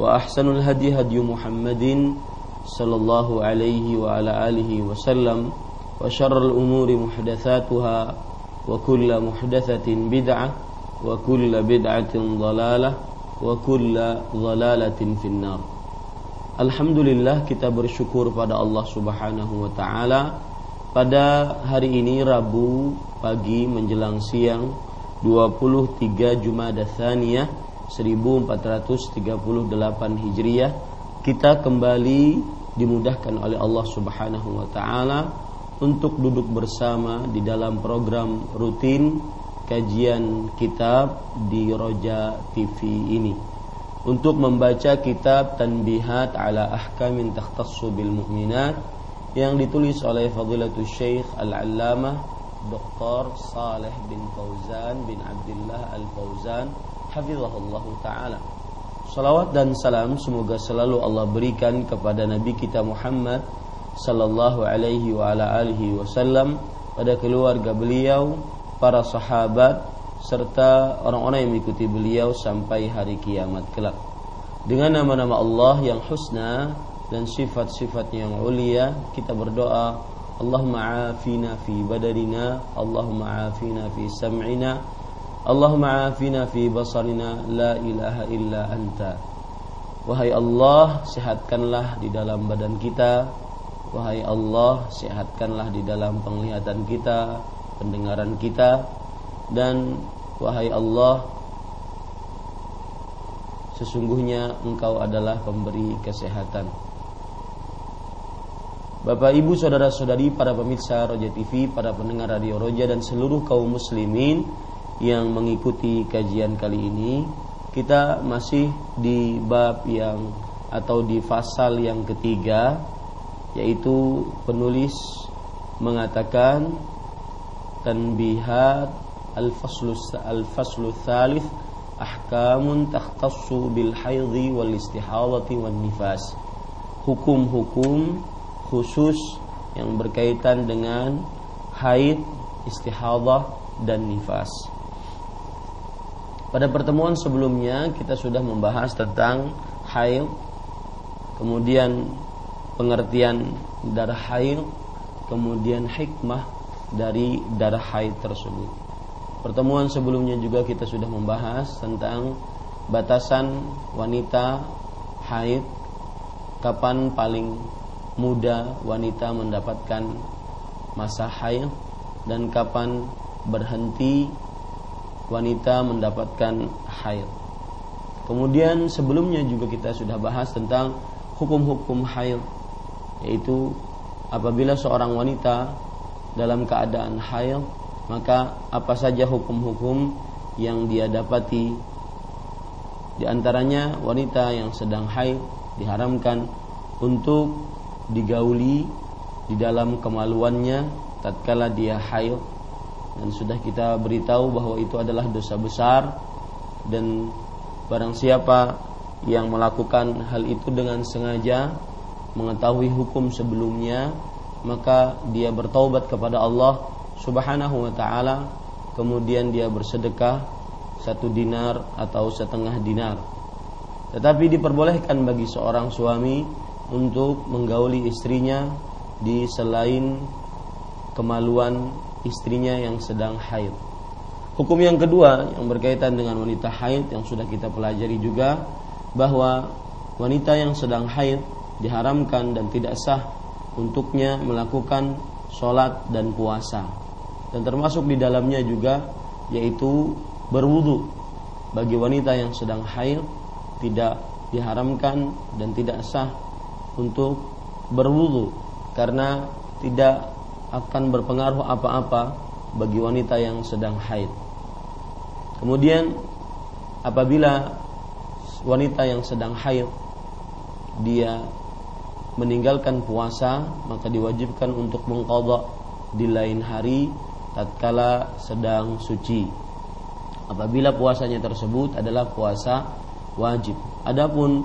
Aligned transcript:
وأحسن 0.00 0.46
الهدي 0.50 1.00
هدي 1.00 1.18
محمد 1.20 2.14
صلى 2.66 2.94
الله 2.96 3.28
عليه 3.44 3.86
وعلى 3.96 4.32
آله 4.48 4.70
وسلم 4.82 5.38
وشر 6.00 6.38
الأمور 6.38 6.88
محدثاتها 6.96 7.98
وكل 8.68 9.10
محدثة 9.20 9.86
بدعة 9.86 10.48
وكل 11.04 11.52
بدعة 11.62 12.14
ضلالة 12.16 12.92
وكل 13.42 13.96
ضلالة 14.36 15.00
في 15.22 15.28
النار 15.28 15.60
Alhamdulillah 16.52 17.48
kita 17.48 17.72
bersyukur 17.72 18.28
pada 18.28 18.60
Allah 18.60 18.84
Subhanahu 18.84 19.64
wa 19.64 19.70
taala 19.72 20.36
pada 20.92 21.56
hari 21.64 21.96
ini 21.96 22.20
Rabu 22.20 22.92
pagi 23.24 23.64
menjelang 23.64 24.20
siang 24.20 24.68
23 25.24 26.44
Jumada 26.44 26.84
Tsaniyah 26.84 27.48
1438 27.91 30.23
Hijriah 30.23 30.71
kita 31.23 31.63
kembali 31.63 32.23
dimudahkan 32.77 33.35
oleh 33.35 33.57
Allah 33.57 33.85
Subhanahu 33.89 34.49
wa 34.63 34.67
taala 34.69 35.19
untuk 35.77 36.17
duduk 36.17 36.49
bersama 36.49 37.25
di 37.29 37.41
dalam 37.41 37.81
program 37.81 38.53
rutin 38.53 39.21
kajian 39.67 40.55
kitab 40.55 41.35
di 41.51 41.69
Roja 41.73 42.39
TV 42.55 42.79
ini 43.13 43.33
untuk 44.07 44.39
membaca 44.39 44.95
kitab 45.03 45.59
Tanbihat 45.59 46.39
ala 46.39 46.71
Ahkamin 46.71 47.35
Takhtassu 47.35 47.91
bil 47.91 48.07
Mu'minat 48.07 48.79
yang 49.35 49.59
ditulis 49.59 49.99
oleh 50.07 50.31
Fadilatul 50.31 50.87
Syekh 50.87 51.27
Al-Allamah 51.35 52.15
Dr. 52.71 53.35
Saleh 53.51 53.93
bin 54.07 54.23
Fauzan 54.33 55.03
bin 55.03 55.19
Abdullah 55.19 55.93
Al-Fauzan 55.93 56.71
hafizahullah 57.17 57.85
taala. 58.05 58.39
Salawat 59.09 59.49
dan 59.55 59.73
salam 59.73 60.21
semoga 60.21 60.61
selalu 60.61 61.01
Allah 61.01 61.25
berikan 61.25 61.81
kepada 61.89 62.29
Nabi 62.29 62.53
kita 62.53 62.85
Muhammad 62.85 63.41
sallallahu 63.97 64.61
alaihi 64.61 65.15
wa 65.17 65.33
ala 65.33 65.57
alihi 65.57 65.97
wasallam 65.97 66.61
pada 66.93 67.17
keluarga 67.17 67.73
beliau, 67.73 68.37
para 68.77 69.01
sahabat 69.01 69.81
serta 70.21 71.01
orang-orang 71.01 71.45
yang 71.45 71.51
mengikuti 71.57 71.85
beliau 71.89 72.33
sampai 72.33 72.89
hari 72.89 73.17
kiamat 73.17 73.65
kelak. 73.73 73.97
Dengan 74.67 75.01
nama-nama 75.01 75.39
Allah 75.41 75.77
yang 75.81 76.01
husna 76.05 76.75
dan 77.07 77.23
sifat-sifatnya 77.25 78.27
yang 78.27 78.35
ulia, 78.43 78.91
kita 79.15 79.31
berdoa, 79.31 80.03
Allahumma 80.37 81.13
afina 81.15 81.55
fi 81.63 81.73
badanina, 81.85 82.61
Allahumma 82.75 83.49
afina 83.49 83.87
fi 83.95 84.05
sam'ina, 84.11 84.96
Allahumma 85.47 86.11
afina 86.11 86.43
fi 86.43 86.67
basarina 86.67 87.39
la 87.47 87.79
ilaha 87.79 88.27
illa 88.27 88.67
anta. 88.67 89.15
Wahai 90.03 90.35
Allah 90.35 91.07
sehatkanlah 91.07 92.03
di 92.03 92.11
dalam 92.11 92.51
badan 92.51 92.75
kita. 92.75 93.31
Wahai 93.95 94.27
Allah 94.27 94.91
sehatkanlah 94.91 95.71
di 95.71 95.87
dalam 95.87 96.19
penglihatan 96.19 96.83
kita 96.83 97.39
Pendengaran 97.79 98.35
kita. 98.35 98.91
Dan 99.47 99.95
Wahai 100.43 100.67
Allah 100.67 101.23
Sesungguhnya 103.79 104.51
engkau 104.67 104.99
adalah 104.99 105.39
pemberi 105.47 105.95
kesehatan. 106.03 106.67
Bapak 109.07 109.31
ibu 109.31 109.55
saudara 109.55 109.87
saudari 109.95 110.27
para 110.27 110.51
pemirsa 110.51 111.07
Roja 111.07 111.31
TV 111.31 111.71
Para 111.71 111.95
pendengar 111.95 112.35
radio 112.35 112.59
Roja 112.59 112.83
dan 112.91 112.99
seluruh 112.99 113.47
kaum 113.47 113.79
muslimin 113.79 114.66
yang 115.01 115.29
mengikuti 115.29 116.05
kajian 116.09 116.57
kali 116.57 116.89
ini 116.89 117.13
kita 117.73 118.25
masih 118.25 118.73
di 118.97 119.37
bab 119.37 119.85
yang 119.85 120.33
atau 120.73 121.05
di 121.05 121.21
pasal 121.21 121.77
yang 121.79 122.03
ketiga 122.03 122.81
yaitu 123.53 124.25
penulis 124.43 124.93
mengatakan 125.77 126.73
tanbihat 127.85 128.89
al-faslu 129.37 129.93
al-faslu 130.25 130.91
ahkamun 131.97 132.89
takhtassu 132.89 133.69
bil 133.73 133.93
haidhi 133.93 134.49
wal 134.53 134.69
istihadati 134.73 135.53
wan 135.57 135.77
nifas 135.81 136.21
hukum-hukum 137.07 138.19
khusus 138.67 139.15
yang 139.79 139.95
berkaitan 139.95 140.67
dengan 140.67 141.23
haid, 141.79 142.19
istihadah 142.67 143.47
dan 143.87 144.11
nifas. 144.11 144.49
Pada 146.47 146.71
pertemuan 146.71 147.11
sebelumnya 147.19 147.91
kita 147.91 148.15
sudah 148.15 148.39
membahas 148.39 148.95
tentang 148.95 149.51
haid, 149.91 150.23
kemudian 151.35 152.07
pengertian 152.79 153.51
darah 153.91 154.15
haid, 154.15 154.63
kemudian 155.27 155.91
hikmah 155.91 156.47
dari 156.95 157.43
darah 157.59 157.83
haid 157.83 158.15
tersebut. 158.23 158.71
Pertemuan 159.43 159.91
sebelumnya 159.91 160.39
juga 160.39 160.63
kita 160.63 160.87
sudah 160.87 161.11
membahas 161.11 161.67
tentang 161.83 162.39
batasan 162.87 163.67
wanita 163.91 164.63
haid, 165.27 165.67
kapan 166.63 167.11
paling 167.11 167.59
muda 168.15 168.79
wanita 168.87 169.35
mendapatkan 169.35 170.03
masa 170.95 171.27
haid 171.27 171.67
dan 172.23 172.47
kapan 172.49 173.05
berhenti 173.45 174.31
wanita 175.27 175.83
mendapatkan 175.83 176.71
haid. 176.87 177.27
Kemudian 178.27 178.91
sebelumnya 178.91 179.43
juga 179.43 179.71
kita 179.71 179.95
sudah 179.95 180.19
bahas 180.19 180.51
tentang 180.51 180.99
hukum-hukum 181.39 182.03
haid 182.03 182.41
yaitu 183.23 183.71
apabila 184.29 184.75
seorang 184.75 185.15
wanita 185.15 185.73
dalam 186.37 186.67
keadaan 186.67 187.17
haid 187.17 187.61
maka 188.11 188.57
apa 188.69 188.93
saja 188.93 189.25
hukum-hukum 189.25 190.15
yang 190.57 190.89
dia 190.89 191.07
dapati 191.07 191.75
di 193.17 193.25
antaranya 193.25 193.97
wanita 193.97 194.53
yang 194.53 194.69
sedang 194.73 195.09
haid 195.09 195.41
diharamkan 195.81 196.49
untuk 197.01 197.53
digauli 198.09 198.85
di 199.47 199.55
dalam 199.55 200.01
kemaluannya 200.01 200.89
tatkala 201.21 201.69
dia 201.69 201.97
haid 201.97 202.56
dan 203.17 203.29
sudah 203.33 203.57
kita 203.59 203.97
beritahu 203.97 204.53
bahwa 204.53 204.75
itu 204.77 204.95
adalah 204.97 205.25
dosa 205.27 205.57
besar. 205.57 206.15
Dan 206.87 207.33
barang 207.91 208.13
siapa 208.15 208.79
yang 209.25 209.49
melakukan 209.51 210.23
hal 210.29 210.45
itu 210.45 210.69
dengan 210.69 211.03
sengaja 211.03 211.73
mengetahui 212.37 212.87
hukum 212.93 213.33
sebelumnya 213.33 214.13
maka 214.61 215.17
dia 215.33 215.49
bertaubat 215.53 216.09
kepada 216.09 216.41
Allah 216.41 216.85
Subhanahu 217.21 217.89
wa 217.89 217.91
taala. 217.93 218.47
Kemudian 218.97 219.53
dia 219.53 219.69
bersedekah 219.69 220.41
satu 221.05 221.29
dinar 221.29 221.85
atau 221.93 222.33
setengah 222.33 222.81
dinar. 222.81 223.21
Tetapi 224.09 224.57
diperbolehkan 224.57 225.21
bagi 225.21 225.45
seorang 225.45 225.93
suami 225.93 226.41
untuk 226.89 227.45
menggauli 227.45 228.09
istrinya 228.09 228.65
di 229.21 229.45
selain 229.45 230.17
kemaluan 231.13 231.93
istrinya 232.25 232.77
yang 232.77 232.97
sedang 232.97 233.37
haid. 233.37 233.73
Hukum 234.57 234.81
yang 234.81 234.97
kedua 234.97 235.53
yang 235.53 235.69
berkaitan 235.69 236.17
dengan 236.17 236.41
wanita 236.41 236.73
haid 236.73 237.13
yang 237.13 237.21
sudah 237.21 237.45
kita 237.45 237.69
pelajari 237.69 238.17
juga 238.17 238.65
bahwa 239.13 239.69
wanita 240.17 240.57
yang 240.57 240.73
sedang 240.73 241.05
haid 241.05 241.37
diharamkan 241.77 242.57
dan 242.57 242.65
tidak 242.73 242.97
sah 242.97 243.21
untuknya 243.77 244.41
melakukan 244.41 245.13
sholat 245.53 246.09
dan 246.09 246.33
puasa. 246.33 246.89
Dan 247.53 247.61
termasuk 247.61 248.09
di 248.09 248.17
dalamnya 248.17 248.59
juga 248.65 249.05
yaitu 249.53 250.17
berwudu. 250.49 251.05
Bagi 251.71 251.93
wanita 251.93 252.33
yang 252.33 252.51
sedang 252.57 252.81
haid 252.81 253.21
tidak 253.77 254.17
diharamkan 254.49 255.37
dan 255.61 255.69
tidak 255.77 256.01
sah 256.01 256.33
untuk 256.97 257.37
berwudu. 257.93 258.51
Karena 258.97 259.45
tidak 259.77 260.36
akan 260.71 261.03
berpengaruh 261.15 261.63
apa-apa 261.63 262.35
bagi 262.75 262.99
wanita 262.99 263.39
yang 263.39 263.63
sedang 263.63 263.95
haid. 263.95 264.27
Kemudian 265.63 266.13
apabila 267.01 267.79
wanita 268.67 269.07
yang 269.07 269.23
sedang 269.23 269.55
haid 269.55 269.87
dia 271.01 271.45
meninggalkan 272.37 273.01
puasa 273.01 273.65
maka 273.89 274.11
diwajibkan 274.11 274.69
untuk 274.69 275.07
mengqadha 275.09 275.65
di 276.13 276.27
lain 276.29 276.61
hari 276.61 277.09
tatkala 277.57 278.37
sedang 278.37 279.01
suci. 279.01 279.49
Apabila 280.47 280.95
puasanya 280.95 281.43
tersebut 281.43 281.97
adalah 281.97 282.29
puasa 282.31 282.87
wajib. 283.35 283.75
Adapun 284.05 284.63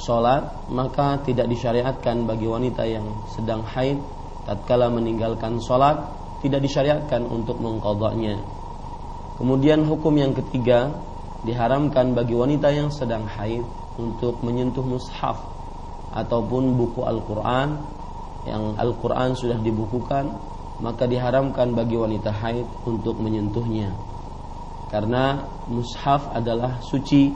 sholat 0.00 0.72
maka 0.72 1.20
tidak 1.22 1.46
disyariatkan 1.46 2.24
bagi 2.24 2.48
wanita 2.48 2.82
yang 2.88 3.04
sedang 3.30 3.60
haid 3.62 4.00
tatkala 4.48 4.88
meninggalkan 4.88 5.60
sholat 5.60 6.00
tidak 6.40 6.64
disyariatkan 6.64 7.24
untuk 7.28 7.60
mengkodoknya. 7.60 8.40
Kemudian 9.36 9.84
hukum 9.88 10.16
yang 10.16 10.36
ketiga 10.36 10.92
diharamkan 11.44 12.12
bagi 12.12 12.36
wanita 12.36 12.68
yang 12.72 12.92
sedang 12.92 13.24
haid 13.24 13.64
untuk 13.96 14.40
menyentuh 14.44 14.84
mushaf 14.84 15.40
ataupun 16.12 16.76
buku 16.76 17.04
Al-Quran. 17.04 17.68
Yang 18.40 18.64
Al-Quran 18.80 19.30
sudah 19.36 19.58
dibukukan 19.60 20.32
maka 20.80 21.04
diharamkan 21.04 21.76
bagi 21.76 21.94
wanita 22.00 22.32
haid 22.32 22.64
untuk 22.88 23.20
menyentuhnya. 23.20 23.92
Karena 24.88 25.44
mushaf 25.68 26.32
adalah 26.32 26.80
suci. 26.82 27.30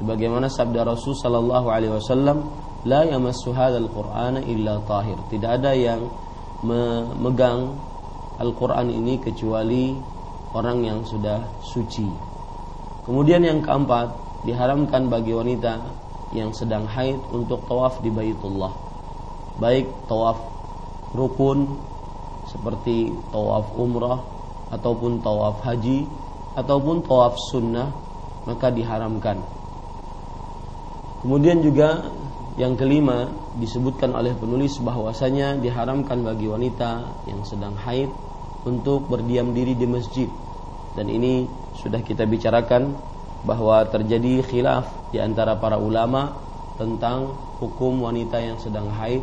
Sebagaimana 0.00 0.50
sabda 0.50 0.82
Rasul 0.82 1.14
sallallahu 1.14 1.70
alaihi 1.70 1.94
wasallam 1.94 2.42
la 2.84 3.04
yamassu 3.08 3.52
hadzal 3.52 3.88
qur'ana 3.88 4.44
illa 4.44 4.80
tahir. 4.84 5.16
Tidak 5.32 5.50
ada 5.50 5.72
yang 5.72 6.08
memegang 6.64 7.76
Al-Qur'an 8.34 8.90
ini 8.90 9.22
kecuali 9.22 9.94
orang 10.54 10.82
yang 10.82 11.00
sudah 11.06 11.62
suci. 11.62 12.06
Kemudian 13.06 13.46
yang 13.46 13.62
keempat, 13.62 14.10
diharamkan 14.42 15.06
bagi 15.06 15.32
wanita 15.36 15.78
yang 16.34 16.50
sedang 16.50 16.84
haid 16.88 17.20
untuk 17.30 17.62
tawaf 17.70 18.02
di 18.02 18.10
Baitullah. 18.10 18.74
Baik 19.62 19.86
tawaf 20.10 20.40
rukun 21.14 21.78
seperti 22.50 23.14
tawaf 23.30 23.70
umrah 23.78 24.18
ataupun 24.74 25.22
tawaf 25.22 25.62
haji 25.62 26.10
ataupun 26.58 27.06
tawaf 27.06 27.38
sunnah 27.54 27.94
maka 28.44 28.68
diharamkan. 28.74 29.38
Kemudian 31.22 31.62
juga 31.62 32.04
yang 32.54 32.78
kelima 32.78 33.34
disebutkan 33.58 34.14
oleh 34.14 34.30
penulis 34.38 34.78
bahwasanya 34.78 35.58
diharamkan 35.58 36.22
bagi 36.22 36.46
wanita 36.46 37.02
yang 37.26 37.42
sedang 37.42 37.74
haid 37.74 38.10
untuk 38.62 39.10
berdiam 39.10 39.50
diri 39.50 39.74
di 39.74 39.86
masjid. 39.90 40.30
Dan 40.94 41.10
ini 41.10 41.50
sudah 41.74 41.98
kita 41.98 42.22
bicarakan 42.30 42.94
bahwa 43.42 43.82
terjadi 43.90 44.46
khilaf 44.46 44.86
di 45.10 45.18
antara 45.18 45.58
para 45.58 45.76
ulama 45.76 46.38
tentang 46.78 47.34
hukum 47.58 48.06
wanita 48.06 48.38
yang 48.38 48.58
sedang 48.62 48.86
haid 48.90 49.20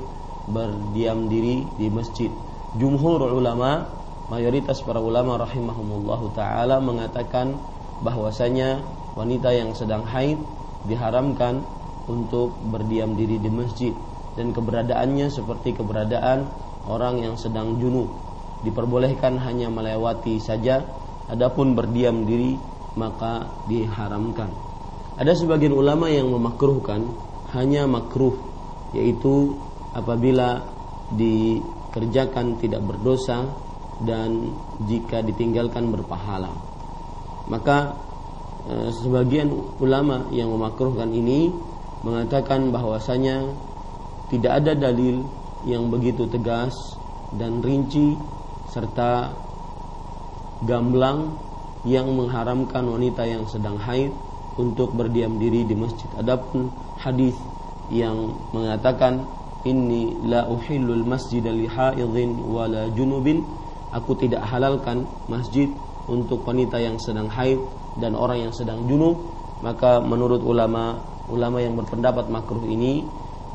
berdiam 0.51 1.31
diri 1.31 1.63
di 1.79 1.87
masjid. 1.87 2.29
Jumhur 2.75 3.31
ulama, 3.31 3.87
mayoritas 4.27 4.83
para 4.83 4.99
ulama 4.99 5.39
rahimahumullahu 5.39 6.35
taala 6.35 6.83
mengatakan 6.83 7.55
bahwasanya 8.03 8.83
wanita 9.15 9.55
yang 9.55 9.71
sedang 9.71 10.03
haid 10.03 10.39
diharamkan 10.87 11.63
untuk 12.09 12.55
berdiam 12.71 13.13
diri 13.13 13.37
di 13.37 13.49
masjid. 13.51 13.93
Dan 14.33 14.55
keberadaannya 14.55 15.27
seperti 15.27 15.75
keberadaan 15.75 16.47
orang 16.87 17.21
yang 17.21 17.35
sedang 17.35 17.77
junub. 17.77 18.07
Diperbolehkan 18.63 19.41
hanya 19.41 19.67
melewati 19.67 20.39
saja. 20.39 20.85
Adapun 21.27 21.75
berdiam 21.75 22.23
diri 22.23 22.55
maka 22.95 23.47
diharamkan. 23.67 24.51
Ada 25.19 25.35
sebagian 25.37 25.75
ulama 25.75 26.07
yang 26.07 26.31
memakruhkan 26.31 27.03
hanya 27.51 27.83
makruh 27.87 28.35
yaitu 28.91 29.55
apabila 29.91 30.63
dikerjakan 31.15 32.59
tidak 32.59 32.83
berdosa 32.83 33.47
dan 34.03 34.55
jika 34.87 35.21
ditinggalkan 35.23 35.91
berpahala. 35.91 36.51
Maka 37.47 37.95
eh, 38.67 38.89
sebagian 38.91 39.51
ulama 39.79 40.31
yang 40.31 40.51
memakruhkan 40.51 41.11
ini 41.11 41.51
mengatakan 42.01 42.73
bahwasanya 42.73 43.53
tidak 44.33 44.63
ada 44.63 44.73
dalil 44.73 45.25
yang 45.67 45.91
begitu 45.93 46.25
tegas 46.25 46.73
dan 47.37 47.61
rinci 47.61 48.17
serta 48.71 49.35
gamblang 50.65 51.37
yang 51.85 52.09
mengharamkan 52.13 52.85
wanita 52.85 53.25
yang 53.25 53.45
sedang 53.49 53.77
haid 53.77 54.13
untuk 54.57 54.93
berdiam 54.93 55.41
diri 55.41 55.65
di 55.65 55.73
masjid. 55.73 56.07
Adapun 56.17 56.69
hadis 57.01 57.33
yang 57.89 58.37
mengatakan 58.53 59.25
inni 59.67 60.17
la 60.25 60.47
uhillul 60.49 61.05
masjid 61.05 61.43
li 61.45 61.69
wala 62.47 62.89
junubin 62.97 63.45
aku 63.93 64.17
tidak 64.17 64.41
halalkan 64.47 65.05
masjid 65.29 65.69
untuk 66.09 66.41
wanita 66.47 66.81
yang 66.81 66.97
sedang 66.97 67.29
haid 67.29 67.61
dan 67.99 68.17
orang 68.17 68.49
yang 68.49 68.53
sedang 68.55 68.87
junub 68.89 69.19
maka 69.61 70.01
menurut 70.01 70.41
ulama 70.41 70.97
ulama 71.29 71.61
yang 71.61 71.77
berpendapat 71.77 72.31
makruh 72.31 72.63
ini 72.65 73.05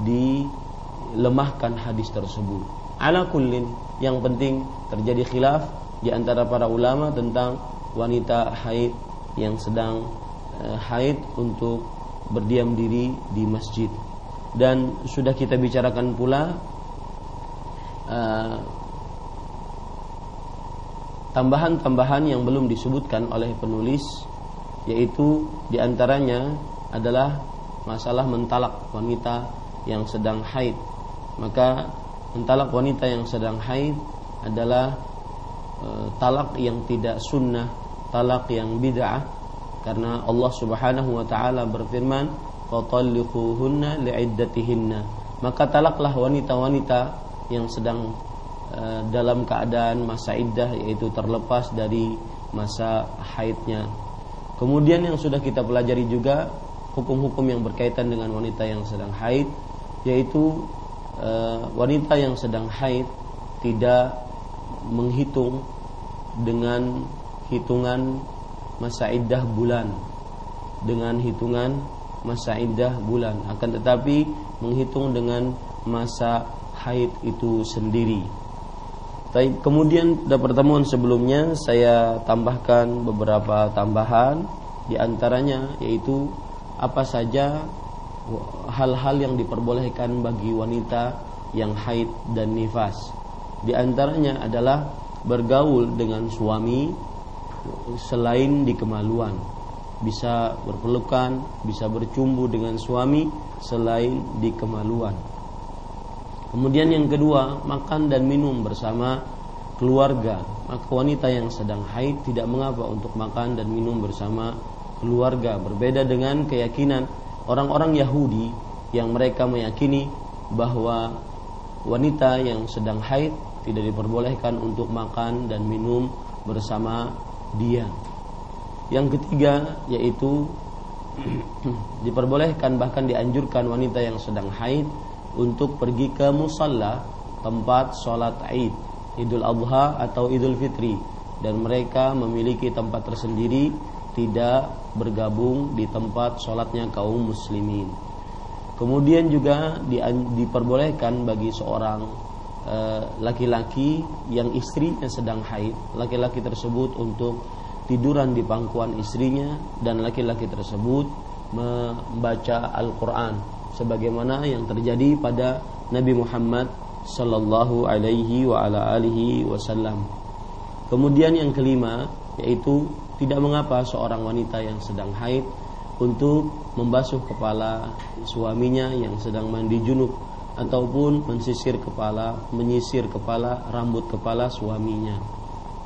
dilemahkan 0.05 1.75
hadis 1.81 2.13
tersebut. 2.13 2.63
Ala 3.01 3.29
kullin 3.29 3.67
yang 4.01 4.21
penting 4.21 4.65
terjadi 4.93 5.25
khilaf 5.27 5.63
di 6.05 6.13
antara 6.13 6.45
para 6.45 6.69
ulama 6.69 7.13
tentang 7.13 7.57
wanita 7.97 8.53
haid 8.53 8.93
yang 9.41 9.57
sedang 9.57 10.05
uh, 10.61 10.77
haid 10.77 11.21
untuk 11.37 11.85
berdiam 12.29 12.77
diri 12.77 13.13
di 13.33 13.45
masjid. 13.49 13.89
Dan 14.57 15.05
sudah 15.05 15.37
kita 15.37 15.61
bicarakan 15.61 16.17
pula 16.17 16.57
uh, 18.09 18.57
tambahan-tambahan 21.37 22.33
yang 22.33 22.49
belum 22.49 22.65
disebutkan 22.73 23.29
oleh 23.29 23.53
penulis 23.61 24.01
yaitu 24.89 25.45
di 25.69 25.77
antaranya 25.77 26.57
adalah 26.95 27.43
masalah 27.87 28.27
mentalak 28.27 28.91
wanita 28.91 29.47
yang 29.87 30.05
sedang 30.05 30.43
haid. 30.43 30.75
Maka 31.39 31.89
mentalak 32.35 32.75
wanita 32.75 33.07
yang 33.07 33.25
sedang 33.25 33.63
haid 33.63 33.95
adalah 34.43 34.99
e, 35.81 35.89
talak 36.19 36.59
yang 36.59 36.85
tidak 36.85 37.23
sunnah 37.23 37.71
talak 38.11 38.51
yang 38.51 38.79
bid'ah. 38.83 39.23
Karena 39.87 40.27
Allah 40.27 40.51
Subhanahu 40.51 41.23
wa 41.23 41.25
taala 41.25 41.63
berfirman 41.63 42.27
fatalliquhunna 42.67 44.03
li'iddatihinna. 44.03 45.01
Maka 45.47 45.71
talaklah 45.71 46.11
wanita-wanita 46.11 47.01
yang 47.55 47.71
sedang 47.71 48.11
e, 48.75 48.83
dalam 49.15 49.47
keadaan 49.47 50.03
masa 50.03 50.35
iddah 50.35 50.75
yaitu 50.75 51.07
terlepas 51.15 51.71
dari 51.71 52.19
masa 52.51 53.07
haidnya. 53.37 53.87
Kemudian 54.57 55.05
yang 55.05 55.21
sudah 55.21 55.39
kita 55.39 55.63
pelajari 55.63 56.09
juga 56.09 56.51
hukum-hukum 56.97 57.45
yang 57.47 57.61
berkaitan 57.61 58.09
dengan 58.09 58.33
wanita 58.33 58.65
yang 58.65 58.83
sedang 58.89 59.13
haid 59.13 59.47
yaitu 60.09 60.65
e, 61.21 61.31
wanita 61.77 62.17
yang 62.17 62.35
sedang 62.35 62.67
haid 62.73 63.05
tidak 63.61 64.17
menghitung 64.89 65.63
dengan 66.41 67.05
hitungan 67.53 68.25
masa 68.81 69.13
iddah 69.13 69.45
bulan 69.45 69.93
dengan 70.85 71.21
hitungan 71.21 71.81
masa 72.27 72.59
indah 72.59 72.99
bulan 73.07 73.39
akan 73.47 73.79
tetapi 73.81 74.27
menghitung 74.59 75.15
dengan 75.15 75.55
masa 75.87 76.51
haid 76.83 77.15
itu 77.23 77.63
sendiri. 77.63 78.27
Kemudian 79.37 80.25
pada 80.25 80.41
pertemuan 80.41 80.89
sebelumnya 80.89 81.53
saya 81.55 82.25
tambahkan 82.25 83.05
beberapa 83.05 83.69
tambahan 83.77 84.49
di 84.89 84.97
antaranya 84.97 85.77
yaitu 85.77 86.33
apa 86.77 87.03
saja 87.05 87.65
hal-hal 88.73 89.17
yang 89.23 89.35
diperbolehkan 89.39 90.21
bagi 90.21 90.51
wanita 90.51 91.17
yang 91.55 91.73
haid 91.73 92.11
dan 92.35 92.53
nifas. 92.53 92.97
Di 93.63 93.73
antaranya 93.73 94.45
adalah 94.45 94.93
bergaul 95.25 95.97
dengan 95.97 96.29
suami 96.29 96.91
selain 97.99 98.67
di 98.67 98.75
kemaluan 98.77 99.57
bisa 99.97 100.53
berpelukan, 100.61 101.41
bisa 101.65 101.89
bercumbu 101.89 102.45
dengan 102.53 102.77
suami 102.77 103.29
selain 103.65 104.41
di 104.45 104.53
kemaluan. 104.53 105.17
Kemudian 106.53 106.93
yang 106.93 107.09
kedua, 107.09 107.65
makan 107.65 108.13
dan 108.13 108.29
minum 108.29 108.61
bersama 108.61 109.25
keluarga. 109.81 110.45
Maka 110.69 110.89
wanita 110.89 111.27
yang 111.33 111.49
sedang 111.49 111.85
haid 111.95 112.27
tidak 112.27 112.45
mengapa 112.49 112.85
untuk 112.85 113.13
makan 113.17 113.57
dan 113.57 113.71
minum 113.71 114.03
bersama 114.03 114.57
keluarga. 115.01 115.61
Berbeda 115.61 116.05
dengan 116.07 116.49
keyakinan 116.49 117.09
orang-orang 117.47 117.97
Yahudi 117.97 118.53
yang 118.95 119.13
mereka 119.13 119.45
meyakini 119.45 120.09
bahwa 120.53 121.23
wanita 121.87 122.39
yang 122.43 122.67
sedang 122.71 123.03
haid 123.03 123.35
tidak 123.67 123.91
diperbolehkan 123.91 124.59
untuk 124.63 124.87
makan 124.91 125.51
dan 125.51 125.67
minum 125.67 126.11
bersama 126.47 127.11
dia. 127.59 127.87
Yang 128.95 129.19
ketiga 129.19 129.83
yaitu 129.91 130.47
diperbolehkan 132.07 132.79
bahkan 132.79 133.11
dianjurkan 133.11 133.67
wanita 133.67 133.99
yang 133.99 134.19
sedang 134.23 134.53
haid 134.55 134.87
untuk 135.35 135.77
pergi 135.77 136.15
ke 136.15 136.31
musalla 136.31 137.03
tempat 137.43 137.99
sholat 137.99 138.39
Id, 138.55 138.75
Idul 139.19 139.43
Adha 139.43 139.99
atau 140.03 140.31
Idul 140.31 140.55
Fitri 140.55 140.95
dan 141.43 141.61
mereka 141.61 142.17
memiliki 142.17 142.73
tempat 142.73 143.13
tersendiri 143.13 143.75
tidak 144.17 144.73
bergabung 144.97 145.77
di 145.77 145.85
tempat 145.85 146.41
sholatnya 146.41 146.89
kaum 146.89 147.29
muslimin. 147.31 147.93
Kemudian 148.81 149.29
juga 149.29 149.77
diperbolehkan 150.33 151.29
bagi 151.29 151.53
seorang 151.53 152.01
eh, 152.65 153.03
laki-laki 153.21 154.01
yang 154.33 154.53
istrinya 154.57 155.09
sedang 155.13 155.45
haid, 155.45 155.77
laki-laki 155.97 156.41
tersebut 156.41 156.97
untuk 156.97 157.45
tiduran 157.87 158.33
di 158.33 158.43
pangkuan 158.43 158.97
istrinya 158.97 159.57
dan 159.85 160.01
laki-laki 160.01 160.49
tersebut 160.49 161.07
membaca 161.55 162.75
Al-Qur'an 162.75 163.39
sebagaimana 163.77 164.43
yang 164.49 164.67
terjadi 164.67 165.15
pada 165.21 165.63
Nabi 165.93 166.13
Muhammad 166.17 166.67
sallallahu 167.07 167.87
alaihi 167.87 169.47
wasallam. 169.47 170.03
Kemudian 170.91 171.39
yang 171.39 171.55
kelima 171.55 172.11
yaitu 172.43 172.91
tidak 173.17 173.41
mengapa 173.41 173.85
seorang 173.85 174.21
wanita 174.21 174.61
yang 174.61 174.77
sedang 174.81 175.13
haid 175.17 175.45
untuk 175.97 176.53
membasuh 176.77 177.25
kepala 177.25 177.97
suaminya 178.29 178.93
yang 178.93 179.17
sedang 179.17 179.49
mandi 179.49 179.81
junub 179.81 180.13
ataupun 180.57 181.29
mensisir 181.29 181.77
kepala, 181.81 182.49
menyisir 182.53 183.09
kepala, 183.09 183.69
rambut 183.73 184.09
kepala 184.09 184.49
suaminya. 184.49 185.17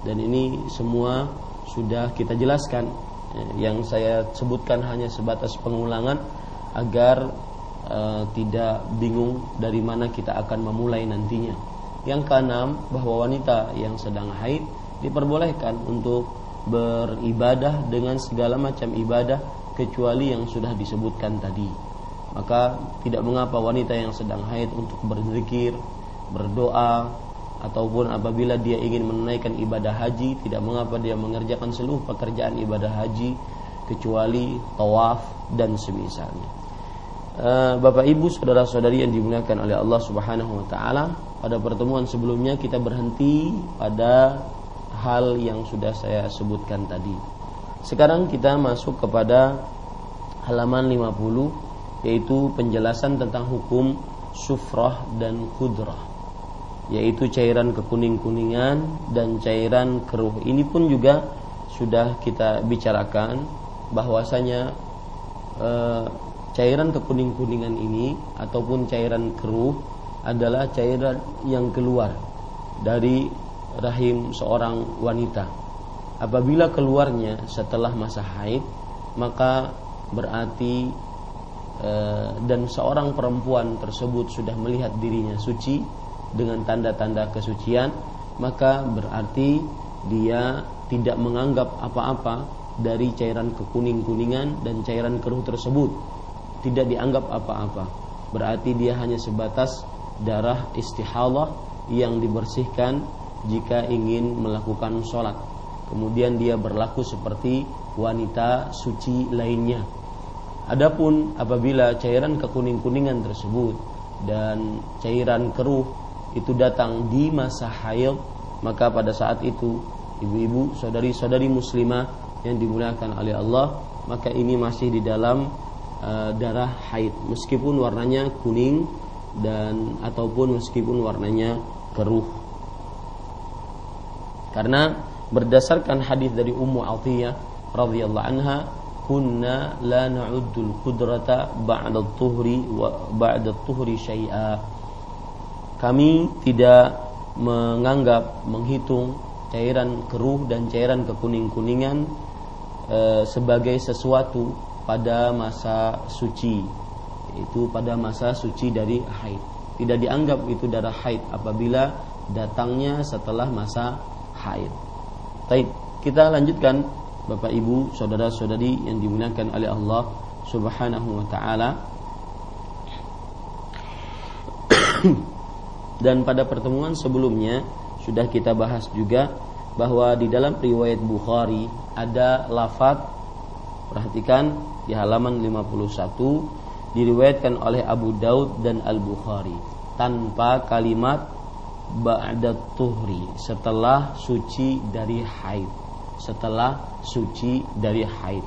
Dan 0.06 0.22
ini 0.22 0.70
semua 0.70 1.26
sudah 1.70 2.14
kita 2.14 2.34
jelaskan 2.38 2.90
yang 3.58 3.82
saya 3.86 4.26
sebutkan 4.34 4.82
hanya 4.82 5.06
sebatas 5.06 5.54
pengulangan 5.62 6.18
agar 6.74 7.30
uh, 7.86 8.26
tidak 8.34 8.86
bingung 8.98 9.42
dari 9.58 9.78
mana 9.78 10.10
kita 10.10 10.34
akan 10.34 10.70
memulai 10.70 11.06
nantinya. 11.06 11.54
Yang 12.08 12.26
keenam 12.26 12.80
bahwa 12.90 13.28
wanita 13.28 13.76
yang 13.76 13.94
sedang 14.00 14.32
haid 14.34 14.64
diperbolehkan 15.04 15.78
untuk 15.84 16.39
beribadah 16.68 17.88
dengan 17.88 18.20
segala 18.20 18.60
macam 18.60 18.92
ibadah 18.92 19.40
kecuali 19.78 20.34
yang 20.34 20.44
sudah 20.44 20.76
disebutkan 20.76 21.40
tadi. 21.40 21.68
Maka 22.36 22.78
tidak 23.02 23.24
mengapa 23.26 23.58
wanita 23.58 23.96
yang 23.96 24.12
sedang 24.14 24.44
haid 24.46 24.70
untuk 24.70 25.00
berzikir, 25.02 25.74
berdoa, 26.30 27.10
ataupun 27.60 28.08
apabila 28.08 28.56
dia 28.56 28.80
ingin 28.80 29.04
menunaikan 29.04 29.52
ibadah 29.60 29.92
haji 29.92 30.40
tidak 30.40 30.64
mengapa 30.64 30.96
dia 30.96 31.12
mengerjakan 31.12 31.68
seluruh 31.76 32.00
pekerjaan 32.08 32.56
ibadah 32.56 32.88
haji 32.88 33.36
kecuali 33.84 34.56
tawaf 34.80 35.52
dan 35.52 35.76
semisalnya. 35.76 36.48
Eh, 37.40 37.74
Bapak 37.80 38.04
Ibu 38.04 38.28
saudara-saudari 38.32 39.04
yang 39.04 39.12
dimuliakan 39.12 39.64
oleh 39.66 39.76
Allah 39.76 40.00
Subhanahu 40.00 40.60
wa 40.60 40.66
taala, 40.68 41.04
pada 41.40 41.56
pertemuan 41.56 42.04
sebelumnya 42.04 42.56
kita 42.56 42.76
berhenti 42.76 43.54
pada 43.80 44.44
hal 45.00 45.40
yang 45.40 45.64
sudah 45.64 45.96
saya 45.96 46.28
sebutkan 46.28 46.84
tadi. 46.84 47.16
Sekarang 47.80 48.28
kita 48.28 48.60
masuk 48.60 49.00
kepada 49.00 49.56
halaman 50.44 50.92
50 50.92 52.04
yaitu 52.04 52.52
penjelasan 52.56 53.16
tentang 53.16 53.48
hukum 53.48 53.96
sufrah 54.36 55.04
dan 55.16 55.48
kudrah 55.56 56.10
yaitu 56.90 57.30
cairan 57.30 57.70
kekuning-kuningan 57.70 58.82
dan 59.14 59.38
cairan 59.38 60.02
keruh. 60.10 60.42
Ini 60.42 60.66
pun 60.66 60.90
juga 60.90 61.22
sudah 61.70 62.18
kita 62.18 62.66
bicarakan 62.66 63.46
bahwasanya 63.94 64.74
e, 65.54 65.70
cairan 66.50 66.90
kekuning-kuningan 66.90 67.78
ini 67.78 68.18
ataupun 68.42 68.90
cairan 68.90 69.38
keruh 69.38 69.78
adalah 70.26 70.66
cairan 70.74 71.22
yang 71.46 71.70
keluar 71.70 72.10
dari 72.82 73.30
rahim 73.78 74.34
seorang 74.34 74.98
wanita. 74.98 75.46
Apabila 76.20 76.68
keluarnya 76.74 77.46
setelah 77.46 77.94
masa 77.94 78.20
haid, 78.20 78.60
maka 79.16 79.72
berarti 80.10 80.90
e, 81.80 81.92
dan 82.44 82.66
seorang 82.66 83.14
perempuan 83.14 83.78
tersebut 83.78 84.30
sudah 84.30 84.54
melihat 84.58 84.92
dirinya 84.98 85.38
suci 85.38 85.80
dengan 86.30 86.62
tanda-tanda 86.62 87.30
kesucian 87.34 87.90
maka 88.38 88.86
berarti 88.86 89.60
dia 90.06 90.62
tidak 90.86 91.16
menganggap 91.18 91.76
apa-apa 91.78 92.46
dari 92.80 93.12
cairan 93.12 93.52
kekuning-kuningan 93.52 94.62
dan 94.64 94.80
cairan 94.86 95.18
keruh 95.18 95.42
tersebut 95.42 95.90
tidak 96.62 96.86
dianggap 96.86 97.26
apa-apa 97.28 97.84
berarti 98.30 98.72
dia 98.78 98.94
hanya 98.98 99.18
sebatas 99.18 99.70
darah 100.22 100.70
istihadah 100.78 101.50
yang 101.90 102.22
dibersihkan 102.22 103.02
jika 103.48 103.88
ingin 103.88 104.36
melakukan 104.36 105.00
sholat. 105.06 105.36
Kemudian 105.88 106.38
dia 106.38 106.54
berlaku 106.54 107.02
seperti 107.02 107.64
wanita 107.98 108.70
suci 108.70 109.26
lainnya. 109.32 109.82
Adapun 110.70 111.34
apabila 111.34 111.98
cairan 111.98 112.38
kekuning-kuningan 112.38 113.26
tersebut 113.26 113.74
dan 114.22 114.78
cairan 115.02 115.50
keruh 115.50 115.82
itu 116.38 116.54
datang 116.54 117.10
di 117.10 117.26
masa 117.34 117.66
haid 117.66 118.14
maka 118.62 118.86
pada 118.86 119.10
saat 119.10 119.42
itu 119.42 119.82
ibu-ibu 120.22 120.78
saudari-saudari 120.78 121.50
muslimah 121.50 122.06
yang 122.46 122.54
dimuliakan 122.60 123.18
oleh 123.18 123.34
Allah 123.34 123.82
maka 124.06 124.30
ini 124.30 124.54
masih 124.54 124.94
di 124.94 125.02
dalam 125.02 125.50
uh, 126.06 126.30
darah 126.38 126.70
haid. 126.94 127.12
Meskipun 127.26 127.74
warnanya 127.82 128.30
kuning 128.46 128.86
dan 129.42 129.98
ataupun 130.06 130.62
meskipun 130.62 131.02
warnanya 131.02 131.58
keruh 131.98 132.39
karena 134.50 135.06
berdasarkan 135.30 136.02
hadis 136.02 136.34
dari 136.34 136.50
Ummu 136.50 136.82
Atiyah 136.82 137.34
radhiyallahu 137.70 138.26
anha 138.26 138.66
kunna 139.06 139.78
la 139.82 140.06
na'uddul 140.06 140.82
qudrata 140.86 141.50
ba'da 141.54 142.02
tuhri 142.14 142.62
wa 142.70 143.10
ba'da 143.10 143.50
tuhri 143.66 143.98
syai'a. 143.98 144.58
Kami 145.78 146.42
tidak 146.46 147.10
menganggap 147.34 148.46
menghitung 148.46 149.18
cairan 149.50 150.06
keruh 150.06 150.46
dan 150.46 150.70
cairan 150.70 151.02
kekuning-kuningan 151.02 152.06
e, 152.86 152.98
sebagai 153.26 153.74
sesuatu 153.82 154.54
pada 154.86 155.34
masa 155.34 156.06
suci 156.06 156.62
itu 157.38 157.70
pada 157.70 157.94
masa 157.94 158.34
suci 158.34 158.74
dari 158.74 158.98
haid. 159.02 159.42
Tidak 159.78 159.98
dianggap 159.98 160.44
itu 160.50 160.66
darah 160.66 160.94
haid 160.94 161.22
apabila 161.30 161.90
datangnya 162.30 163.02
setelah 163.02 163.46
masa 163.50 163.98
haid 164.40 164.72
Baik, 165.50 165.66
kita 166.06 166.30
lanjutkan 166.30 166.86
Bapak 167.26 167.50
Ibu, 167.50 167.90
saudara-saudari 167.98 168.86
yang 168.86 169.02
dimuliakan 169.02 169.50
oleh 169.50 169.66
Allah 169.66 170.14
Subhanahu 170.46 171.18
wa 171.18 171.26
taala. 171.26 171.74
dan 176.04 176.22
pada 176.22 176.46
pertemuan 176.46 176.94
sebelumnya 176.94 177.66
sudah 178.06 178.30
kita 178.30 178.54
bahas 178.54 178.86
juga 178.94 179.34
bahwa 179.74 180.14
di 180.14 180.30
dalam 180.30 180.54
riwayat 180.58 181.02
Bukhari 181.02 181.66
ada 181.98 182.46
lafaz 182.46 183.10
perhatikan 183.90 184.54
di 184.86 184.94
halaman 184.94 185.42
51 185.42 186.94
diriwayatkan 186.94 187.58
oleh 187.58 187.82
Abu 187.82 188.14
Daud 188.18 188.62
dan 188.62 188.82
Al-Bukhari 188.86 189.54
tanpa 189.98 190.62
kalimat 190.66 191.39
ba'da 191.90 192.54
tuhri 192.78 193.26
setelah 193.34 194.14
suci 194.14 194.78
dari 194.90 195.26
haid. 195.26 195.68
Setelah 196.20 197.00
suci 197.02 197.64
dari 197.74 198.06
haid. 198.06 198.44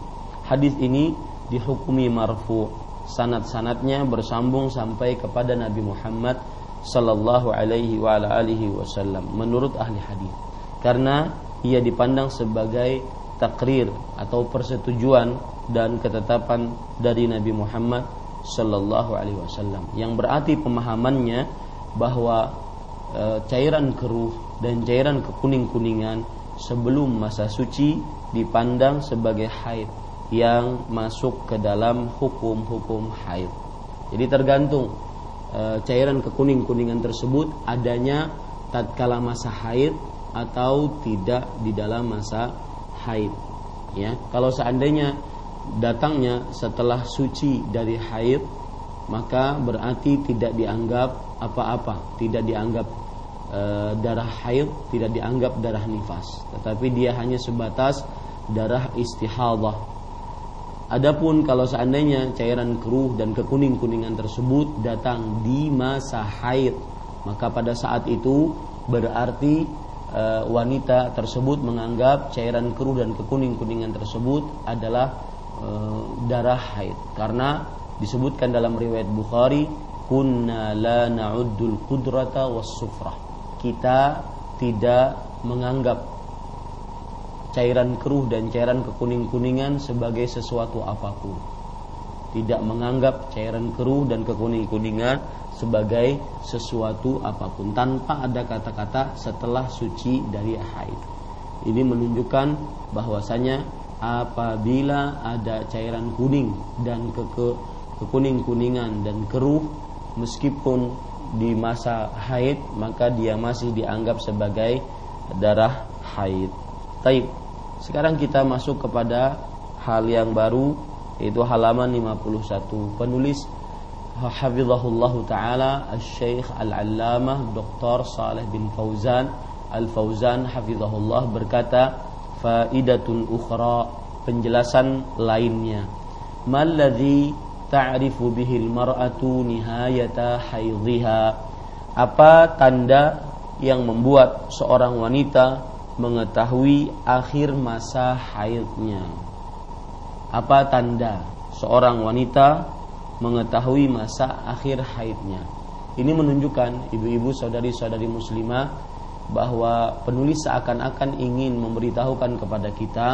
Hadis 0.48 0.78
ini 0.80 1.12
dihukumi 1.52 2.08
marfu. 2.08 2.72
Sanad-sanadnya 3.04 4.08
bersambung 4.08 4.72
sampai 4.72 5.20
kepada 5.20 5.60
Nabi 5.60 5.84
Muhammad 5.84 6.40
sallallahu 6.88 7.52
alaihi 7.52 8.00
wa 8.00 8.16
ala 8.16 8.40
alihi 8.40 8.72
wasallam 8.72 9.28
menurut 9.36 9.76
ahli 9.76 10.00
hadis. 10.00 10.32
Karena 10.80 11.32
ia 11.64 11.84
dipandang 11.84 12.32
sebagai 12.32 13.04
takrir 13.40 13.92
atau 14.16 14.48
persetujuan 14.48 15.36
dan 15.72 16.00
ketetapan 16.00 16.72
dari 17.00 17.28
Nabi 17.28 17.52
Muhammad 17.52 18.08
sallallahu 18.44 19.16
alaihi 19.16 19.40
wasallam 19.40 19.88
yang 19.96 20.20
berarti 20.20 20.60
pemahamannya 20.60 21.48
bahwa 21.96 22.63
cairan 23.46 23.94
keruh 23.94 24.34
dan 24.58 24.82
cairan 24.82 25.22
kekuning-kuningan 25.22 26.26
sebelum 26.58 27.18
masa 27.18 27.50
suci 27.50 27.98
dipandang 28.34 29.02
sebagai 29.02 29.50
haid 29.50 29.90
yang 30.34 30.90
masuk 30.90 31.46
ke 31.46 31.62
dalam 31.62 32.10
hukum-hukum 32.18 33.14
haid. 33.26 33.50
Jadi 34.10 34.26
tergantung 34.26 34.94
e, 35.54 35.82
cairan 35.86 36.22
kekuning-kuningan 36.26 37.02
tersebut 37.06 37.54
adanya 37.70 38.34
tatkala 38.74 39.22
masa 39.22 39.54
haid 39.54 39.94
atau 40.34 41.02
tidak 41.06 41.46
di 41.62 41.70
dalam 41.74 42.10
masa 42.10 42.50
haid. 43.06 43.30
Ya, 43.94 44.18
kalau 44.34 44.50
seandainya 44.50 45.14
datangnya 45.78 46.50
setelah 46.50 47.06
suci 47.06 47.62
dari 47.70 47.94
haid 48.02 48.42
maka 49.06 49.60
berarti 49.62 50.26
tidak 50.26 50.58
dianggap 50.58 51.38
apa-apa, 51.38 52.18
tidak 52.18 52.48
dianggap 52.48 52.88
e, 53.54 53.62
darah 54.02 54.30
haid, 54.42 54.70
tidak 54.90 55.14
dianggap 55.14 55.62
darah 55.62 55.86
nifas, 55.86 56.26
tetapi 56.58 56.90
dia 56.90 57.14
hanya 57.14 57.38
sebatas 57.38 58.02
darah 58.50 58.90
istihadah. 58.98 59.94
Adapun 60.92 61.46
kalau 61.48 61.66
seandainya 61.66 62.34
cairan 62.38 62.78
keruh 62.78 63.18
dan 63.18 63.34
kekuning-kuningan 63.34 64.14
tersebut 64.14 64.84
datang 64.84 65.42
di 65.42 65.70
masa 65.70 66.22
haid, 66.22 66.76
maka 67.24 67.50
pada 67.50 67.74
saat 67.74 68.06
itu 68.10 68.52
berarti 68.90 69.64
e, 70.12 70.24
wanita 70.50 71.16
tersebut 71.16 71.64
menganggap 71.64 72.36
cairan 72.36 72.76
keruh 72.76 73.00
dan 73.00 73.16
kekuning-kuningan 73.16 73.96
tersebut 73.96 74.68
adalah 74.68 75.24
e, 75.62 75.68
darah 76.28 76.60
haid 76.60 76.98
karena 77.16 77.64
disebutkan 77.98 78.52
dalam 78.52 78.76
riwayat 78.76 79.08
Bukhari 79.08 79.64
kunna 80.12 80.76
la 80.76 81.08
na'uddul 81.08 81.80
qudrata 81.88 82.52
was 82.52 82.68
sufrah 82.76 83.33
kita 83.64 84.20
tidak 84.60 85.40
menganggap 85.48 86.04
cairan 87.56 87.96
keruh 87.96 88.28
dan 88.28 88.52
cairan 88.52 88.84
kekuning-kuningan 88.84 89.80
sebagai 89.80 90.28
sesuatu 90.28 90.84
apa 90.84 91.10
pun 91.24 91.38
tidak 92.34 92.66
menganggap 92.66 93.30
cairan 93.30 93.70
keruh 93.78 94.10
dan 94.10 94.26
kekuning-kuningan 94.26 95.22
sebagai 95.54 96.18
sesuatu 96.42 97.22
apa 97.22 97.46
pun 97.54 97.72
tanpa 97.78 98.26
ada 98.26 98.42
kata-kata 98.42 99.14
setelah 99.14 99.70
suci 99.70 100.26
dari 100.34 100.58
haid. 100.58 101.00
Ini 101.70 101.82
menunjukkan 101.86 102.48
bahwasanya 102.90 103.62
apabila 104.02 105.22
ada 105.22 105.64
cairan 105.70 106.12
kuning 106.18 106.58
dan 106.82 107.14
ke, 107.14 107.24
ke 107.38 107.48
kekuning-kuningan 108.02 109.06
dan 109.06 109.30
keruh 109.30 109.64
meskipun 110.18 110.92
di 111.34 111.58
masa 111.58 112.14
haid 112.14 112.62
maka 112.78 113.10
dia 113.10 113.34
masih 113.34 113.74
dianggap 113.74 114.22
sebagai 114.22 114.82
darah 115.42 115.90
haid. 116.16 116.54
Taib. 117.02 117.26
Sekarang 117.82 118.16
kita 118.16 118.46
masuk 118.46 118.86
kepada 118.86 119.42
hal 119.84 120.08
yang 120.08 120.32
baru 120.32 120.78
yaitu 121.20 121.42
halaman 121.44 121.90
51. 121.92 122.98
Penulis 122.98 123.44
Hafizahullah 124.14 125.14
taala 125.26 125.72
Al-Syekh 125.90 126.46
Al-Allamah 126.54 127.50
Dr. 127.58 128.06
Saleh 128.06 128.46
bin 128.54 128.70
Fauzan 128.78 129.26
Al-Fauzan 129.74 130.46
hafizahullah 130.46 131.34
berkata 131.34 131.98
faidatun 132.46 133.26
ukhra 133.26 133.90
penjelasan 134.22 135.18
lainnya. 135.18 135.90
Malladzi 136.46 137.34
ta'rifu 137.74 138.30
bihil 138.30 138.70
mar'atu 138.70 139.42
nihayata 139.42 140.38
haidhiha. 140.54 141.34
Apa 141.98 142.54
tanda 142.62 143.34
yang 143.58 143.82
membuat 143.82 144.54
seorang 144.54 144.94
wanita 145.02 145.66
mengetahui 145.98 146.94
akhir 147.02 147.58
masa 147.58 148.14
haidnya? 148.14 149.02
Apa 150.30 150.70
tanda 150.70 151.26
seorang 151.58 152.06
wanita 152.06 152.70
mengetahui 153.18 153.90
masa 153.90 154.46
akhir 154.46 154.86
haidnya? 154.94 155.42
Ini 155.98 156.10
menunjukkan 156.14 156.94
ibu-ibu 156.94 157.34
saudari-saudari 157.34 158.10
muslimah 158.10 158.70
bahwa 159.30 160.02
penulis 160.06 160.42
seakan-akan 160.46 161.18
ingin 161.22 161.58
memberitahukan 161.62 162.42
kepada 162.42 162.70
kita 162.74 163.10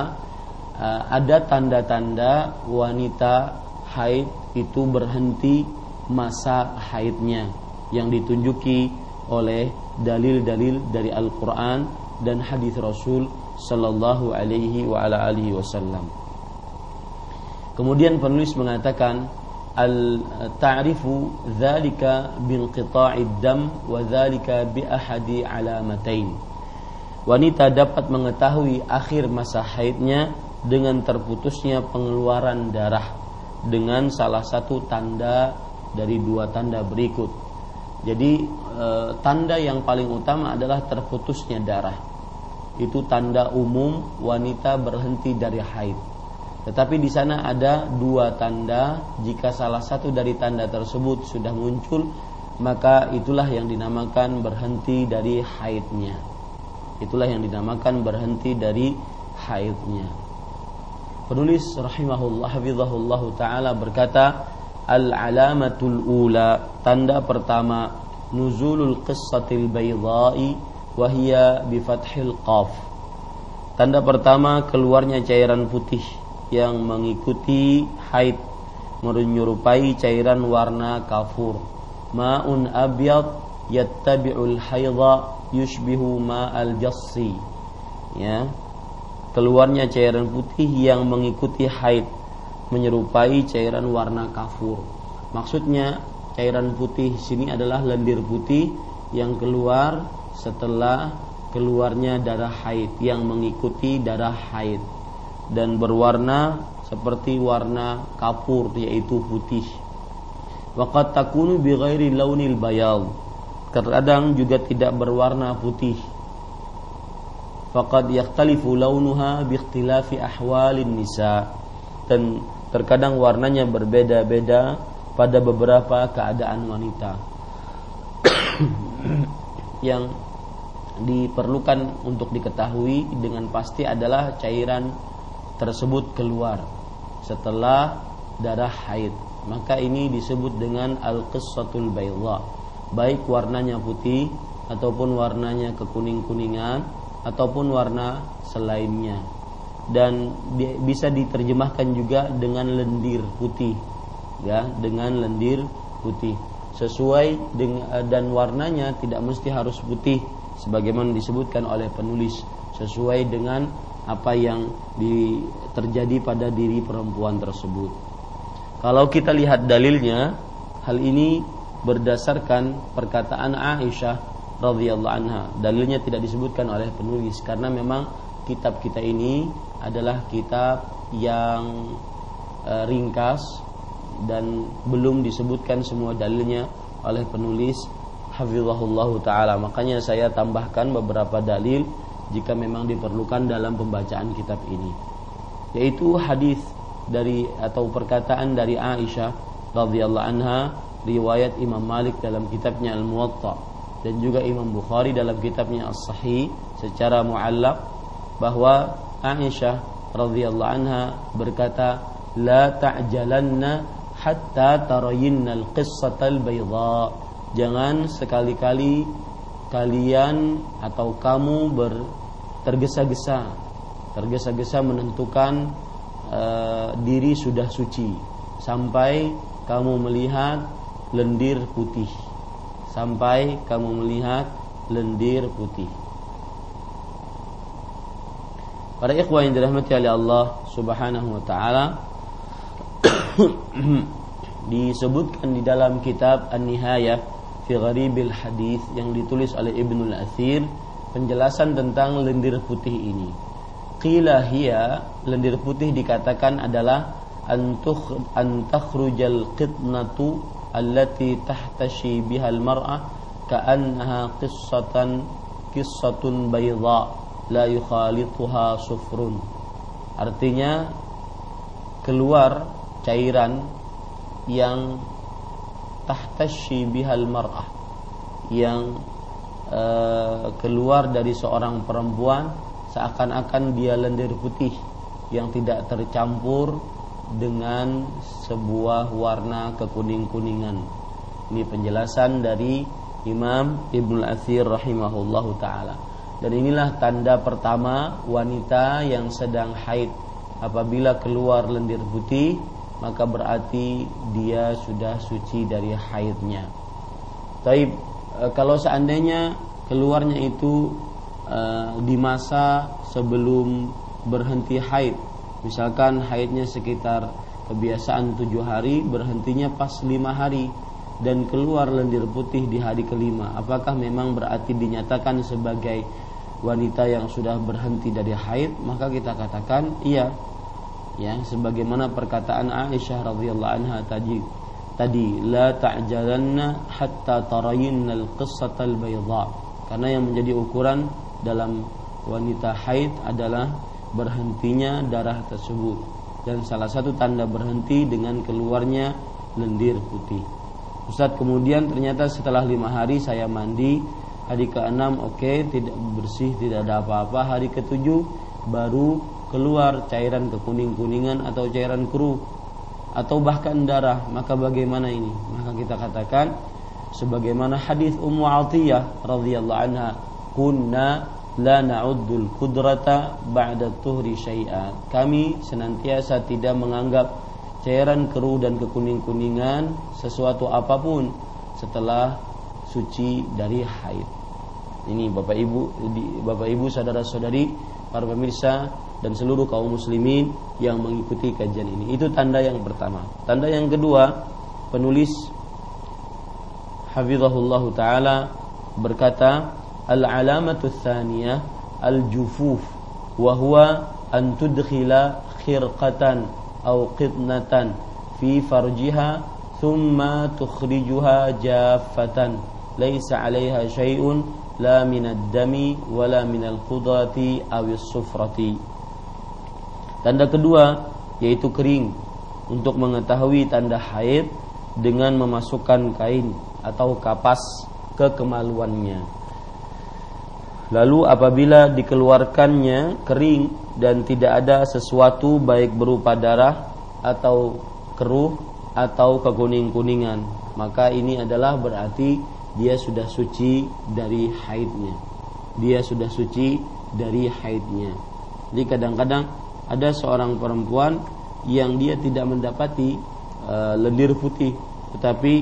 uh, 0.80 1.02
ada 1.12 1.44
tanda-tanda 1.44 2.56
wanita 2.66 3.60
haid 3.92 4.39
itu 4.58 4.82
berhenti 4.90 5.66
masa 6.10 6.74
haidnya 6.90 7.54
yang 7.94 8.10
ditunjuki 8.10 8.90
oleh 9.30 9.70
dalil-dalil 10.02 10.90
dari 10.90 11.14
Al-Qur'an 11.14 11.86
dan 12.26 12.42
hadis 12.42 12.74
Rasul 12.82 13.30
sallallahu 13.62 14.34
alaihi 14.34 14.88
wa 14.90 15.06
ala 15.06 15.30
alihi 15.30 15.54
wasallam. 15.54 16.10
Kemudian 17.78 18.18
penulis 18.20 18.58
mengatakan 18.58 19.30
al-ta'rifu 19.78 21.48
dzalika 21.56 22.36
binqita'id 22.44 23.40
dam 23.40 23.72
wa 23.88 24.04
dzalika 24.04 24.68
bi 24.68 24.84
ahadi 24.84 25.46
alamatain. 25.46 26.36
Wanita 27.24 27.70
dapat 27.70 28.10
mengetahui 28.10 28.84
akhir 28.90 29.30
masa 29.30 29.62
haidnya 29.62 30.34
dengan 30.66 31.00
terputusnya 31.06 31.86
pengeluaran 31.88 32.74
darah 32.74 33.19
dengan 33.66 34.08
salah 34.08 34.44
satu 34.46 34.88
tanda 34.88 35.56
dari 35.92 36.22
dua 36.22 36.48
tanda 36.52 36.86
berikut. 36.86 37.32
Jadi 38.00 38.32
e, 38.48 38.88
tanda 39.20 39.60
yang 39.60 39.84
paling 39.84 40.08
utama 40.08 40.56
adalah 40.56 40.80
terputusnya 40.88 41.60
darah. 41.60 41.98
Itu 42.80 43.04
tanda 43.04 43.52
umum 43.52 44.24
wanita 44.24 44.80
berhenti 44.80 45.36
dari 45.36 45.60
haid. 45.60 46.00
Tetapi 46.64 46.96
di 46.96 47.12
sana 47.12 47.44
ada 47.44 47.88
dua 47.88 48.40
tanda. 48.40 49.16
Jika 49.20 49.52
salah 49.52 49.84
satu 49.84 50.16
dari 50.16 50.40
tanda 50.40 50.72
tersebut 50.72 51.28
sudah 51.28 51.52
muncul, 51.52 52.08
maka 52.64 53.12
itulah 53.12 53.48
yang 53.52 53.68
dinamakan 53.68 54.40
berhenti 54.40 55.04
dari 55.04 55.44
haidnya. 55.44 56.16
Itulah 57.00 57.28
yang 57.28 57.44
dinamakan 57.44 58.04
berhenti 58.04 58.56
dari 58.56 58.96
haidnya. 59.48 60.29
Penulis 61.30 61.78
rahimahullah 61.78 62.50
hafizahullah 62.58 63.22
taala 63.38 63.78
berkata 63.78 64.50
al-alamatul 64.90 66.02
ula 66.02 66.82
tanda 66.82 67.22
pertama 67.22 68.02
nuzulul 68.34 69.06
qissatil 69.06 69.70
baydha'i 69.70 70.58
wa 70.98 71.06
hiya 71.06 71.70
bi 71.70 71.78
fathil 71.86 72.34
qaf. 72.42 72.74
Tanda 73.78 74.02
pertama 74.02 74.66
keluarnya 74.74 75.22
cairan 75.22 75.70
putih 75.70 76.02
yang 76.50 76.82
mengikuti 76.82 77.86
haid 78.10 78.42
menyerupai 79.06 80.02
cairan 80.02 80.42
warna 80.50 81.06
kafur. 81.06 81.62
Ma'un 82.10 82.74
abyad 82.74 83.38
yattabi'ul 83.70 84.58
haidha 84.58 85.46
yushbihu 85.54 86.18
ma'al 86.18 86.82
jassi. 86.82 87.38
Ya, 88.18 88.50
keluarnya 89.34 89.86
cairan 89.86 90.26
putih 90.26 90.66
yang 90.66 91.06
mengikuti 91.06 91.70
haid 91.70 92.06
menyerupai 92.74 93.46
cairan 93.46 93.86
warna 93.90 94.30
kafur. 94.34 94.82
Maksudnya 95.34 96.02
cairan 96.34 96.74
putih 96.74 97.18
sini 97.18 97.54
adalah 97.54 97.82
lendir 97.86 98.22
putih 98.22 98.74
yang 99.14 99.38
keluar 99.38 100.06
setelah 100.34 101.14
keluarnya 101.54 102.22
darah 102.22 102.54
haid 102.66 102.98
yang 103.02 103.26
mengikuti 103.26 103.98
darah 104.02 104.34
haid 104.54 104.82
dan 105.50 105.82
berwarna 105.82 106.62
seperti 106.90 107.38
warna 107.42 108.06
kafur 108.18 108.74
yaitu 108.78 109.22
putih. 109.22 109.66
Waqat 110.78 111.18
takunu 111.18 111.58
bi 111.58 111.74
ghairi 111.74 112.14
launil 112.14 112.58
bayal. 112.58 113.14
Terkadang 113.70 114.34
juga 114.34 114.58
tidak 114.58 114.98
berwarna 114.98 115.54
putih 115.58 115.98
faqad 117.74 118.10
yakhtalifu 118.10 118.74
launuha 118.74 119.46
bi 119.46 119.58
ikhtilafi 119.58 120.18
ahwalin 120.18 120.98
nisa. 120.98 121.54
Dan 122.10 122.42
terkadang 122.74 123.22
warnanya 123.22 123.70
berbeda-beda 123.70 124.78
pada 125.14 125.38
beberapa 125.38 126.10
keadaan 126.10 126.66
wanita. 126.66 127.12
Yang 129.88 130.10
diperlukan 131.00 132.04
untuk 132.04 132.36
diketahui 132.36 133.08
dengan 133.24 133.48
pasti 133.48 133.88
adalah 133.88 134.36
cairan 134.36 134.92
tersebut 135.56 136.16
keluar 136.16 136.60
setelah 137.24 138.04
darah 138.40 138.72
haid. 138.90 139.12
Maka 139.48 139.80
ini 139.80 140.12
disebut 140.12 140.60
dengan 140.60 141.00
al-qissatul 141.00 141.92
bayda. 141.92 142.44
Baik 142.92 143.24
warnanya 143.30 143.80
putih 143.80 144.28
ataupun 144.68 145.16
warnanya 145.16 145.74
kekuning-kuningan 145.78 146.99
ataupun 147.26 147.72
warna 147.72 148.24
selainnya. 148.48 149.20
Dan 149.90 150.38
bisa 150.86 151.10
diterjemahkan 151.10 151.88
juga 151.98 152.30
dengan 152.30 152.70
lendir 152.70 153.26
putih 153.42 153.74
ya 154.44 154.68
dengan 154.80 155.20
lendir 155.20 155.64
putih. 156.00 156.36
Sesuai 156.76 157.58
dengan 157.58 158.08
dan 158.08 158.32
warnanya 158.32 158.96
tidak 159.02 159.20
mesti 159.20 159.52
harus 159.52 159.82
putih 159.84 160.24
sebagaimana 160.64 161.12
disebutkan 161.12 161.68
oleh 161.68 161.92
penulis. 161.92 162.40
Sesuai 162.80 163.28
dengan 163.28 163.68
apa 164.08 164.32
yang 164.32 164.72
di, 164.96 165.44
terjadi 165.76 166.24
pada 166.24 166.48
diri 166.48 166.80
perempuan 166.80 167.38
tersebut. 167.38 167.92
Kalau 168.80 169.12
kita 169.12 169.36
lihat 169.36 169.68
dalilnya, 169.68 170.40
hal 170.88 170.98
ini 171.04 171.44
berdasarkan 171.84 172.96
perkataan 172.96 173.52
Aisyah 173.60 174.16
radhiyallahu 174.60 175.12
anha. 175.12 175.48
Dalilnya 175.60 176.04
tidak 176.04 176.24
disebutkan 176.24 176.68
oleh 176.68 176.92
penulis 176.92 177.40
karena 177.42 177.72
memang 177.72 178.06
kitab 178.44 178.84
kita 178.84 179.00
ini 179.00 179.48
adalah 179.80 180.28
kitab 180.28 181.08
yang 181.16 181.96
e, 182.68 182.74
ringkas 182.86 183.42
dan 184.28 184.68
belum 184.86 185.24
disebutkan 185.24 185.80
semua 185.82 186.12
dalilnya 186.12 186.68
oleh 187.08 187.24
penulis 187.32 187.80
hafizahullah 188.36 189.10
taala. 189.24 189.56
Makanya 189.56 190.04
saya 190.04 190.28
tambahkan 190.28 190.92
beberapa 190.92 191.40
dalil 191.40 191.88
jika 192.36 192.52
memang 192.54 192.86
diperlukan 192.92 193.48
dalam 193.48 193.80
pembacaan 193.80 194.36
kitab 194.36 194.60
ini. 194.68 194.92
Yaitu 195.72 196.20
hadis 196.20 196.60
dari 197.08 197.48
atau 197.58 197.88
perkataan 197.90 198.54
dari 198.54 198.76
Aisyah 198.76 199.32
radhiyallahu 199.72 200.28
anha 200.28 200.76
riwayat 201.08 201.58
Imam 201.64 201.82
Malik 201.82 202.20
dalam 202.20 202.46
kitabnya 202.52 202.94
Al-Muwatta 202.94 203.69
dan 204.00 204.14
juga 204.24 204.40
Imam 204.40 204.72
Bukhari 204.72 205.12
dalam 205.12 205.36
kitabnya 205.44 205.92
As-Sahih 205.92 206.48
secara 206.80 207.20
muallaq 207.24 207.78
bahwa 208.40 208.96
Aisyah 209.20 209.76
radhiyallahu 210.16 210.72
anha 210.72 211.04
berkata 211.36 212.00
la 212.40 212.72
ta'jalanna 212.80 213.84
hatta 214.16 214.88
tarayinnal 214.88 215.76
qissatal 215.76 216.40
bayda. 216.40 217.12
Jangan 217.58 218.08
sekali-kali 218.08 219.04
kalian 219.74 220.62
atau 220.80 221.18
kamu 221.18 221.58
ber 221.74 221.94
tergesa-gesa 222.66 223.50
tergesa-gesa 224.18 224.82
menentukan 224.82 225.70
uh, 226.30 226.90
diri 227.02 227.38
sudah 227.38 227.70
suci 227.70 228.10
sampai 228.62 229.30
kamu 229.70 230.10
melihat 230.10 230.66
lendir 231.14 231.62
putih 231.74 232.29
sampai 233.00 233.64
kamu 233.64 234.04
melihat 234.04 234.52
lendir 234.92 235.48
putih 235.56 235.88
Para 239.00 239.16
ikhwah 239.16 239.48
yang 239.48 239.56
dirahmati 239.56 239.96
oleh 239.96 240.12
Allah 240.12 240.60
Subhanahu 240.76 241.40
wa 241.40 241.44
taala 241.48 242.04
disebutkan 244.76 245.56
di 245.56 245.64
dalam 245.64 246.04
kitab 246.04 246.52
An-Nihayah 246.52 247.24
fi 247.64 247.80
Gharibil 247.80 248.28
Hadis 248.28 248.84
yang 249.00 249.16
ditulis 249.16 249.56
oleh 249.56 249.72
Ibnu 249.72 250.04
Al-Athir 250.12 250.68
penjelasan 251.16 251.80
tentang 251.80 252.20
lendir 252.28 252.60
putih 252.60 252.92
ini. 252.92 253.32
Qila 254.04 254.44
hiya 254.52 255.00
lendir 255.24 255.56
putih 255.56 255.96
dikatakan 255.96 256.60
adalah 256.60 257.24
antukh 257.48 258.20
antakhrujal 258.36 259.56
qitnatu 259.56 260.59
allati 260.74 261.40
tahtashi 261.42 262.22
bihal 262.22 262.62
mar'ah 262.62 263.10
ka'annaha 263.50 264.38
qissatan 264.38 265.26
qissatun 265.74 266.54
bayda 266.54 267.00
la 267.50 267.66
yukhalituha 267.66 268.78
sufrun. 268.86 269.42
Artinya 270.20 270.92
keluar 272.06 272.70
cairan 273.02 273.66
yang 274.46 275.02
tahtashi 276.06 276.86
bihal 276.90 277.26
mar'ah 277.26 277.66
yang 278.50 278.98
uh, 279.70 280.54
keluar 280.58 281.10
dari 281.14 281.34
seorang 281.38 281.86
perempuan 281.86 282.50
seakan-akan 282.90 283.78
dia 283.78 283.94
lendir 283.94 284.34
putih 284.34 284.74
yang 285.30 285.54
tidak 285.54 285.86
tercampur 285.86 286.82
dengan 287.38 288.10
sebuah 288.50 289.14
warna 289.14 289.78
kekuning-kuningan. 289.78 290.78
Ini 291.54 291.62
penjelasan 291.66 292.42
dari 292.42 292.82
Imam 293.28 293.92
Ibnu 293.94 294.26
Athir 294.26 294.66
rahimahullahu 294.66 295.60
taala. 295.62 295.96
Dan 296.40 296.56
inilah 296.56 296.96
tanda 296.98 297.36
pertama 297.44 298.24
wanita 298.24 299.04
yang 299.04 299.28
sedang 299.28 299.76
haid 299.76 300.08
apabila 300.64 301.20
keluar 301.20 301.68
lendir 301.68 302.00
putih 302.00 302.56
maka 303.00 303.24
berarti 303.24 304.04
dia 304.36 304.76
sudah 304.76 305.20
suci 305.24 305.64
dari 305.68 305.96
haidnya. 305.96 306.68
Tapi 307.64 307.82
e, 307.88 308.44
kalau 308.56 308.76
seandainya 308.76 309.56
keluarnya 309.88 310.36
itu 310.40 310.96
e, 311.48 311.60
di 312.04 312.16
masa 312.20 312.92
sebelum 313.08 313.92
berhenti 314.28 314.80
haid, 314.80 315.16
misalkan 315.66 316.24
haidnya 316.24 316.64
sekitar 316.66 317.30
kebiasaan 317.70 318.36
tujuh 318.40 318.66
hari, 318.66 319.06
berhentinya 319.06 319.70
pas 319.70 319.94
lima 320.02 320.34
hari. 320.34 320.68
Dan 321.20 321.52
keluar 321.52 321.92
lendir 321.92 322.24
putih 322.32 322.64
di 322.64 322.80
hari 322.80 323.04
kelima, 323.04 323.52
apakah 323.60 323.92
memang 323.92 324.40
berarti 324.40 324.72
dinyatakan 324.72 325.44
sebagai 325.44 326.08
wanita 326.64 327.12
yang 327.12 327.28
sudah 327.28 327.60
berhenti 327.60 328.08
dari 328.08 328.32
haid? 328.32 328.80
Maka 328.80 329.12
kita 329.12 329.36
katakan 329.36 330.00
iya. 330.08 330.32
Ya 331.20 331.36
sebagaimana 331.44 332.08
perkataan 332.16 332.72
Aisyah 332.72 333.36
radhiyallahu 333.36 333.74
anha 333.84 334.00
tadi. 334.08 334.40
Tadi 334.96 335.44
la 335.44 335.76
ta'jalanna 335.76 336.88
hatta 336.88 337.44
tarayinna 337.52 338.16
al-qissata 338.16 338.88
al-bayda. 338.88 339.44
Karena 339.92 340.08
yang 340.16 340.32
menjadi 340.32 340.56
ukuran 340.56 341.12
dalam 341.44 341.84
wanita 342.24 342.72
haid 342.72 343.12
adalah 343.28 343.68
berhentinya 344.14 345.06
darah 345.06 345.46
tersebut. 345.48 345.98
Dan 346.48 346.64
salah 346.64 346.88
satu 346.88 347.14
tanda 347.14 347.44
berhenti 347.46 348.08
dengan 348.08 348.42
keluarnya 348.42 349.14
lendir 349.60 350.00
putih. 350.00 350.42
Ustadz 351.10 351.42
kemudian 351.42 351.90
ternyata 351.90 352.30
setelah 352.30 352.62
lima 352.62 352.94
hari 352.94 353.18
saya 353.18 353.50
mandi 353.50 353.98
hari 354.46 354.70
ke-6 354.70 355.02
oke 355.18 355.38
okay, 355.38 355.66
tidak 355.68 355.94
bersih 356.18 356.54
tidak 356.58 356.86
ada 356.86 357.02
apa-apa. 357.02 357.58
Hari 357.58 357.74
ke-7 357.74 358.08
baru 358.70 359.22
keluar 359.50 360.06
cairan 360.06 360.54
kekuning-kuningan 360.54 361.42
atau 361.50 361.66
cairan 361.70 362.06
keruh 362.08 362.38
atau 363.14 363.42
bahkan 363.42 363.90
darah. 363.90 364.30
Maka 364.30 364.54
bagaimana 364.54 365.10
ini? 365.10 365.34
Maka 365.58 365.74
kita 365.74 365.96
katakan 365.98 366.54
sebagaimana 367.18 367.78
hadis 367.78 368.14
Ummu 368.14 368.46
Atiyah 368.46 369.26
radhiyallahu 369.26 369.82
anha 369.82 370.10
kunna 370.54 371.39
la 371.60 371.84
na'uddul 371.84 372.56
kudrata 372.56 373.40
ba'da 373.44 373.92
tuhri 374.00 374.36
syai'a 374.40 375.12
kami 375.12 375.60
senantiasa 375.62 376.48
tidak 376.48 376.74
menganggap 376.80 377.28
cairan 377.84 378.32
keruh 378.32 378.60
dan 378.60 378.76
kekuning-kuningan 378.80 379.96
sesuatu 380.20 380.72
apa 380.72 380.96
pun 381.00 381.32
setelah 381.80 382.40
suci 382.88 383.44
dari 383.56 383.84
haid 383.84 384.28
ini 385.10 385.32
Bapak 385.32 385.56
Ibu 385.56 385.82
Bapak 386.44 386.68
Ibu 386.68 386.86
saudara-saudari 386.92 387.72
para 388.12 388.26
pemirsa 388.26 388.90
dan 389.20 389.36
seluruh 389.36 389.68
kaum 389.68 389.96
muslimin 389.96 390.52
yang 390.80 391.00
mengikuti 391.00 391.52
kajian 391.52 391.88
ini. 391.88 392.16
Itu 392.16 392.32
tanda 392.32 392.64
yang 392.64 392.80
pertama. 392.80 393.24
Tanda 393.44 393.68
yang 393.68 393.92
kedua, 393.92 394.48
penulis 394.92 395.30
hafizahullah 397.12 397.84
taala 397.96 398.38
berkata, 398.96 399.79
"Al-alamatu 400.10 400.90
tsaniyah 400.90 401.62
al-jufuf 402.02 402.82
wa 403.38 403.54
huwa 403.54 403.86
an 404.34 404.58
tudkhila 404.58 405.46
khirqatan 405.62 406.50
aw 406.82 407.14
qitnatan 407.14 407.94
fi 408.42 408.58
farjiha 408.58 409.46
thumma 409.78 410.50
tukhrijuha 410.58 411.62
jaffatan 411.62 412.58
laysa 412.98 413.46
'alayha 413.46 413.86
syai'un 413.86 414.42
la 414.82 415.06
min 415.06 415.30
ad-dami 415.30 416.02
wala 416.10 416.42
min 416.42 416.66
al-qudrati 416.66 417.62
aw 417.70 417.86
as-sufrati." 417.86 418.74
Tanda 420.26 420.50
kedua 420.50 421.06
yaitu 421.38 421.70
kering 421.70 422.12
untuk 422.68 422.98
mengetahui 422.98 423.70
tanda 423.72 423.96
haid 423.96 424.50
dengan 425.00 425.38
memasukkan 425.40 426.18
kain 426.18 426.52
atau 426.84 427.16
kapas 427.22 427.60
ke 428.20 428.28
kemaluannya. 428.36 429.39
Lalu 430.90 431.22
apabila 431.30 431.86
dikeluarkannya 431.94 433.22
kering 433.22 433.94
dan 434.02 434.26
tidak 434.26 434.66
ada 434.66 434.82
sesuatu 434.90 435.62
baik 435.62 435.94
berupa 435.94 436.34
darah 436.34 436.90
atau 437.22 437.78
keruh 438.18 438.58
atau 438.98 439.38
kekuning-kuningan, 439.46 440.42
maka 440.74 441.14
ini 441.14 441.38
adalah 441.38 441.78
berarti 441.78 442.42
dia 442.74 442.98
sudah 442.98 443.30
suci 443.30 443.86
dari 444.10 444.50
haidnya. 444.50 445.14
Dia 445.78 446.02
sudah 446.02 446.26
suci 446.26 446.82
dari 447.14 447.46
haidnya. 447.46 448.10
Jadi 448.74 448.84
kadang-kadang 448.90 449.46
ada 449.86 450.10
seorang 450.10 450.58
perempuan 450.58 451.22
yang 451.70 452.02
dia 452.02 452.18
tidak 452.18 452.50
mendapati 452.50 453.14
uh, 453.70 453.94
lendir 453.94 454.34
putih, 454.34 454.74
tetapi 455.18 455.54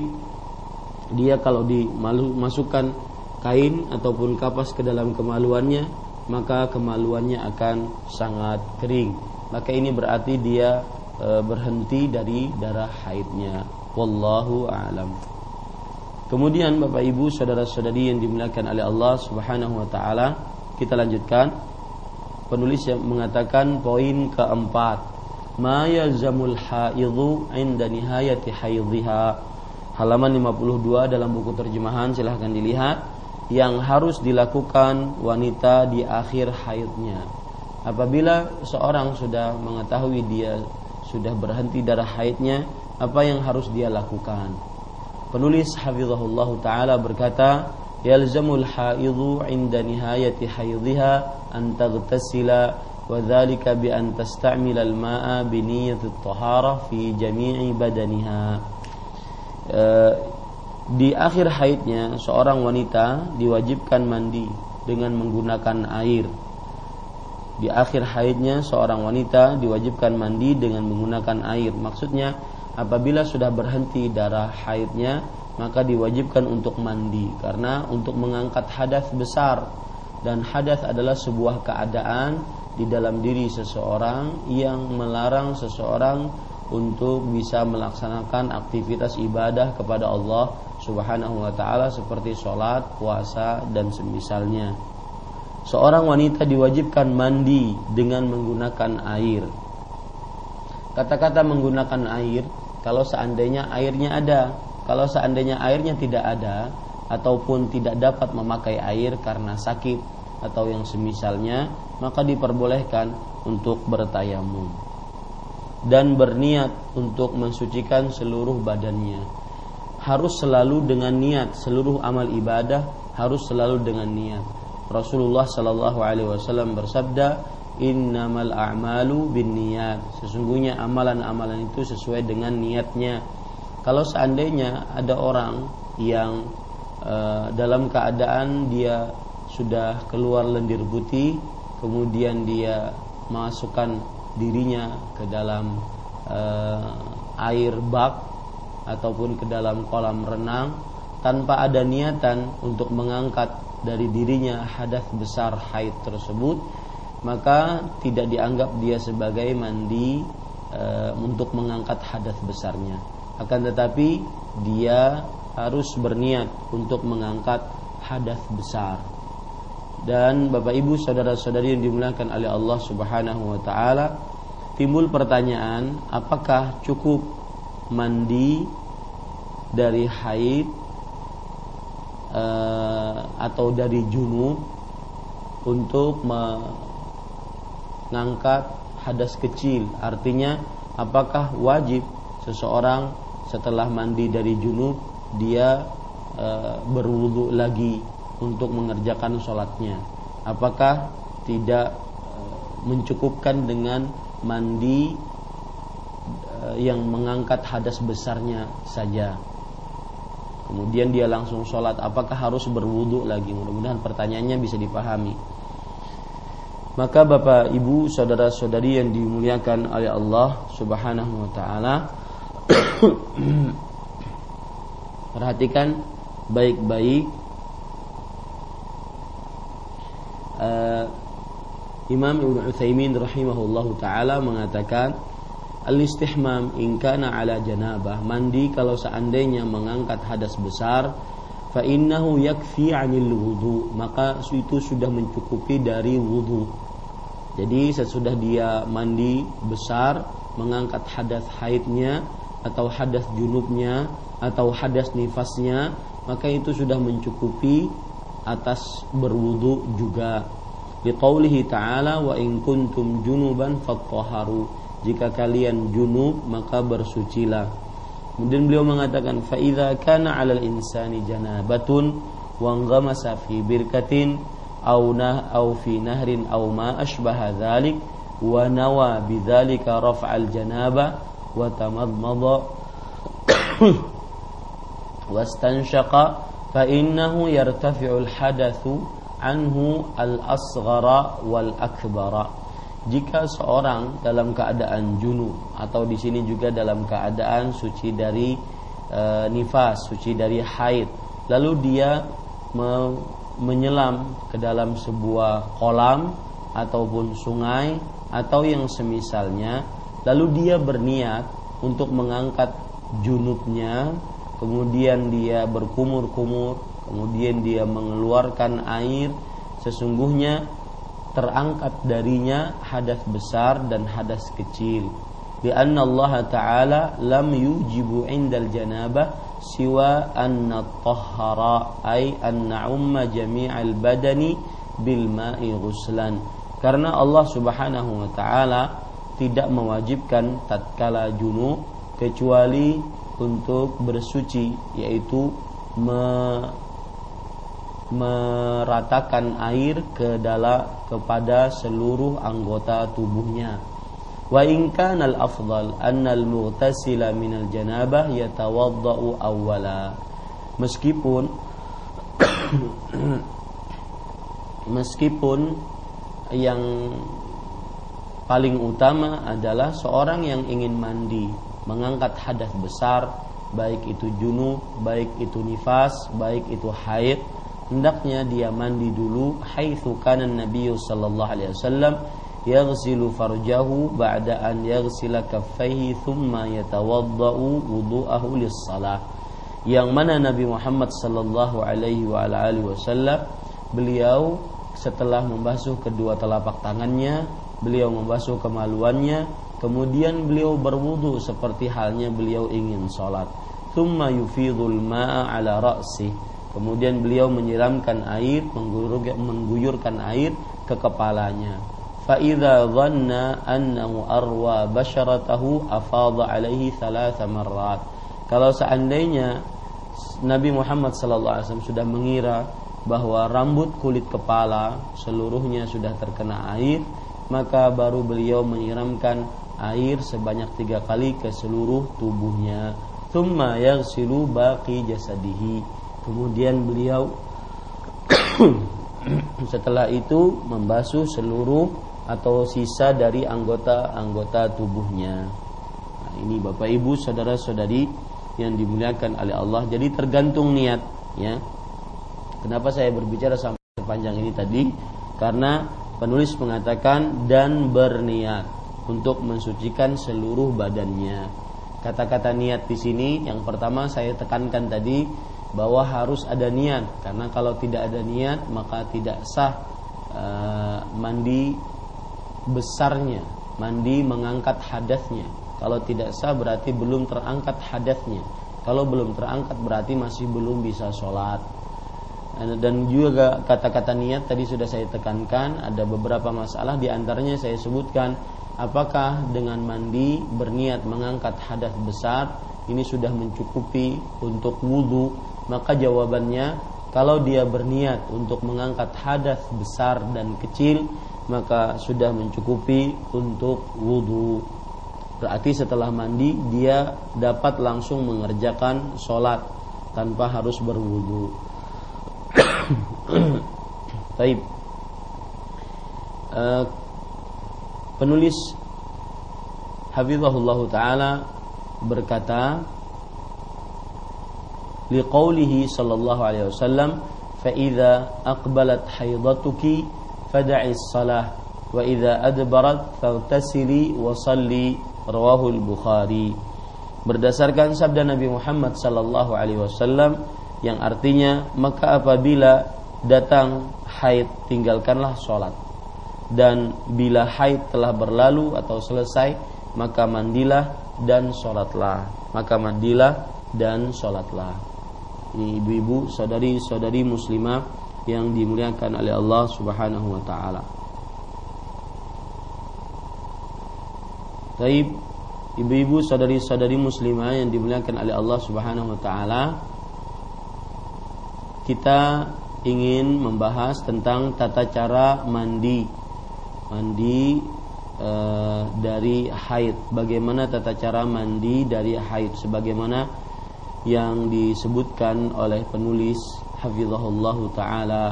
dia 1.16 1.36
kalau 1.40 1.64
dimasukkan 1.64 3.07
kain 3.42 3.86
ataupun 3.90 4.34
kapas 4.34 4.74
ke 4.74 4.82
dalam 4.82 5.14
kemaluannya, 5.14 5.86
maka 6.28 6.68
kemaluannya 6.68 7.40
akan 7.54 7.76
sangat 8.10 8.60
kering. 8.82 9.16
Maka 9.48 9.70
ini 9.72 9.90
berarti 9.94 10.36
dia 10.36 10.84
e, 11.16 11.40
berhenti 11.40 12.10
dari 12.10 12.52
darah 12.52 12.90
haidnya. 13.06 13.64
Wallahu 13.96 14.68
a'lam. 14.68 15.10
Kemudian 16.28 16.76
Bapak 16.76 17.00
Ibu 17.00 17.32
saudara-saudari 17.32 18.12
yang 18.12 18.20
dimuliakan 18.20 18.76
oleh 18.76 18.84
Allah 18.84 19.14
Subhanahu 19.16 19.80
wa 19.80 19.88
taala, 19.88 20.36
kita 20.76 20.92
lanjutkan. 20.94 21.76
Penulis 22.48 22.80
yang 22.88 23.04
mengatakan 23.04 23.84
poin 23.84 24.32
keempat, 24.32 24.98
ma 25.60 25.84
yalzamul 25.84 26.56
haidhu 26.56 27.48
'inda 27.52 27.88
nihayati 27.88 28.52
haidhiha. 28.52 29.24
Halaman 30.00 30.32
52 30.36 31.12
dalam 31.12 31.28
buku 31.32 31.52
terjemahan 31.56 32.14
silahkan 32.16 32.48
dilihat 32.48 33.17
yang 33.48 33.80
harus 33.80 34.20
dilakukan 34.20 35.16
wanita 35.24 35.88
di 35.88 36.04
akhir 36.04 36.52
haidnya. 36.52 37.24
Apabila 37.84 38.64
seorang 38.68 39.16
sudah 39.16 39.56
mengetahui 39.56 40.20
dia 40.28 40.60
sudah 41.08 41.32
berhenti 41.32 41.80
darah 41.80 42.04
haidnya, 42.04 42.68
apa 43.00 43.24
yang 43.24 43.40
harus 43.40 43.72
dia 43.72 43.88
lakukan? 43.88 44.52
Penulis 45.32 45.72
hafizahullah 45.80 46.48
taala 46.60 47.00
berkata, 47.00 47.72
"Yalzamul 48.04 48.64
haidhu 48.64 49.40
'inda 49.48 49.80
nihayati 49.80 50.44
haidhiha 50.44 51.12
an 51.52 51.72
taghtasila 51.80 52.60
wa 53.08 53.16
dhalika 53.24 53.72
bi 53.72 53.88
an 53.88 54.12
tasta'mila 54.12 54.84
al-ma'a 54.84 55.48
bi 55.48 55.64
niyyati 55.64 56.12
at-tahara 56.12 56.92
fi 56.92 57.16
jami'i 57.16 57.72
badaniha." 57.72 58.44
E, 59.68 59.82
di 60.88 61.12
akhir 61.12 61.52
haidnya 61.52 62.16
seorang 62.16 62.64
wanita 62.64 63.36
diwajibkan 63.36 64.08
mandi 64.08 64.48
dengan 64.88 65.12
menggunakan 65.20 65.84
air. 66.00 66.24
Di 67.60 67.68
akhir 67.68 68.08
haidnya 68.08 68.64
seorang 68.64 69.04
wanita 69.04 69.60
diwajibkan 69.60 70.16
mandi 70.16 70.56
dengan 70.56 70.88
menggunakan 70.88 71.44
air. 71.44 71.76
Maksudnya 71.76 72.40
apabila 72.72 73.28
sudah 73.28 73.52
berhenti 73.52 74.08
darah 74.08 74.48
haidnya 74.48 75.28
maka 75.60 75.84
diwajibkan 75.84 76.46
untuk 76.46 76.78
mandi 76.80 77.34
karena 77.42 77.84
untuk 77.90 78.14
mengangkat 78.14 78.70
hadas 78.70 79.10
besar 79.10 79.68
dan 80.22 80.40
hadas 80.40 80.86
adalah 80.86 81.18
sebuah 81.18 81.66
keadaan 81.66 82.38
di 82.78 82.86
dalam 82.86 83.18
diri 83.18 83.50
seseorang 83.50 84.48
yang 84.54 84.86
melarang 84.94 85.58
seseorang 85.58 86.30
untuk 86.70 87.26
bisa 87.34 87.66
melaksanakan 87.66 88.54
aktivitas 88.54 89.18
ibadah 89.18 89.74
kepada 89.74 90.06
Allah 90.06 90.67
Subhanahu 90.88 91.44
wa 91.44 91.52
taala 91.52 91.92
seperti 91.92 92.32
sholat, 92.32 92.96
puasa 92.96 93.60
dan 93.76 93.92
semisalnya. 93.92 94.72
Seorang 95.68 96.08
wanita 96.08 96.48
diwajibkan 96.48 97.12
mandi 97.12 97.76
dengan 97.92 98.24
menggunakan 98.24 99.04
air. 99.20 99.44
Kata-kata 100.96 101.44
menggunakan 101.44 102.08
air 102.16 102.48
kalau 102.80 103.04
seandainya 103.04 103.68
airnya 103.68 104.16
ada. 104.16 104.42
Kalau 104.88 105.04
seandainya 105.04 105.60
airnya 105.60 105.92
tidak 106.00 106.24
ada 106.24 106.72
ataupun 107.12 107.68
tidak 107.68 108.00
dapat 108.00 108.32
memakai 108.32 108.80
air 108.80 109.20
karena 109.20 109.52
sakit 109.60 110.00
atau 110.40 110.64
yang 110.72 110.88
semisalnya, 110.88 111.68
maka 112.00 112.24
diperbolehkan 112.24 113.12
untuk 113.44 113.84
bertayamum 113.84 114.88
dan 115.86 116.18
berniat 116.18 116.74
untuk 116.98 117.38
mensucikan 117.38 118.10
seluruh 118.10 118.58
badannya. 118.58 119.22
Harus 120.08 120.40
selalu 120.40 120.88
dengan 120.88 121.12
niat, 121.12 121.52
seluruh 121.52 122.00
amal 122.00 122.32
ibadah 122.32 123.12
harus 123.12 123.44
selalu 123.44 123.84
dengan 123.84 124.08
niat. 124.08 124.40
Rasulullah 124.88 125.44
Shallallahu 125.44 126.00
Alaihi 126.00 126.32
Wasallam 126.32 126.72
bersabda, 126.72 127.44
innamal 127.78 128.50
a'malu 128.50 129.30
bin 129.30 129.54
niat 129.54 130.02
sesungguhnya 130.18 130.80
amalan-amalan 130.80 131.70
itu 131.70 131.86
sesuai 131.86 132.26
dengan 132.26 132.56
niatnya. 132.58 133.22
Kalau 133.86 134.02
seandainya 134.02 134.90
ada 134.96 135.14
orang 135.14 135.68
yang 136.00 136.46
e, 137.02 137.14
dalam 137.54 137.86
keadaan 137.88 138.68
dia 138.68 139.12
sudah 139.48 140.04
keluar 140.10 140.44
lendir 140.44 140.82
putih 140.84 141.38
kemudian 141.80 142.44
dia 142.44 142.92
masukkan 143.30 143.96
dirinya 144.36 144.98
ke 145.14 145.24
dalam 145.30 145.78
e, 146.26 146.40
air 147.38 147.78
bak 147.78 148.27
ataupun 148.88 149.36
ke 149.36 149.44
dalam 149.44 149.84
kolam 149.92 150.24
renang 150.24 150.80
tanpa 151.20 151.60
ada 151.60 151.84
niatan 151.84 152.48
untuk 152.64 152.88
mengangkat 152.88 153.52
dari 153.84 154.08
dirinya 154.10 154.64
hadas 154.64 155.06
besar 155.14 155.54
haid 155.54 155.94
tersebut 156.02 156.58
maka 157.22 157.82
tidak 157.98 158.30
dianggap 158.30 158.78
dia 158.78 158.96
sebagai 159.02 159.50
mandi 159.54 160.22
e, 160.70 160.82
untuk 161.18 161.50
mengangkat 161.54 161.98
hadas 161.98 162.38
besarnya. 162.46 162.98
Akan 163.38 163.66
tetapi 163.66 164.22
dia 164.62 165.26
harus 165.58 165.90
berniat 165.98 166.46
untuk 166.70 167.02
mengangkat 167.02 167.62
hadas 168.06 168.38
besar. 168.54 169.02
Dan 169.98 170.54
Bapak 170.54 170.78
Ibu 170.78 170.94
saudara-saudari 170.94 171.74
yang 171.74 171.82
dimuliakan 171.82 172.30
oleh 172.30 172.46
Allah 172.46 172.78
Subhanahu 172.86 173.42
wa 173.42 173.60
taala, 173.66 174.06
timbul 174.78 175.10
pertanyaan, 175.10 175.98
apakah 176.14 176.78
cukup 176.86 177.37
mandi 177.88 178.64
dari 179.72 180.04
haid 180.08 180.66
e, 182.32 182.44
atau 183.36 183.66
dari 183.72 184.04
junub 184.08 184.56
untuk 185.68 186.24
ngangkat 188.08 188.62
hadas 189.04 189.36
kecil. 189.36 189.88
Artinya 190.00 190.56
apakah 190.96 191.52
wajib 191.56 192.04
seseorang 192.44 193.12
setelah 193.48 193.88
mandi 193.88 194.28
dari 194.28 194.56
junub 194.56 194.96
dia 195.36 195.84
e, 196.36 196.46
berwudu 196.88 197.52
lagi 197.52 198.00
untuk 198.40 198.72
mengerjakan 198.72 199.40
sholatnya? 199.40 200.00
Apakah 200.44 201.12
tidak 201.44 201.96
e, 201.96 202.32
mencukupkan 202.88 203.68
dengan 203.68 204.08
mandi 204.44 205.16
yang 206.78 207.02
mengangkat 207.06 207.62
hadas 207.62 207.98
besarnya 208.02 208.66
saja. 208.88 209.38
Kemudian 210.68 211.08
dia 211.08 211.24
langsung 211.24 211.64
sholat 211.64 211.96
apakah 211.96 212.36
harus 212.36 212.68
berwudu 212.68 213.24
lagi? 213.24 213.56
Mudah-mudahan 213.56 214.04
pertanyaannya 214.04 214.56
bisa 214.60 214.76
dipahami. 214.76 215.32
Maka 216.98 217.22
Bapak 217.22 217.72
Ibu 217.72 218.10
saudara-saudari 218.10 218.98
yang 218.98 219.14
dimuliakan 219.14 219.86
oleh 219.86 220.10
Allah 220.10 220.66
Subhanahu 220.74 221.46
wa 221.46 221.50
taala 221.54 221.94
perhatikan 225.38 226.02
baik-baik 226.50 227.24
uh, 230.58 231.06
Imam 232.10 232.36
Ibn 232.40 232.56
Utsaimin 232.66 233.14
rahimahullahu 233.14 234.00
taala 234.02 234.42
mengatakan 234.42 235.14
al-istihmam 235.88 236.76
in 236.76 237.00
kana 237.00 237.32
ala 237.32 237.56
janabah 237.64 238.20
mandi 238.20 238.68
kalau 238.68 238.94
seandainya 239.00 239.64
mengangkat 239.64 240.20
hadas 240.28 240.52
besar 240.60 241.16
fa 241.72 241.80
innahu 241.80 242.36
yakfi 242.36 242.92
'anil 242.92 243.32
wudu 243.32 243.88
maka 243.96 244.44
itu 244.52 244.76
sudah 244.84 245.08
mencukupi 245.08 245.80
dari 245.80 246.20
wudu 246.20 246.68
jadi 247.56 248.04
sesudah 248.04 248.36
dia 248.36 248.84
mandi 248.84 249.42
besar 249.64 250.28
mengangkat 250.60 251.08
hadas 251.08 251.48
haidnya 251.56 252.22
atau 252.62 252.92
hadas 252.92 253.24
junubnya 253.32 254.12
atau 254.44 254.70
hadas 254.70 255.16
nifasnya 255.16 255.96
maka 256.28 256.44
itu 256.52 256.76
sudah 256.76 257.00
mencukupi 257.00 257.88
atas 258.44 259.04
berwudu 259.12 259.96
juga. 259.96 260.44
Liqaulihi 261.04 261.64
ta'ala 261.68 262.20
wa 262.20 262.34
in 262.36 262.60
kuntum 262.60 263.24
junuban 263.24 263.80
fattaharu. 263.80 264.68
Jika 265.06 265.30
kalian 265.30 265.94
junub 265.94 266.42
maka 266.48 266.82
bersucilah. 266.82 267.70
Kemudian 268.38 268.70
beliau 268.70 268.86
mengatakan 268.86 269.42
fa 269.42 269.58
kana 269.98 270.38
'alal 270.38 270.62
insani 270.62 271.26
janabatun 271.26 272.22
wa 272.58 272.74
ghamasa 272.86 273.38
fi 273.46 273.62
birkatin 273.62 274.38
aw 274.82 275.02
nah 275.14 275.50
aw 275.50 275.74
fi 275.82 275.98
nahrin 275.98 276.46
aw 276.46 276.62
ma 276.70 276.98
ashbaha 277.02 277.54
dhalik 277.54 277.98
wa 278.38 278.70
nawa 278.70 279.18
bidzalika 279.26 279.98
raf'al 279.98 280.46
janaba 280.54 281.18
wa 281.54 281.66
tamadmada 281.74 282.56
wastanshaqa 285.34 286.24
fa 286.70 286.82
innahu 286.86 287.50
yartafi'ul 287.50 288.30
anhu 289.38 290.14
al-asghara 290.18 291.42
wal 291.46 291.74
akbara 291.78 292.57
jika 293.08 293.48
seorang 293.48 294.20
dalam 294.20 294.52
keadaan 294.52 295.16
junub 295.16 295.56
atau 295.76 296.04
di 296.04 296.16
sini 296.20 296.44
juga 296.44 296.68
dalam 296.68 297.08
keadaan 297.08 297.72
suci 297.72 298.12
dari 298.12 298.52
e, 299.08 299.22
nifas, 299.48 300.12
suci 300.12 300.36
dari 300.36 300.60
haid, 300.60 301.08
lalu 301.48 301.70
dia 301.80 302.20
me, 302.76 303.16
menyelam 303.58 304.36
ke 304.52 304.60
dalam 304.60 304.94
sebuah 304.94 305.80
kolam 305.80 306.36
ataupun 306.76 307.32
sungai 307.34 307.96
atau 308.28 308.60
yang 308.62 308.84
semisalnya, 308.86 309.82
lalu 310.28 310.64
dia 310.64 310.76
berniat 310.76 311.48
untuk 311.80 312.12
mengangkat 312.12 312.76
junubnya, 313.24 314.12
kemudian 314.60 315.32
dia 315.32 315.64
berkumur-kumur, 315.64 316.76
kemudian 317.08 317.64
dia 317.64 317.88
mengeluarkan 317.88 318.84
air, 318.84 319.32
sesungguhnya 319.80 320.77
terangkat 321.38 321.94
darinya 322.02 322.74
hadas 322.82 323.22
besar 323.30 323.86
dan 323.86 324.10
hadas 324.10 324.42
kecil. 324.58 325.14
Karena 325.62 326.02
Allah 326.02 326.32
Taala 326.50 327.00
lam 327.22 327.54
yujibu 327.54 328.26
indal 328.26 328.66
janabah 328.74 329.62
siwa 329.62 330.34
anna 330.34 330.82
tahara 331.02 332.02
ay 332.06 332.34
anna 332.42 332.90
umma 332.90 333.26
jami'al 333.26 333.94
badani 333.94 334.58
bil 334.98 335.30
ma'i 335.30 335.70
ghuslan. 335.74 336.42
Karena 336.78 337.14
Allah 337.14 337.44
Subhanahu 337.46 338.10
wa 338.22 338.28
taala 338.38 338.82
tidak 339.38 339.66
mewajibkan 339.70 340.62
tatkala 340.66 341.30
junub 341.34 341.82
kecuali 342.18 342.98
untuk 343.38 343.98
bersuci 344.02 344.98
yaitu 344.98 345.50
me 345.98 346.22
meratakan 348.08 349.60
air 349.60 350.00
ke 350.16 350.40
dalam 350.40 351.08
kepada 351.08 351.68
seluruh 351.68 352.40
anggota 352.40 353.04
tubuhnya. 353.12 353.80
Wa 354.48 354.64
in 354.64 354.88
kana 354.96 355.28
al-afdal 355.28 356.00
anna 356.00 356.32
al-mughtasila 356.32 357.36
min 357.36 357.68
al-janabah 357.68 358.32
yatawaddau 358.32 359.36
awwala. 359.36 360.16
Meskipun 360.80 361.52
meskipun 364.96 365.76
yang 366.56 367.12
paling 368.48 368.80
utama 368.80 369.44
adalah 369.44 369.92
seorang 369.92 370.48
yang 370.48 370.64
ingin 370.64 370.96
mandi 370.96 371.44
mengangkat 371.84 372.32
hadas 372.40 372.72
besar 372.80 373.48
baik 373.72 374.00
itu 374.08 374.32
junub, 374.40 374.80
baik 375.04 375.28
itu 375.36 375.60
nifas, 375.60 376.12
baik 376.32 376.64
itu 376.72 376.88
haid 376.88 377.40
hendaknya 377.88 378.44
dia 378.44 378.68
mandi 378.68 379.08
dulu 379.08 379.60
haitsu 379.64 380.20
kana 380.20 380.44
Nabi 380.44 380.92
sallallahu 380.92 381.50
alaihi 381.52 381.72
wasallam 381.72 382.14
yaghsilu 382.68 383.32
farjahu 383.32 384.12
ba'da 384.12 384.60
an 384.60 384.84
yaghsila 384.84 385.44
kaffaihi 385.48 386.12
thumma 386.20 386.68
yatawaddau 386.68 387.80
wudu'ahu 387.88 388.60
lis-salah. 388.60 389.24
Yang 389.88 390.08
mana 390.12 390.36
Nabi 390.36 390.68
Muhammad 390.68 391.08
sallallahu 391.08 391.80
alaihi 391.80 392.28
wa 392.28 392.44
alihi 392.44 392.84
wasallam 392.84 393.48
beliau 393.96 394.60
setelah 394.92 395.40
membasuh 395.46 395.96
kedua 396.02 396.36
telapak 396.36 396.84
tangannya 396.84 397.48
beliau 397.80 398.10
membasuh 398.10 398.58
kemaluannya 398.58 399.46
kemudian 399.78 400.50
beliau 400.50 400.74
berwudu 400.74 401.38
seperti 401.38 401.86
halnya 401.86 402.28
beliau 402.28 402.66
ingin 402.66 403.06
salat 403.06 403.46
thumma 403.94 404.28
yufidul 404.34 404.98
ma'a 404.98 405.54
ala 405.54 405.78
ra'sihi 405.78 406.57
Kemudian 406.72 407.24
beliau 407.24 407.48
menyiramkan 407.48 408.28
air, 408.28 408.64
mengguyurkan 408.72 410.20
air 410.20 410.52
ke 410.84 410.94
kepalanya. 410.94 411.80
Fa'idha 412.28 412.84
dhanna 412.84 413.64
annahu 413.64 414.28
arwa 414.28 414.84
basharatahu 414.84 415.88
afadha 415.88 416.44
alaihi 416.52 416.92
thalatha 416.92 417.48
marrat. 417.48 418.04
Kalau 418.52 418.68
seandainya 418.68 419.64
Nabi 420.44 420.68
Muhammad 420.68 421.16
SAW 421.16 421.80
sudah 421.80 422.04
mengira 422.04 422.68
bahwa 423.08 423.48
rambut 423.48 423.96
kulit 423.96 424.28
kepala 424.28 425.00
seluruhnya 425.16 425.88
sudah 425.88 426.12
terkena 426.20 426.76
air, 426.76 427.00
maka 427.48 427.88
baru 427.88 428.20
beliau 428.20 428.60
menyiramkan 428.60 429.48
air 429.80 430.20
sebanyak 430.20 430.68
tiga 430.76 431.00
kali 431.00 431.32
ke 431.40 431.48
seluruh 431.48 432.12
tubuhnya. 432.20 432.92
Thumma 433.32 433.80
yaghsilu 433.80 434.44
baqi 434.48 435.04
jasadihi 435.08 435.97
Kemudian 436.28 436.84
beliau 436.84 437.32
setelah 439.72 440.12
itu 440.12 440.60
membasuh 440.68 441.24
seluruh 441.24 441.88
atau 442.28 442.68
sisa 442.68 443.16
dari 443.16 443.48
anggota-anggota 443.48 444.76
tubuhnya. 444.76 445.48
Nah, 446.20 446.34
ini 446.36 446.60
Bapak 446.60 446.84
Ibu, 446.84 447.16
saudara-saudari 447.16 448.04
yang 448.60 448.76
dimuliakan 448.76 449.40
oleh 449.40 449.56
Allah. 449.56 449.88
Jadi 449.88 450.06
tergantung 450.12 450.76
niat, 450.76 451.00
ya. 451.40 451.56
Kenapa 452.60 452.92
saya 452.92 453.08
berbicara 453.08 453.56
sampai 453.56 453.80
sepanjang 453.96 454.36
ini 454.36 454.52
tadi? 454.52 454.82
Karena 455.40 455.88
penulis 456.20 456.52
mengatakan 456.60 457.48
dan 457.48 457.88
berniat 457.88 458.68
untuk 459.08 459.40
mensucikan 459.40 460.20
seluruh 460.20 460.76
badannya. 460.76 461.48
Kata-kata 462.04 462.52
niat 462.52 462.86
di 462.86 462.94
sini 462.94 463.48
yang 463.48 463.64
pertama 463.64 464.06
saya 464.06 464.36
tekankan 464.36 464.86
tadi 464.86 465.26
bahwa 465.72 466.04
harus 466.04 466.44
ada 466.48 466.68
niat. 466.72 467.24
Karena 467.24 467.48
kalau 467.52 467.76
tidak 467.76 468.08
ada 468.08 468.20
niat 468.24 468.68
maka 468.72 469.04
tidak 469.12 469.44
sah 469.44 469.74
e, 470.32 470.44
mandi 471.16 471.76
besarnya 472.68 473.58
mandi 473.78 474.20
mengangkat 474.26 474.82
hadasnya. 474.82 475.46
Kalau 475.78 476.02
tidak 476.02 476.34
sah 476.34 476.52
berarti 476.52 476.90
belum 476.90 477.30
terangkat 477.30 477.78
hadasnya. 477.78 478.42
Kalau 478.82 479.06
belum 479.06 479.38
terangkat 479.38 479.78
berarti 479.78 480.18
masih 480.18 480.50
belum 480.50 480.82
bisa 480.82 481.14
sholat. 481.14 481.62
Dan 482.58 483.06
juga 483.06 483.62
kata-kata 483.62 484.18
niat 484.18 484.50
tadi 484.50 484.66
sudah 484.66 484.90
saya 484.90 485.06
tekankan 485.06 485.78
ada 485.78 486.02
beberapa 486.02 486.50
masalah 486.50 486.98
di 486.98 487.06
antaranya 487.06 487.54
saya 487.54 487.78
sebutkan. 487.78 488.34
Apakah 488.78 489.50
dengan 489.50 489.82
mandi 489.82 490.38
berniat 490.38 491.02
mengangkat 491.06 491.58
hadas 491.66 491.94
besar? 492.02 492.58
Ini 492.86 493.02
sudah 493.02 493.30
mencukupi 493.30 494.18
untuk 494.42 494.82
wudhu 494.82 495.47
maka 495.68 495.94
jawabannya 495.94 496.80
kalau 497.12 497.40
dia 497.40 497.64
berniat 497.64 498.28
untuk 498.28 498.60
mengangkat 498.64 499.12
hadas 499.20 499.60
besar 499.72 500.20
dan 500.32 500.56
kecil 500.60 501.08
maka 501.48 501.96
sudah 501.96 502.32
mencukupi 502.32 503.16
untuk 503.32 503.96
wudhu 503.96 504.60
berarti 505.38 505.70
setelah 505.72 506.10
mandi 506.10 506.52
dia 506.68 507.14
dapat 507.38 507.78
langsung 507.80 508.26
mengerjakan 508.26 509.16
sholat 509.16 509.62
tanpa 510.12 510.50
harus 510.50 510.76
berwudhu 510.82 511.68
Baik. 514.38 514.58
Uh, 516.48 516.84
penulis 518.16 518.56
Hafizahullah 520.16 520.78
Ta'ala 520.88 521.30
berkata 522.00 522.82
liqaulihi 525.08 525.88
sallallahu 525.88 526.42
alaihi 526.44 526.68
wasallam 526.68 527.20
fa 527.58 527.70
idza 527.72 528.42
aqbalat 528.44 529.08
haidatuki 529.18 530.04
fad'i 530.52 530.92
salah 531.12 531.56
wa 531.92 532.04
idza 532.04 532.44
adbarat 532.44 533.16
salli 534.44 535.00
rawahu 535.24 535.72
al-bukhari 535.72 536.52
berdasarkan 537.24 537.96
sabda 537.96 538.24
Nabi 538.24 538.48
Muhammad 538.48 538.96
sallallahu 538.96 539.52
alaihi 539.56 539.80
wasallam 539.80 540.44
yang 540.84 541.00
artinya 541.00 541.66
maka 541.74 542.20
apabila 542.20 542.84
datang 543.24 543.90
haid 544.06 544.46
tinggalkanlah 544.70 545.34
sholat 545.40 545.74
dan 546.52 546.94
bila 547.12 547.44
haid 547.44 547.88
telah 547.92 548.14
berlalu 548.14 548.76
atau 548.78 549.02
selesai 549.02 549.56
maka 549.98 550.24
mandilah 550.28 550.94
dan 551.24 551.50
sholatlah 551.50 552.28
maka 552.54 552.78
mandilah 552.78 553.48
dan 553.74 554.14
sholatlah 554.14 554.97
ibu-ibu, 555.56 556.28
saudari-saudari 556.28 557.24
muslimah 557.24 557.84
yang 558.28 558.52
dimuliakan 558.52 559.16
oleh 559.16 559.32
Allah 559.32 559.64
Subhanahu 559.72 560.26
wa 560.36 560.42
taala. 560.44 560.82
Taib 564.76 565.10
ibu-ibu 565.80 566.22
saudari-saudari 566.22 567.00
muslimah 567.00 567.56
yang 567.56 567.72
dimuliakan 567.72 568.14
oleh 568.20 568.34
Allah 568.36 568.58
Subhanahu 568.62 569.16
wa 569.16 569.18
taala 569.18 569.62
kita 571.88 572.52
ingin 572.84 573.40
membahas 573.40 574.04
tentang 574.04 574.52
tata 574.54 574.84
cara 574.92 575.42
mandi. 575.48 576.04
Mandi 576.92 577.64
e, 578.20 578.30
dari 579.00 579.48
haid. 579.48 580.12
Bagaimana 580.12 580.68
tata 580.68 580.92
cara 580.92 581.24
mandi 581.24 581.88
dari 581.88 582.12
haid? 582.12 582.60
Sebagaimana 582.60 583.47
yang 584.06 584.46
disebutkan 584.46 585.50
oleh 585.54 585.82
penulis 585.90 586.38
hafizahullah 586.78 587.58
taala. 587.74 588.24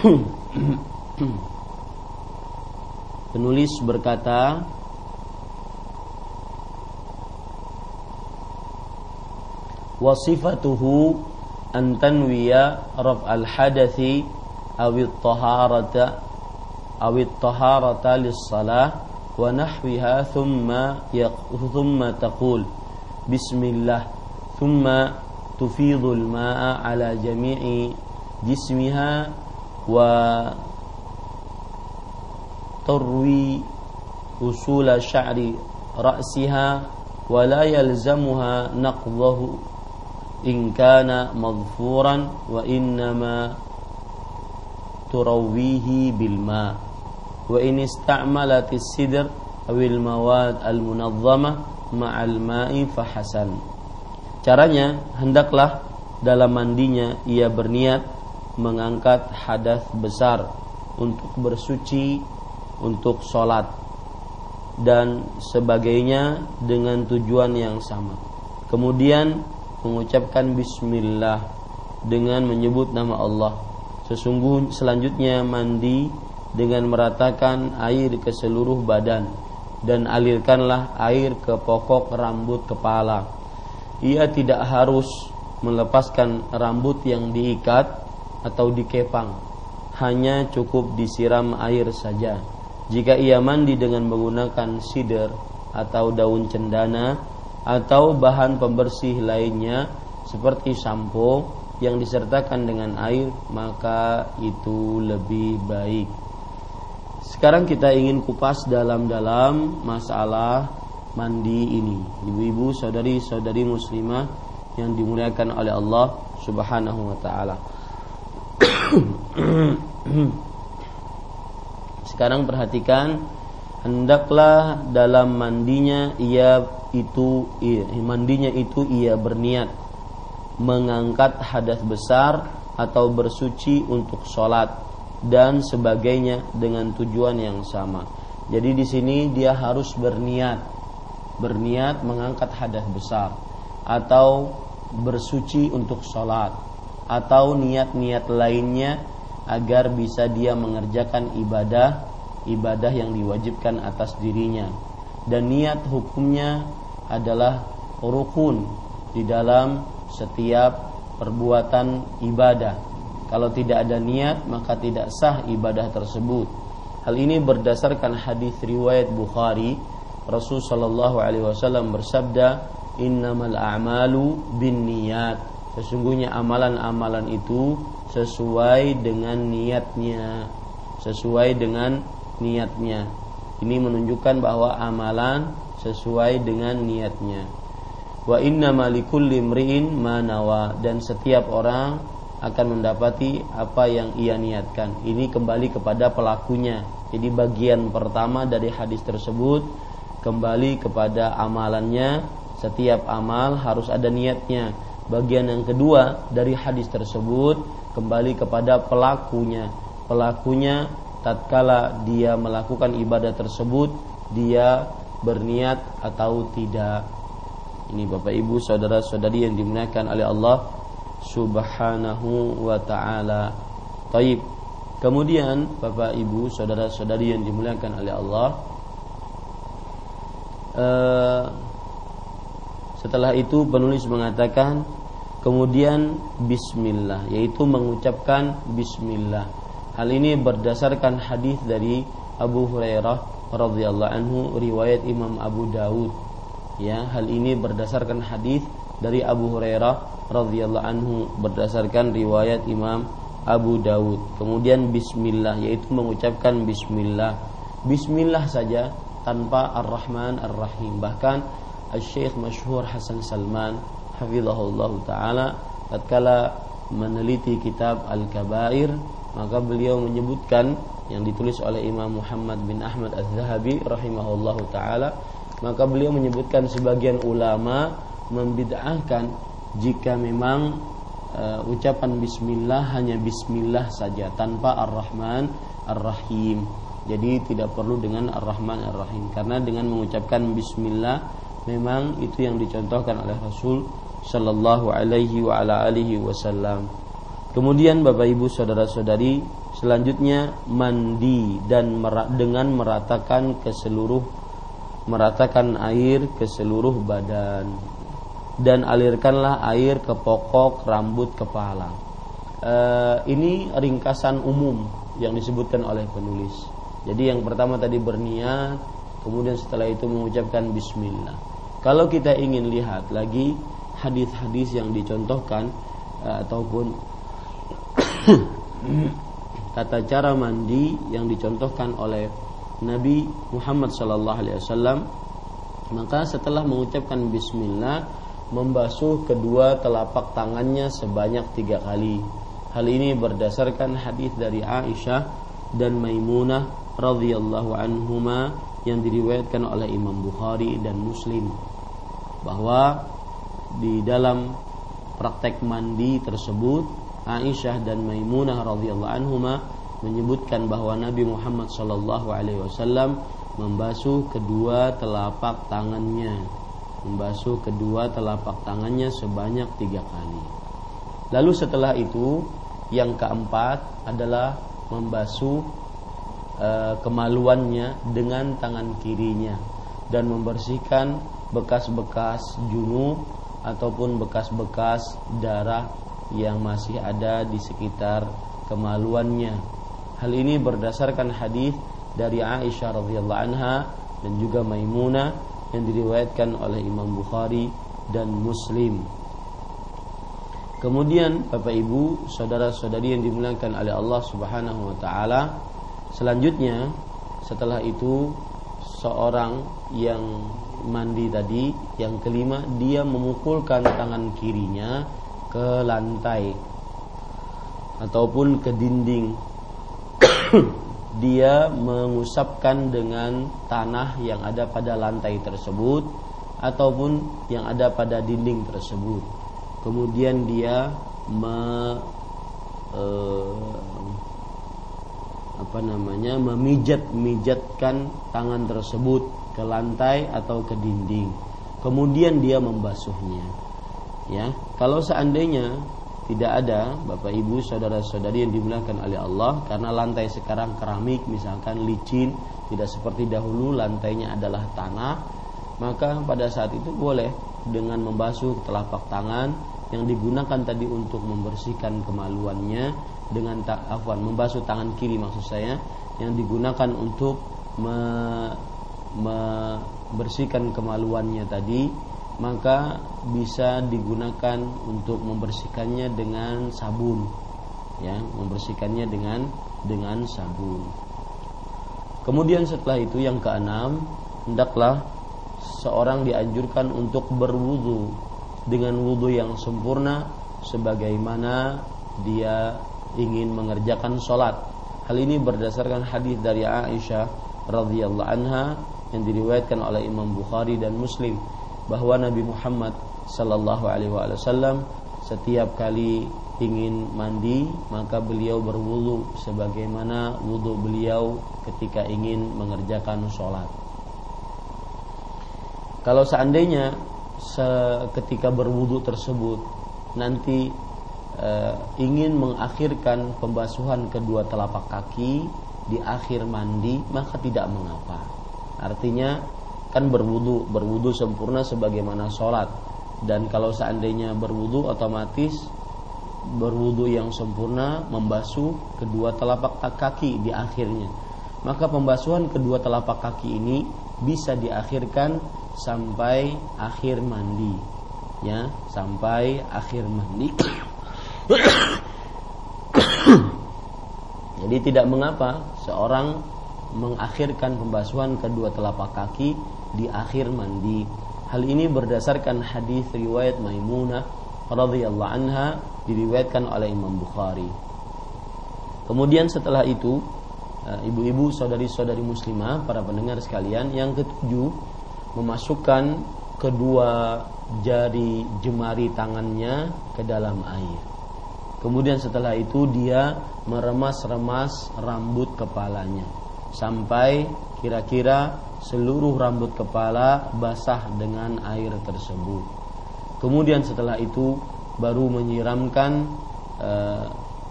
Penulis 3.30 3.70
berkata 3.86 4.66
wasifatuhu 10.02 11.22
an 11.70 12.00
tanwiya 12.00 12.90
raf 12.98 13.22
al 13.28 13.44
hadathi 13.46 14.24
aw 14.80 14.90
at 14.96 15.14
taharata 15.22 16.24
aw 16.98 17.14
at 17.14 17.32
taharata 17.38 18.18
salah 18.50 19.06
thumma 20.32 20.98
taqul 22.18 22.79
bismillah 23.30 24.10
thumma 24.58 25.14
tufidhu 25.54 26.18
al 26.18 26.24
ma'a 26.26 26.82
ala 26.82 27.14
jami'i 27.14 27.94
jismiha 28.42 29.30
wa 29.86 30.10
تروي 32.90 33.60
أصول 34.42 34.88
شعر 35.02 35.38
رأسها 35.98 36.68
ولا 37.30 37.62
يلزمها 37.62 38.74
نقضه 38.74 39.38
إن 40.46 40.72
كان 40.72 41.28
مظفورا 41.36 42.16
وإنما 42.50 43.36
ترويه 45.12 45.88
بالماء. 46.18 46.74
وإن 47.50 47.78
استعملت 47.78 48.68
السدر 48.72 49.26
أو 49.70 49.76
المواد 49.76 50.56
المنظمة 50.66 51.50
ma'al 51.90 52.38
ma'i 52.38 52.86
fahasan. 52.86 53.58
Caranya 54.40 54.96
hendaklah 55.20 55.84
dalam 56.24 56.52
mandinya 56.56 57.16
ia 57.28 57.48
berniat 57.52 58.04
mengangkat 58.56 59.28
hadas 59.32 59.84
besar 59.96 60.48
untuk 61.00 61.32
bersuci 61.36 62.20
untuk 62.80 63.24
sholat 63.24 63.68
dan 64.80 65.28
sebagainya 65.52 66.40
dengan 66.64 67.04
tujuan 67.04 67.52
yang 67.52 67.80
sama. 67.84 68.16
Kemudian 68.72 69.44
mengucapkan 69.84 70.56
bismillah 70.56 71.40
dengan 72.04 72.48
menyebut 72.48 72.92
nama 72.96 73.16
Allah. 73.20 73.52
Sesungguhnya 74.08 74.72
selanjutnya 74.72 75.44
mandi 75.44 76.08
dengan 76.56 76.88
meratakan 76.90 77.76
air 77.78 78.10
ke 78.18 78.32
seluruh 78.34 78.82
badan 78.82 79.49
dan 79.80 80.04
alirkanlah 80.04 80.96
air 81.00 81.36
ke 81.40 81.56
pokok 81.56 82.12
rambut 82.12 82.68
kepala. 82.68 83.24
Ia 84.00 84.28
tidak 84.32 84.64
harus 84.64 85.08
melepaskan 85.60 86.52
rambut 86.52 87.04
yang 87.04 87.32
diikat 87.36 87.86
atau 88.40 88.72
dikepang, 88.72 89.36
hanya 90.00 90.48
cukup 90.48 90.96
disiram 90.96 91.52
air 91.60 91.92
saja. 91.92 92.40
Jika 92.90 93.14
ia 93.14 93.38
mandi 93.38 93.76
dengan 93.76 94.08
menggunakan 94.08 94.80
sider 94.80 95.30
atau 95.70 96.10
daun 96.10 96.50
cendana 96.50 97.20
atau 97.62 98.16
bahan 98.16 98.58
pembersih 98.58 99.20
lainnya 99.20 99.86
seperti 100.26 100.74
sampo 100.74 101.60
yang 101.78 101.96
disertakan 102.00 102.66
dengan 102.66 102.90
air 102.98 103.30
maka 103.52 104.32
itu 104.40 104.98
lebih 105.00 105.60
baik. 105.64 106.29
Sekarang 107.30 107.62
kita 107.62 107.94
ingin 107.94 108.26
kupas 108.26 108.66
dalam-dalam 108.66 109.86
masalah 109.86 110.66
mandi 111.14 111.78
ini. 111.78 112.02
Ibu-ibu, 112.26 112.74
saudari-saudari 112.74 113.62
muslimah 113.62 114.26
yang 114.74 114.98
dimuliakan 114.98 115.54
oleh 115.54 115.70
Allah 115.70 116.26
Subhanahu 116.42 117.14
wa 117.14 117.16
taala. 117.22 117.54
Sekarang 122.10 122.50
perhatikan 122.50 123.22
hendaklah 123.86 124.82
dalam 124.90 125.38
mandinya 125.38 126.18
ia 126.18 126.66
itu 126.90 127.46
ia, 127.62 127.86
mandinya 128.02 128.50
itu 128.50 128.82
ia 128.90 129.14
berniat 129.14 129.70
mengangkat 130.58 131.38
hadas 131.38 131.78
besar 131.86 132.50
atau 132.74 133.14
bersuci 133.14 133.86
untuk 133.86 134.26
sholat 134.26 134.89
dan 135.24 135.60
sebagainya 135.60 136.48
dengan 136.56 136.96
tujuan 136.96 137.36
yang 137.36 137.60
sama. 137.64 138.08
Jadi 138.48 138.70
di 138.72 138.84
sini 138.88 139.30
dia 139.30 139.54
harus 139.54 139.92
berniat 139.94 140.80
berniat 141.40 142.04
mengangkat 142.04 142.52
hadas 142.52 142.84
besar 142.92 143.32
atau 143.88 144.52
bersuci 144.92 145.72
untuk 145.72 146.04
sholat 146.04 146.52
atau 147.08 147.56
niat-niat 147.56 148.28
lainnya 148.28 149.00
agar 149.48 149.88
bisa 149.88 150.28
dia 150.28 150.52
mengerjakan 150.52 151.32
ibadah 151.40 152.04
ibadah 152.44 152.92
yang 152.92 153.16
diwajibkan 153.16 153.80
atas 153.80 154.14
dirinya 154.20 154.68
dan 155.24 155.48
niat 155.48 155.80
hukumnya 155.88 156.64
adalah 157.08 157.66
rukun 158.04 158.68
di 159.12 159.26
dalam 159.26 159.84
setiap 160.08 160.92
perbuatan 161.18 162.20
ibadah. 162.24 162.89
Kalau 163.30 163.54
tidak 163.54 163.86
ada 163.86 164.02
niat 164.02 164.50
maka 164.50 164.74
tidak 164.74 165.06
sah 165.14 165.46
ibadah 165.46 165.86
tersebut. 165.94 166.50
Hal 167.06 167.14
ini 167.14 167.38
berdasarkan 167.38 168.18
hadis 168.18 168.58
riwayat 168.60 169.08
Bukhari. 169.14 169.78
Rasul 170.26 170.60
sallallahu 170.60 171.16
alaihi 171.22 171.46
wasallam 171.46 171.94
bersabda, 171.94 172.68
"Innamal 173.00 173.56
a'malu 173.56 174.58
binniyat." 174.58 175.38
Sesungguhnya 175.78 176.34
amalan-amalan 176.34 177.30
itu 177.30 177.78
sesuai 178.10 178.98
dengan 179.00 179.38
niatnya, 179.48 180.50
sesuai 180.98 181.54
dengan 181.54 182.02
niatnya. 182.42 183.06
Ini 183.62 183.76
menunjukkan 183.78 184.42
bahwa 184.42 184.74
amalan 184.74 185.54
sesuai 185.78 186.42
dengan 186.42 186.82
niatnya. 186.82 187.46
Wa 188.26 188.42
inna 188.42 188.74
malikul 188.74 189.24
limriin 189.24 189.94
manawa 189.96 190.76
dan 190.82 191.00
setiap 191.00 191.48
orang 191.48 192.19
akan 192.40 192.66
mendapati 192.76 193.44
apa 193.52 193.84
yang 193.84 194.16
ia 194.16 194.40
niatkan. 194.40 195.04
Ini 195.04 195.28
kembali 195.28 195.76
kepada 195.76 196.08
pelakunya. 196.08 196.80
Jadi 197.12 197.28
bagian 197.28 197.92
pertama 197.92 198.48
dari 198.48 198.72
hadis 198.72 199.04
tersebut 199.04 199.60
kembali 200.24 200.80
kepada 200.80 201.36
amalannya. 201.36 202.24
Setiap 202.60 203.04
amal 203.08 203.60
harus 203.60 203.92
ada 203.92 204.08
niatnya. 204.08 204.72
Bagian 205.08 205.52
yang 205.52 205.64
kedua 205.68 206.28
dari 206.32 206.56
hadis 206.56 206.88
tersebut 206.88 207.60
kembali 207.92 208.40
kepada 208.40 208.80
pelakunya. 208.88 209.68
Pelakunya 210.08 210.88
tatkala 211.20 212.04
dia 212.08 212.40
melakukan 212.40 212.96
ibadah 212.96 213.36
tersebut 213.36 213.92
dia 214.32 214.88
berniat 215.20 216.00
atau 216.00 216.48
tidak. 216.56 217.04
Ini 217.90 218.06
Bapak 218.06 218.32
Ibu 218.32 218.62
saudara-saudari 218.62 219.44
yang 219.44 219.58
dimuliakan 219.58 220.14
oleh 220.14 220.24
Allah 220.24 220.79
Subhanahu 221.20 222.60
wa 222.64 222.76
taala. 222.80 223.52
Taib. 224.10 224.40
Kemudian 225.00 225.80
Bapak 225.80 226.12
Ibu 226.12 226.52
saudara-saudari 226.52 227.32
yang 227.32 227.40
dimuliakan 227.40 228.04
oleh 228.04 228.12
Allah 228.12 228.48
uh, 230.76 231.44
setelah 233.00 233.32
itu 233.32 233.64
penulis 233.64 234.04
mengatakan 234.04 234.84
kemudian 235.40 236.20
bismillah 236.44 237.24
yaitu 237.32 237.64
mengucapkan 237.64 238.60
bismillah. 238.76 239.48
Hal 239.96 240.08
ini 240.12 240.36
berdasarkan 240.36 241.16
hadis 241.16 241.56
dari 241.64 242.04
Abu 242.36 242.68
Hurairah 242.68 243.52
radhiyallahu 243.56 244.12
anhu 244.12 244.38
riwayat 244.60 245.02
Imam 245.08 245.40
Abu 245.40 245.72
Dawud 245.72 246.12
ya 246.80 247.04
hal 247.12 247.28
ini 247.28 247.58
berdasarkan 247.58 248.24
hadis 248.24 248.64
dari 249.00 249.24
Abu 249.24 249.48
Hurairah 249.56 250.28
radhiyallahu 250.30 250.84
anhu 250.84 251.26
berdasarkan 251.40 252.12
riwayat 252.12 252.68
Imam 252.68 253.08
Abu 253.48 253.80
Dawud. 253.80 254.36
Kemudian 254.36 254.92
bismillah 254.92 255.56
yaitu 255.58 255.88
mengucapkan 255.90 256.68
bismillah. 256.68 257.40
Bismillah 257.88 258.44
saja 258.46 258.92
tanpa 259.24 259.72
ar-Rahman 259.80 260.36
ar-Rahim. 260.38 261.00
Bahkan 261.00 261.38
Al-Syekh 261.90 262.36
Masyhur 262.36 262.86
Hasan 262.86 263.24
Salman 263.24 263.80
hafizahullah 264.20 264.92
taala 265.08 265.46
tatkala 265.88 266.54
meneliti 266.92 267.58
kitab 267.58 268.06
Al-Kabair 268.06 268.94
maka 269.34 269.58
beliau 269.58 269.98
menyebutkan 269.98 270.76
yang 271.10 271.26
ditulis 271.26 271.58
oleh 271.58 271.82
Imam 271.82 272.22
Muhammad 272.22 272.62
bin 272.62 272.78
Ahmad 272.84 273.16
Az-Zahabi 273.16 273.82
rahimahullahu 273.82 274.70
taala 274.70 275.16
maka 275.64 275.82
beliau 275.88 276.14
menyebutkan 276.14 276.70
sebagian 276.70 277.18
ulama 277.26 278.09
membid'ahkan 278.30 279.24
jika 279.78 280.18
memang 280.18 280.78
uh, 281.34 281.60
ucapan 281.66 282.18
bismillah 282.18 282.90
hanya 282.94 283.14
bismillah 283.18 283.90
saja 283.90 284.30
tanpa 284.34 284.74
ar-Rahman 284.86 285.50
ar-Rahim. 285.86 286.66
Jadi 287.06 287.42
tidak 287.54 287.74
perlu 287.74 287.98
dengan 287.98 288.30
ar-Rahman 288.30 288.86
ar-Rahim 288.86 289.30
karena 289.34 289.58
dengan 289.62 289.90
mengucapkan 289.90 290.42
bismillah 290.54 291.22
memang 291.66 292.18
itu 292.22 292.46
yang 292.46 292.56
dicontohkan 292.58 293.18
oleh 293.20 293.36
Rasul 293.38 293.86
sallallahu 294.26 294.92
alaihi 294.92 295.42
wa 295.42 295.62
ala 295.62 295.86
alihi 295.88 296.20
wasallam. 296.20 296.86
Kemudian 297.50 298.06
Bapak 298.06 298.30
Ibu 298.30 298.46
saudara-saudari, 298.46 299.42
selanjutnya 299.74 300.54
mandi 300.70 301.58
dan 301.66 301.98
mer 301.98 302.30
dengan 302.38 302.70
meratakan 302.70 303.58
ke 303.58 303.74
seluruh 303.74 304.22
meratakan 305.10 305.74
air 305.80 306.30
ke 306.38 306.46
seluruh 306.46 306.94
badan 307.02 307.99
dan 308.60 308.84
alirkanlah 308.84 309.64
air 309.72 309.98
ke 310.04 310.12
pokok 310.12 310.84
rambut 310.84 311.32
kepala. 311.32 311.88
E, 312.60 312.74
ini 313.32 313.72
ringkasan 313.72 314.36
umum 314.44 314.84
yang 315.16 315.32
disebutkan 315.32 315.80
oleh 315.84 316.04
penulis. 316.12 316.52
Jadi 317.08 317.32
yang 317.32 317.40
pertama 317.40 317.80
tadi 317.80 317.96
berniat, 317.96 318.76
kemudian 319.24 319.56
setelah 319.56 319.88
itu 319.88 320.04
mengucapkan 320.04 320.68
bismillah. 320.68 321.36
Kalau 321.80 322.12
kita 322.12 322.36
ingin 322.36 322.68
lihat 322.68 323.08
lagi 323.08 323.56
hadis-hadis 324.04 324.76
yang 324.76 324.92
dicontohkan 324.92 325.72
uh, 326.20 326.44
ataupun 326.44 326.92
tata 329.76 330.04
cara 330.04 330.36
mandi 330.36 330.92
yang 331.08 331.24
dicontohkan 331.24 331.96
oleh 331.96 332.28
Nabi 332.84 333.24
Muhammad 333.52 333.92
sallallahu 333.92 334.38
alaihi 334.40 334.56
wasallam 334.60 335.08
maka 335.92 336.24
setelah 336.24 336.64
mengucapkan 336.64 337.18
bismillah 337.28 338.19
membasuh 338.50 339.22
kedua 339.30 339.78
telapak 339.78 340.34
tangannya 340.34 340.90
sebanyak 340.90 341.46
tiga 341.54 341.78
kali. 341.78 342.18
Hal 342.74 342.86
ini 342.86 343.14
berdasarkan 343.14 343.98
hadis 343.98 344.34
dari 344.34 344.62
Aisyah 344.62 345.22
dan 345.74 345.98
Maimunah 346.02 346.94
radhiyallahu 346.98 347.74
anhuma 347.74 348.58
yang 348.82 349.02
diriwayatkan 349.02 349.62
oleh 349.62 349.90
Imam 349.90 350.18
Bukhari 350.18 350.78
dan 350.82 350.98
Muslim 350.98 351.50
bahwa 352.42 353.06
di 353.78 354.02
dalam 354.02 354.50
praktek 355.18 355.62
mandi 355.62 356.18
tersebut 356.18 356.84
Aisyah 357.26 357.86
dan 357.86 358.02
Maimunah 358.02 358.66
radhiyallahu 358.66 359.14
anhuma 359.14 359.62
menyebutkan 360.00 360.66
bahwa 360.66 360.96
Nabi 360.96 361.28
Muhammad 361.28 361.68
sallallahu 361.70 362.32
alaihi 362.32 362.58
wasallam 362.66 363.20
membasuh 363.60 364.26
kedua 364.32 364.96
telapak 364.96 365.68
tangannya 365.68 366.59
membasuh 367.06 367.60
kedua 367.64 368.12
telapak 368.12 368.62
tangannya 368.64 369.08
sebanyak 369.08 369.68
tiga 369.80 370.04
kali 370.04 370.42
lalu 371.30 371.52
setelah 371.54 371.94
itu 371.96 372.44
yang 372.90 373.14
keempat 373.14 374.06
adalah 374.06 374.58
membasuh 374.90 375.62
e, 376.58 376.68
kemaluannya 377.00 377.94
dengan 378.10 378.58
tangan 378.58 378.98
kirinya 378.98 379.54
dan 380.10 380.26
membersihkan 380.26 381.22
bekas-bekas 381.54 382.42
junub 382.70 383.22
ataupun 383.62 384.18
bekas-bekas 384.18 385.02
darah 385.38 385.86
yang 386.34 386.62
masih 386.62 386.98
ada 386.98 387.42
di 387.42 387.58
sekitar 387.58 388.26
kemaluannya. 388.70 389.54
Hal 390.22 390.30
ini 390.30 390.58
berdasarkan 390.58 391.34
hadis 391.34 391.74
dari 392.14 392.42
Aisyah 392.42 392.90
radhiyallahu 393.02 393.40
anha 393.50 393.90
dan 394.20 394.32
juga 394.38 394.62
Maimunah 394.62 395.32
yang 395.70 395.82
diriwayatkan 395.86 396.54
oleh 396.58 396.82
Imam 396.82 397.14
Bukhari 397.14 397.70
dan 398.10 398.30
Muslim. 398.30 399.02
Kemudian 400.80 401.44
Bapak 401.52 401.76
Ibu, 401.76 402.26
saudara-saudari 402.32 403.12
yang 403.12 403.20
dimuliakan 403.20 403.76
oleh 403.76 403.92
Allah 403.92 404.20
Subhanahu 404.24 404.80
wa 404.90 404.96
taala, 404.96 405.60
selanjutnya 406.16 406.88
setelah 407.44 407.84
itu 407.84 408.32
seorang 408.80 409.60
yang 409.92 410.20
mandi 410.88 411.28
tadi 411.28 411.72
yang 412.00 412.16
kelima 412.24 412.64
dia 412.80 413.04
memukulkan 413.04 413.84
tangan 413.84 414.32
kirinya 414.40 415.04
ke 415.52 415.84
lantai 415.84 416.56
ataupun 418.00 418.64
ke 418.64 418.72
dinding 418.72 419.36
dia 421.18 421.66
mengusapkan 421.66 422.94
dengan 422.94 423.50
tanah 423.66 424.22
yang 424.22 424.44
ada 424.46 424.70
pada 424.70 424.94
lantai 424.94 425.42
tersebut 425.42 426.06
ataupun 426.62 427.18
yang 427.50 427.66
ada 427.66 427.90
pada 427.90 428.22
dinding 428.22 428.62
tersebut 428.68 429.22
kemudian 429.82 430.44
dia 430.46 430.92
me, 431.26 431.56
eh, 432.94 434.00
apa 435.60 435.78
namanya 435.84 436.40
memijat-mijatkan 436.40 437.96
tangan 438.32 438.62
tersebut 438.64 439.22
ke 439.52 439.62
lantai 439.62 440.24
atau 440.32 440.64
ke 440.64 440.72
dinding. 440.72 441.28
Kemudian 441.84 442.40
dia 442.40 442.56
membasuhnya. 442.60 443.44
Ya, 444.30 444.52
kalau 444.80 445.04
seandainya 445.04 445.80
tidak 446.30 446.62
ada 446.62 446.94
Bapak 446.94 447.34
Ibu 447.34 447.58
saudara-saudari 447.58 448.46
yang 448.46 448.54
dimuliakan 448.54 449.02
oleh 449.02 449.18
Allah. 449.18 449.66
Karena 449.66 449.90
lantai 449.90 450.30
sekarang 450.30 450.78
keramik 450.78 451.26
misalkan 451.26 451.82
licin 451.82 452.30
tidak 452.70 452.86
seperti 452.86 453.26
dahulu 453.26 453.74
lantainya 453.74 454.38
adalah 454.38 454.62
tanah. 454.78 455.14
Maka 455.82 456.22
pada 456.22 456.46
saat 456.46 456.70
itu 456.70 456.94
boleh 456.94 457.34
dengan 457.66 457.98
membasuh 457.98 458.62
telapak 458.62 459.10
tangan 459.10 459.50
yang 459.90 460.06
digunakan 460.06 460.62
tadi 460.62 460.86
untuk 460.86 461.18
membersihkan 461.26 462.06
kemaluannya 462.06 462.94
dengan 463.26 463.58
tak 463.66 463.90
afwan 463.90 464.22
membasuh 464.22 464.62
tangan 464.62 464.94
kiri 464.94 465.18
maksud 465.18 465.42
saya 465.42 465.74
yang 466.22 466.38
digunakan 466.38 466.94
untuk 466.94 467.42
me, 467.82 467.98
membersihkan 469.18 470.70
kemaluannya 470.70 471.42
tadi 471.50 471.90
maka 472.40 472.96
bisa 473.28 473.84
digunakan 473.84 474.56
untuk 474.88 475.20
membersihkannya 475.20 476.08
dengan 476.16 476.72
sabun 476.72 477.28
ya 478.00 478.16
membersihkannya 478.16 479.06
dengan 479.06 479.40
dengan 479.84 480.24
sabun. 480.24 480.88
Kemudian 482.24 482.64
setelah 482.68 483.00
itu 483.00 483.20
yang 483.20 483.40
keenam 483.40 484.04
hendaklah 484.44 485.04
seorang 485.80 486.24
dianjurkan 486.24 486.88
untuk 486.92 487.28
berwudu 487.32 488.12
dengan 488.68 488.96
wudu 489.00 489.32
yang 489.32 489.56
sempurna 489.56 490.28
sebagaimana 490.64 491.80
dia 492.24 492.76
ingin 493.16 493.52
mengerjakan 493.52 494.20
sholat. 494.20 494.56
Hal 495.08 495.16
ini 495.16 495.40
berdasarkan 495.40 496.06
hadis 496.06 496.36
dari 496.40 496.62
Aisyah 496.64 497.26
radhiyallahu 497.68 498.28
anha 498.28 498.78
yang 499.10 499.26
diriwayatkan 499.26 499.80
oleh 499.80 500.06
Imam 500.06 500.36
Bukhari 500.36 500.78
dan 500.78 500.94
Muslim 500.94 501.34
bahwa 501.90 502.14
Nabi 502.22 502.46
Muhammad 502.46 502.94
sallallahu 503.26 503.84
alaihi 503.90 504.14
wasallam 504.14 504.86
setiap 505.26 505.74
kali 505.74 506.30
ingin 506.62 507.10
mandi 507.18 507.66
maka 507.90 508.22
beliau 508.22 508.62
berwudu 508.62 509.26
sebagaimana 509.42 510.38
wudu 510.44 510.78
beliau 510.78 511.42
ketika 511.66 512.06
ingin 512.06 512.46
mengerjakan 512.54 513.26
sholat. 513.32 513.66
Kalau 516.06 516.24
seandainya 516.24 516.94
ketika 518.16 518.48
berwudu 518.48 519.04
tersebut 519.04 519.60
nanti 520.16 520.68
e, 521.36 521.50
ingin 522.00 522.36
mengakhirkan 522.36 523.36
pembasuhan 523.40 524.08
kedua 524.12 524.44
telapak 524.48 524.88
kaki 524.88 525.44
di 525.88 525.98
akhir 526.00 526.44
mandi 526.44 527.00
maka 527.12 527.40
tidak 527.40 527.68
mengapa 527.72 528.20
Artinya 528.80 529.44
kan 529.90 530.06
berwudu, 530.10 530.70
berwudu 530.70 531.10
sempurna 531.10 531.66
sebagaimana 531.66 532.30
sholat. 532.30 532.70
Dan 533.20 533.50
kalau 533.52 533.74
seandainya 533.74 534.32
berwudu 534.32 534.88
otomatis 534.88 535.52
berwudu 536.40 537.04
yang 537.04 537.28
sempurna 537.28 538.00
membasuh 538.08 538.72
kedua 538.96 539.36
telapak 539.36 539.76
kaki 540.00 540.40
di 540.40 540.48
akhirnya. 540.48 541.10
Maka 541.60 541.92
pembasuhan 541.92 542.48
kedua 542.48 542.80
telapak 542.80 543.20
kaki 543.20 543.60
ini 543.60 543.84
bisa 544.24 544.56
diakhirkan 544.56 545.36
sampai 545.76 546.56
akhir 546.80 547.20
mandi. 547.20 547.76
Ya, 548.40 548.72
sampai 548.88 549.60
akhir 549.68 550.08
mandi. 550.08 550.48
Jadi 554.64 554.76
tidak 554.80 555.04
mengapa 555.08 555.76
seorang 555.84 556.40
mengakhirkan 556.96 557.76
pembasuhan 557.76 558.40
kedua 558.40 558.72
telapak 558.72 559.12
kaki 559.12 559.54
di 559.94 560.06
akhir 560.06 560.50
mandi. 560.52 561.06
Hal 561.50 561.66
ini 561.66 561.90
berdasarkan 561.90 562.62
hadis 562.62 563.10
riwayat 563.10 563.58
Maimunah 563.58 564.22
radhiyallahu 564.70 565.32
anha 565.34 565.82
diriwayatkan 566.06 566.66
oleh 566.66 566.90
Imam 566.90 567.18
Bukhari. 567.18 567.66
Kemudian 569.10 569.50
setelah 569.50 569.82
itu 569.82 570.22
eh, 570.86 571.10
ibu-ibu 571.10 571.50
saudari-saudari 571.50 572.22
muslimah 572.22 572.86
para 572.86 573.02
pendengar 573.02 573.42
sekalian 573.42 573.90
yang 573.90 574.14
ketujuh 574.14 574.70
memasukkan 575.34 576.22
kedua 576.60 577.40
jari 577.80 578.44
jemari 578.60 579.08
tangannya 579.14 579.94
ke 580.18 580.26
dalam 580.26 580.60
air 580.66 581.00
kemudian 581.80 582.20
setelah 582.20 582.52
itu 582.52 582.84
dia 582.92 583.40
meremas-remas 583.64 584.92
rambut 585.00 585.56
kepalanya 585.56 586.26
sampai 586.76 587.48
kira-kira 587.80 588.60
seluruh 588.80 589.36
rambut 589.36 589.76
kepala 589.76 590.52
basah 590.56 591.08
dengan 591.20 591.60
air 591.68 591.92
tersebut. 592.00 592.64
Kemudian 593.40 593.84
setelah 593.84 594.16
itu 594.16 594.56
baru 595.00 595.28
menyiramkan 595.28 596.28
e, 596.80 596.92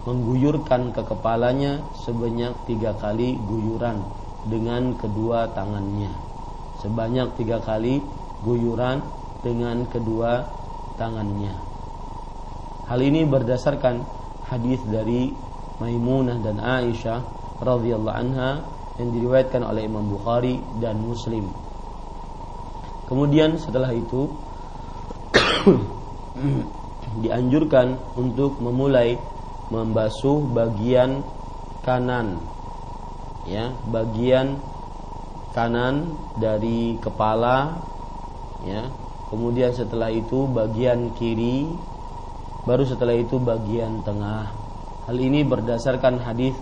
mengguyurkan 0.05 0.93
ke 0.93 1.01
kepalanya 1.05 1.86
sebanyak 2.05 2.53
tiga 2.66 2.97
kali 2.97 3.38
guyuran 3.38 4.01
dengan 4.47 4.97
kedua 4.97 5.49
tangannya. 5.53 6.10
Sebanyak 6.82 7.36
tiga 7.38 7.60
kali 7.60 8.01
guyuran 8.41 9.03
dengan 9.43 9.86
kedua 9.89 10.47
tangannya. 10.95 11.53
Hal 12.89 12.99
ini 13.03 13.28
berdasarkan 13.28 14.01
hadis 14.49 14.82
dari 14.89 15.30
Maimunah 15.78 16.41
dan 16.41 16.57
Aisyah 16.57 17.20
radhiyallahu 17.62 18.18
anha 18.18 18.79
yang 19.00 19.16
diriwayatkan 19.16 19.64
oleh 19.64 19.88
Imam 19.88 20.06
Bukhari 20.12 20.60
dan 20.84 21.00
Muslim. 21.00 21.47
Kemudian 23.08 23.58
setelah 23.58 23.89
itu 23.95 24.30
dianjurkan 27.24 27.97
untuk 28.20 28.60
memulai 28.62 29.18
membasuh 29.72 30.45
bagian 30.52 31.26
kanan 31.82 32.38
ya 33.47 33.72
bagian 33.88 34.60
kanan 35.56 36.14
dari 36.38 37.00
kepala 37.02 37.82
ya. 38.68 38.86
Kemudian 39.30 39.70
setelah 39.78 40.10
itu 40.10 40.50
bagian 40.50 41.14
kiri 41.14 41.70
baru 42.66 42.82
setelah 42.86 43.14
itu 43.14 43.38
bagian 43.38 44.02
tengah. 44.02 44.50
Hal 45.06 45.18
ini 45.18 45.45
berdasarkan 45.45 46.22
hadis 46.22 46.58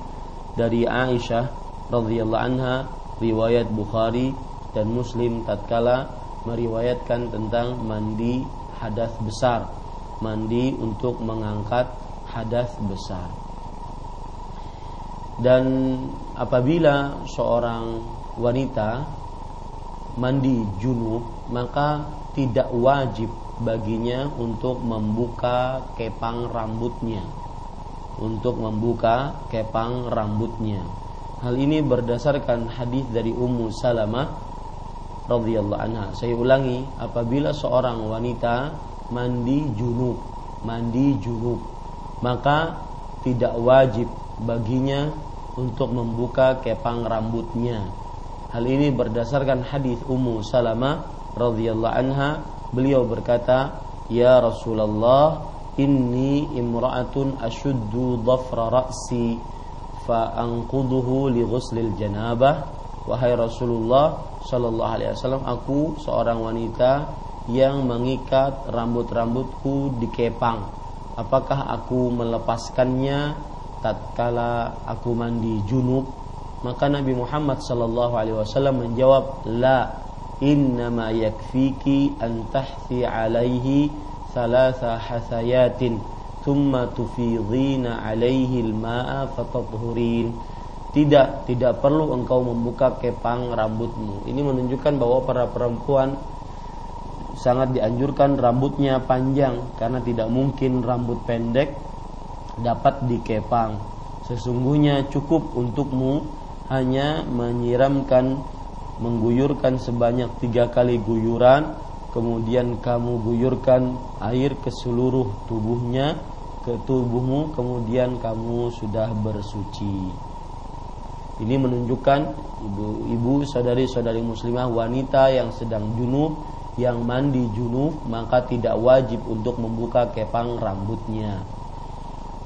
dari 0.55 0.83
Aisyah 0.83 1.66
radhiyallahu 1.93 2.43
anha 2.43 2.75
riwayat 3.19 3.71
Bukhari 3.71 4.35
dan 4.71 4.91
Muslim 4.91 5.43
tatkala 5.47 6.11
meriwayatkan 6.45 7.33
tentang 7.33 7.81
mandi 7.83 8.45
hadas 8.77 9.11
besar 9.23 9.77
mandi 10.21 10.73
untuk 10.73 11.21
mengangkat 11.21 11.85
hadas 12.33 12.73
besar. 12.81 13.29
Dan 15.37 15.65
apabila 16.33 17.21
seorang 17.29 18.01
wanita 18.41 19.05
mandi 20.17 20.65
junub, 20.81 21.21
maka 21.53 22.09
tidak 22.33 22.73
wajib 22.73 23.29
baginya 23.61 24.25
untuk 24.37 24.81
membuka 24.81 25.85
kepang 25.93 26.49
rambutnya. 26.49 27.21
Untuk 28.17 28.57
membuka 28.57 29.45
kepang 29.53 30.09
rambutnya. 30.09 30.81
Hal 31.37 31.53
ini 31.53 31.85
berdasarkan 31.85 32.65
hadis 32.65 33.05
dari 33.13 33.29
Ummu 33.29 33.69
Salamah 33.69 34.25
radhiyallahu 35.29 35.77
anha. 35.77 36.09
Saya 36.17 36.33
ulangi, 36.33 36.81
apabila 36.97 37.53
seorang 37.53 38.01
wanita 38.09 38.73
mandi 39.13 39.69
junub, 39.77 40.17
mandi 40.65 41.13
junub 41.21 41.77
maka 42.25 42.81
tidak 43.21 43.53
wajib 43.53 44.09
baginya 44.41 45.13
untuk 45.57 45.93
membuka 45.93 46.57
kepang 46.61 47.05
rambutnya. 47.05 47.85
Hal 48.49 48.65
ini 48.65 48.89
berdasarkan 48.93 49.61
hadis 49.61 50.01
Ummu 50.09 50.41
Salamah 50.41 51.05
radhiyallahu 51.37 51.93
anha, 51.93 52.41
beliau 52.73 53.05
berkata, 53.05 53.77
"Ya 54.09 54.41
Rasulullah, 54.41 55.53
inni 55.77 56.49
imra'atun 56.57 57.37
ashuddu 57.37 58.25
dhafra 58.25 58.73
ra'si 58.73 59.56
fa 60.07 60.31
anquduhu 60.39 61.27
li 61.27 61.43
ghuslil 61.43 61.99
janabah." 61.99 62.79
Wahai 63.03 63.35
Rasulullah 63.35 64.39
sallallahu 64.47 64.93
alaihi 64.95 65.11
wasallam, 65.15 65.43
aku 65.43 65.99
seorang 65.99 66.39
wanita 66.39 67.11
yang 67.51 67.83
mengikat 67.83 68.67
rambut-rambutku 68.71 69.99
di 69.99 70.07
kepang. 70.11 70.67
Apakah 71.19 71.71
aku 71.71 72.11
melepaskannya? 72.15 73.35
Tatkala 73.77 74.83
aku 74.89 75.13
mandi 75.13 75.61
junub 75.63 76.27
maka 76.65 76.89
Nabi 76.89 77.13
Muhammad 77.13 77.61
sallallahu 77.61 78.13
alaihi 78.17 78.37
wasallam 78.37 78.81
menjawab 78.81 79.45
la 79.45 80.01
innama 80.41 81.13
yakfiki 81.13 82.17
an 82.17 82.49
tahthi 82.49 83.05
alaihi 83.05 83.93
thalatha 84.33 84.97
hasayatin 84.97 86.01
thumma 86.47 86.87
tufidhina 86.95 88.07
alaihi 88.07 88.63
al-ma'a 88.63 89.27
tidak 90.95 91.43
tidak 91.43 91.73
perlu 91.83 92.15
engkau 92.15 92.39
membuka 92.47 92.95
kepang 92.95 93.51
rambutmu 93.51 94.23
ini 94.23 94.39
menunjukkan 94.39 94.95
bahwa 94.95 95.19
para 95.27 95.43
perempuan 95.51 96.15
sangat 97.37 97.75
dianjurkan 97.75 98.39
rambutnya 98.39 99.03
panjang 99.03 99.75
karena 99.77 99.99
tidak 100.01 100.27
mungkin 100.31 100.81
rambut 100.81 101.21
pendek 101.27 101.77
dapat 102.57 103.05
dikepang. 103.05 103.77
Sesungguhnya 104.25 105.07
cukup 105.07 105.53
untukmu 105.53 106.25
hanya 106.67 107.23
menyiramkan 107.23 108.41
mengguyurkan 108.97 109.77
sebanyak 109.77 110.27
tiga 110.41 110.67
kali 110.73 110.97
guyuran 110.97 111.77
kemudian 112.11 112.81
kamu 112.81 113.21
guyurkan 113.21 113.93
air 114.25 114.57
ke 114.57 114.73
seluruh 114.73 115.45
tubuhnya 115.45 116.17
ke 116.67 116.75
tubuhmu 116.83 117.55
kemudian 117.55 118.19
kamu 118.19 118.67
sudah 118.75 119.15
bersuci. 119.15 120.11
Ini 121.39 121.55
menunjukkan 121.55 122.21
ibu-ibu 122.67 123.47
saudari-saudari 123.47 124.19
muslimah 124.19 124.67
wanita 124.67 125.31
yang 125.31 125.55
sedang 125.55 125.95
junub 125.95 126.43
yang 126.75 127.07
mandi 127.07 127.47
junub 127.55 128.03
maka 128.11 128.43
tidak 128.43 128.75
wajib 128.75 129.23
untuk 129.23 129.55
membuka 129.63 130.11
kepang 130.11 130.59
rambutnya. 130.59 131.39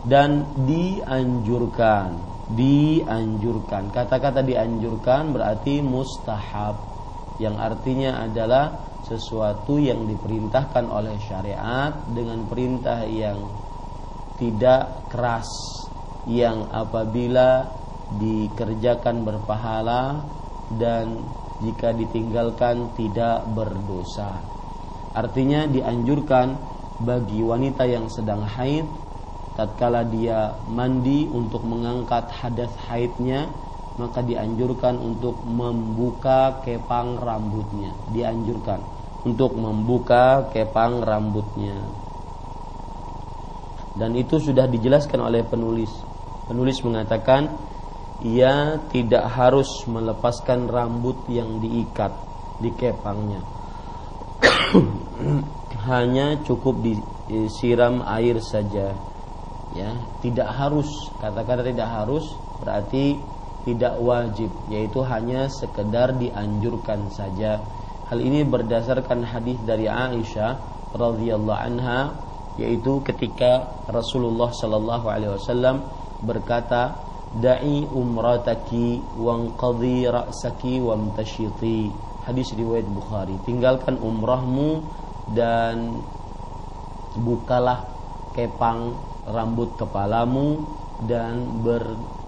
Dan 0.06 0.46
dianjurkan 0.70 2.30
dianjurkan. 2.52 3.90
Kata-kata 3.90 4.44
dianjurkan 4.44 5.32
berarti 5.32 5.80
mustahab 5.80 6.76
yang 7.40 7.56
artinya 7.58 8.22
adalah 8.22 8.92
sesuatu 9.08 9.82
yang 9.82 10.06
diperintahkan 10.06 10.86
oleh 10.86 11.18
syariat 11.26 11.96
dengan 12.12 12.46
perintah 12.46 13.08
yang 13.08 13.40
tidak 14.42 15.06
keras 15.14 15.46
yang 16.26 16.66
apabila 16.74 17.70
dikerjakan 18.18 19.22
berpahala 19.22 20.26
dan 20.74 21.22
jika 21.62 21.94
ditinggalkan 21.94 22.90
tidak 22.98 23.46
berdosa. 23.54 24.42
Artinya 25.14 25.70
dianjurkan 25.70 26.58
bagi 27.02 27.46
wanita 27.46 27.86
yang 27.86 28.10
sedang 28.10 28.42
haid 28.46 28.86
tatkala 29.58 30.06
dia 30.06 30.54
mandi 30.70 31.28
untuk 31.28 31.66
mengangkat 31.66 32.30
hadas 32.30 32.72
haidnya 32.88 33.50
maka 34.00 34.24
dianjurkan 34.24 34.96
untuk 34.96 35.36
membuka 35.44 36.64
kepang 36.64 37.20
rambutnya 37.20 37.92
dianjurkan 38.16 38.80
untuk 39.28 39.58
membuka 39.58 40.48
kepang 40.54 41.04
rambutnya 41.04 41.76
dan 43.96 44.16
itu 44.16 44.40
sudah 44.40 44.68
dijelaskan 44.72 45.20
oleh 45.20 45.44
penulis 45.44 45.92
penulis 46.52 46.84
mengatakan 46.84 47.48
ia 48.22 48.78
tidak 48.94 49.26
harus 49.34 49.88
melepaskan 49.90 50.70
rambut 50.70 51.18
yang 51.32 51.58
diikat 51.58 52.14
di 52.62 52.70
kepangnya. 52.76 53.42
Hanya 55.90 56.38
cukup 56.46 56.86
disiram 57.26 58.06
air 58.06 58.38
saja. 58.44 58.94
Ya, 59.74 59.90
tidak 60.22 60.52
harus. 60.54 60.86
Kata-kata 61.18 61.66
tidak 61.66 61.90
harus 61.90 62.30
berarti 62.62 63.18
tidak 63.66 63.98
wajib, 64.02 64.52
yaitu 64.68 65.00
hanya 65.06 65.48
sekedar 65.48 66.18
dianjurkan 66.18 67.08
saja. 67.14 67.62
Hal 68.12 68.20
ini 68.20 68.44
berdasarkan 68.44 69.24
hadis 69.24 69.56
dari 69.64 69.88
Aisyah 69.88 70.60
radhiyallahu 70.92 71.56
anha 71.56 72.12
yaitu 72.60 73.00
ketika 73.06 73.84
Rasulullah 73.88 74.52
sallallahu 74.52 75.08
alaihi 75.08 75.34
wasallam 75.40 75.86
berkata 76.24 77.00
da'i 77.40 77.88
umrataki 77.88 79.00
wanqadhi 79.16 80.10
ra'saki 80.12 80.84
wamtashiti. 80.84 81.88
Hadis 82.28 82.54
riwayat 82.54 82.86
Bukhari. 82.92 83.34
Tinggalkan 83.48 83.98
umrahmu 83.98 84.84
dan 85.32 85.96
bukalah 87.18 87.88
kepang 88.36 88.94
rambut 89.26 89.74
kepalamu 89.80 90.62
dan 91.08 91.64
ber 91.66 91.82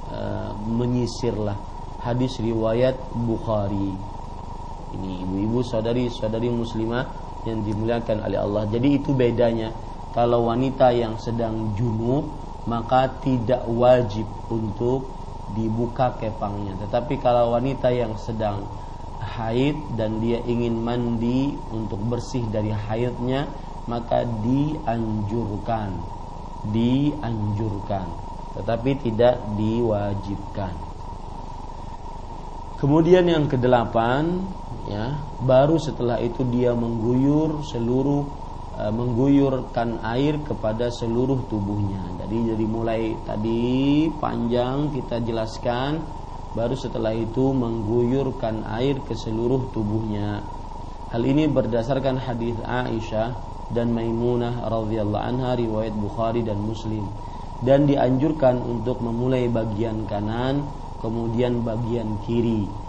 uh, 0.09 0.51
menyisirlah. 0.65 1.55
Hadis 2.01 2.39
riwayat 2.39 2.95
Bukhari. 3.13 3.91
Ini 4.93 5.25
ibu-ibu 5.25 5.61
saudari-saudari 5.61 6.49
muslimah 6.49 7.05
yang 7.43 7.61
dimuliakan 7.61 8.23
oleh 8.23 8.39
Allah. 8.39 8.63
Jadi 8.71 9.03
itu 9.03 9.11
bedanya 9.13 9.73
kalau 10.13 10.47
wanita 10.47 10.93
yang 10.93 11.17
sedang 11.17 11.73
junub 11.75 12.29
maka 12.69 13.11
tidak 13.19 13.67
wajib 13.67 14.23
untuk 14.47 15.11
dibuka 15.51 16.15
kepangnya. 16.15 16.79
Tetapi 16.87 17.19
kalau 17.19 17.51
wanita 17.51 17.91
yang 17.91 18.15
sedang 18.15 18.63
haid 19.19 19.75
dan 19.99 20.23
dia 20.23 20.39
ingin 20.47 20.79
mandi 20.79 21.51
untuk 21.73 21.99
bersih 22.07 22.47
dari 22.47 22.71
haidnya 22.71 23.51
maka 23.89 24.23
dianjurkan 24.23 26.13
dianjurkan. 26.71 28.07
Tetapi 28.55 28.91
tidak 29.01 29.35
diwajibkan. 29.59 30.73
Kemudian 32.79 33.25
yang 33.27 33.47
kedelapan 33.47 34.43
ya 34.91 35.15
baru 35.39 35.79
setelah 35.79 36.19
itu 36.19 36.43
dia 36.43 36.75
mengguyur 36.75 37.63
seluruh 37.63 38.27
mengguyurkan 38.73 40.01
air 40.01 40.41
kepada 40.41 40.89
seluruh 40.89 41.45
tubuhnya. 41.45 42.01
Jadi 42.25 42.37
dari 42.53 42.65
mulai 42.65 43.01
tadi 43.21 44.09
panjang 44.17 44.89
kita 44.89 45.21
jelaskan 45.21 46.01
baru 46.57 46.73
setelah 46.73 47.13
itu 47.13 47.53
mengguyurkan 47.53 48.65
air 48.77 48.97
ke 49.05 49.13
seluruh 49.13 49.69
tubuhnya. 49.69 50.41
Hal 51.13 51.21
ini 51.21 51.45
berdasarkan 51.45 52.17
hadis 52.17 52.57
Aisyah 52.65 53.37
dan 53.69 53.93
Maimunah 53.93 54.65
radhiyallahu 54.65 55.21
anha 55.21 55.53
riwayat 55.53 55.93
Bukhari 55.93 56.41
dan 56.41 56.57
Muslim. 56.57 57.05
Dan 57.63 57.85
dianjurkan 57.87 58.59
untuk 58.59 58.99
memulai 58.99 59.47
bagian 59.47 60.03
kanan 60.09 60.67
kemudian 60.99 61.63
bagian 61.63 62.19
kiri 62.27 62.82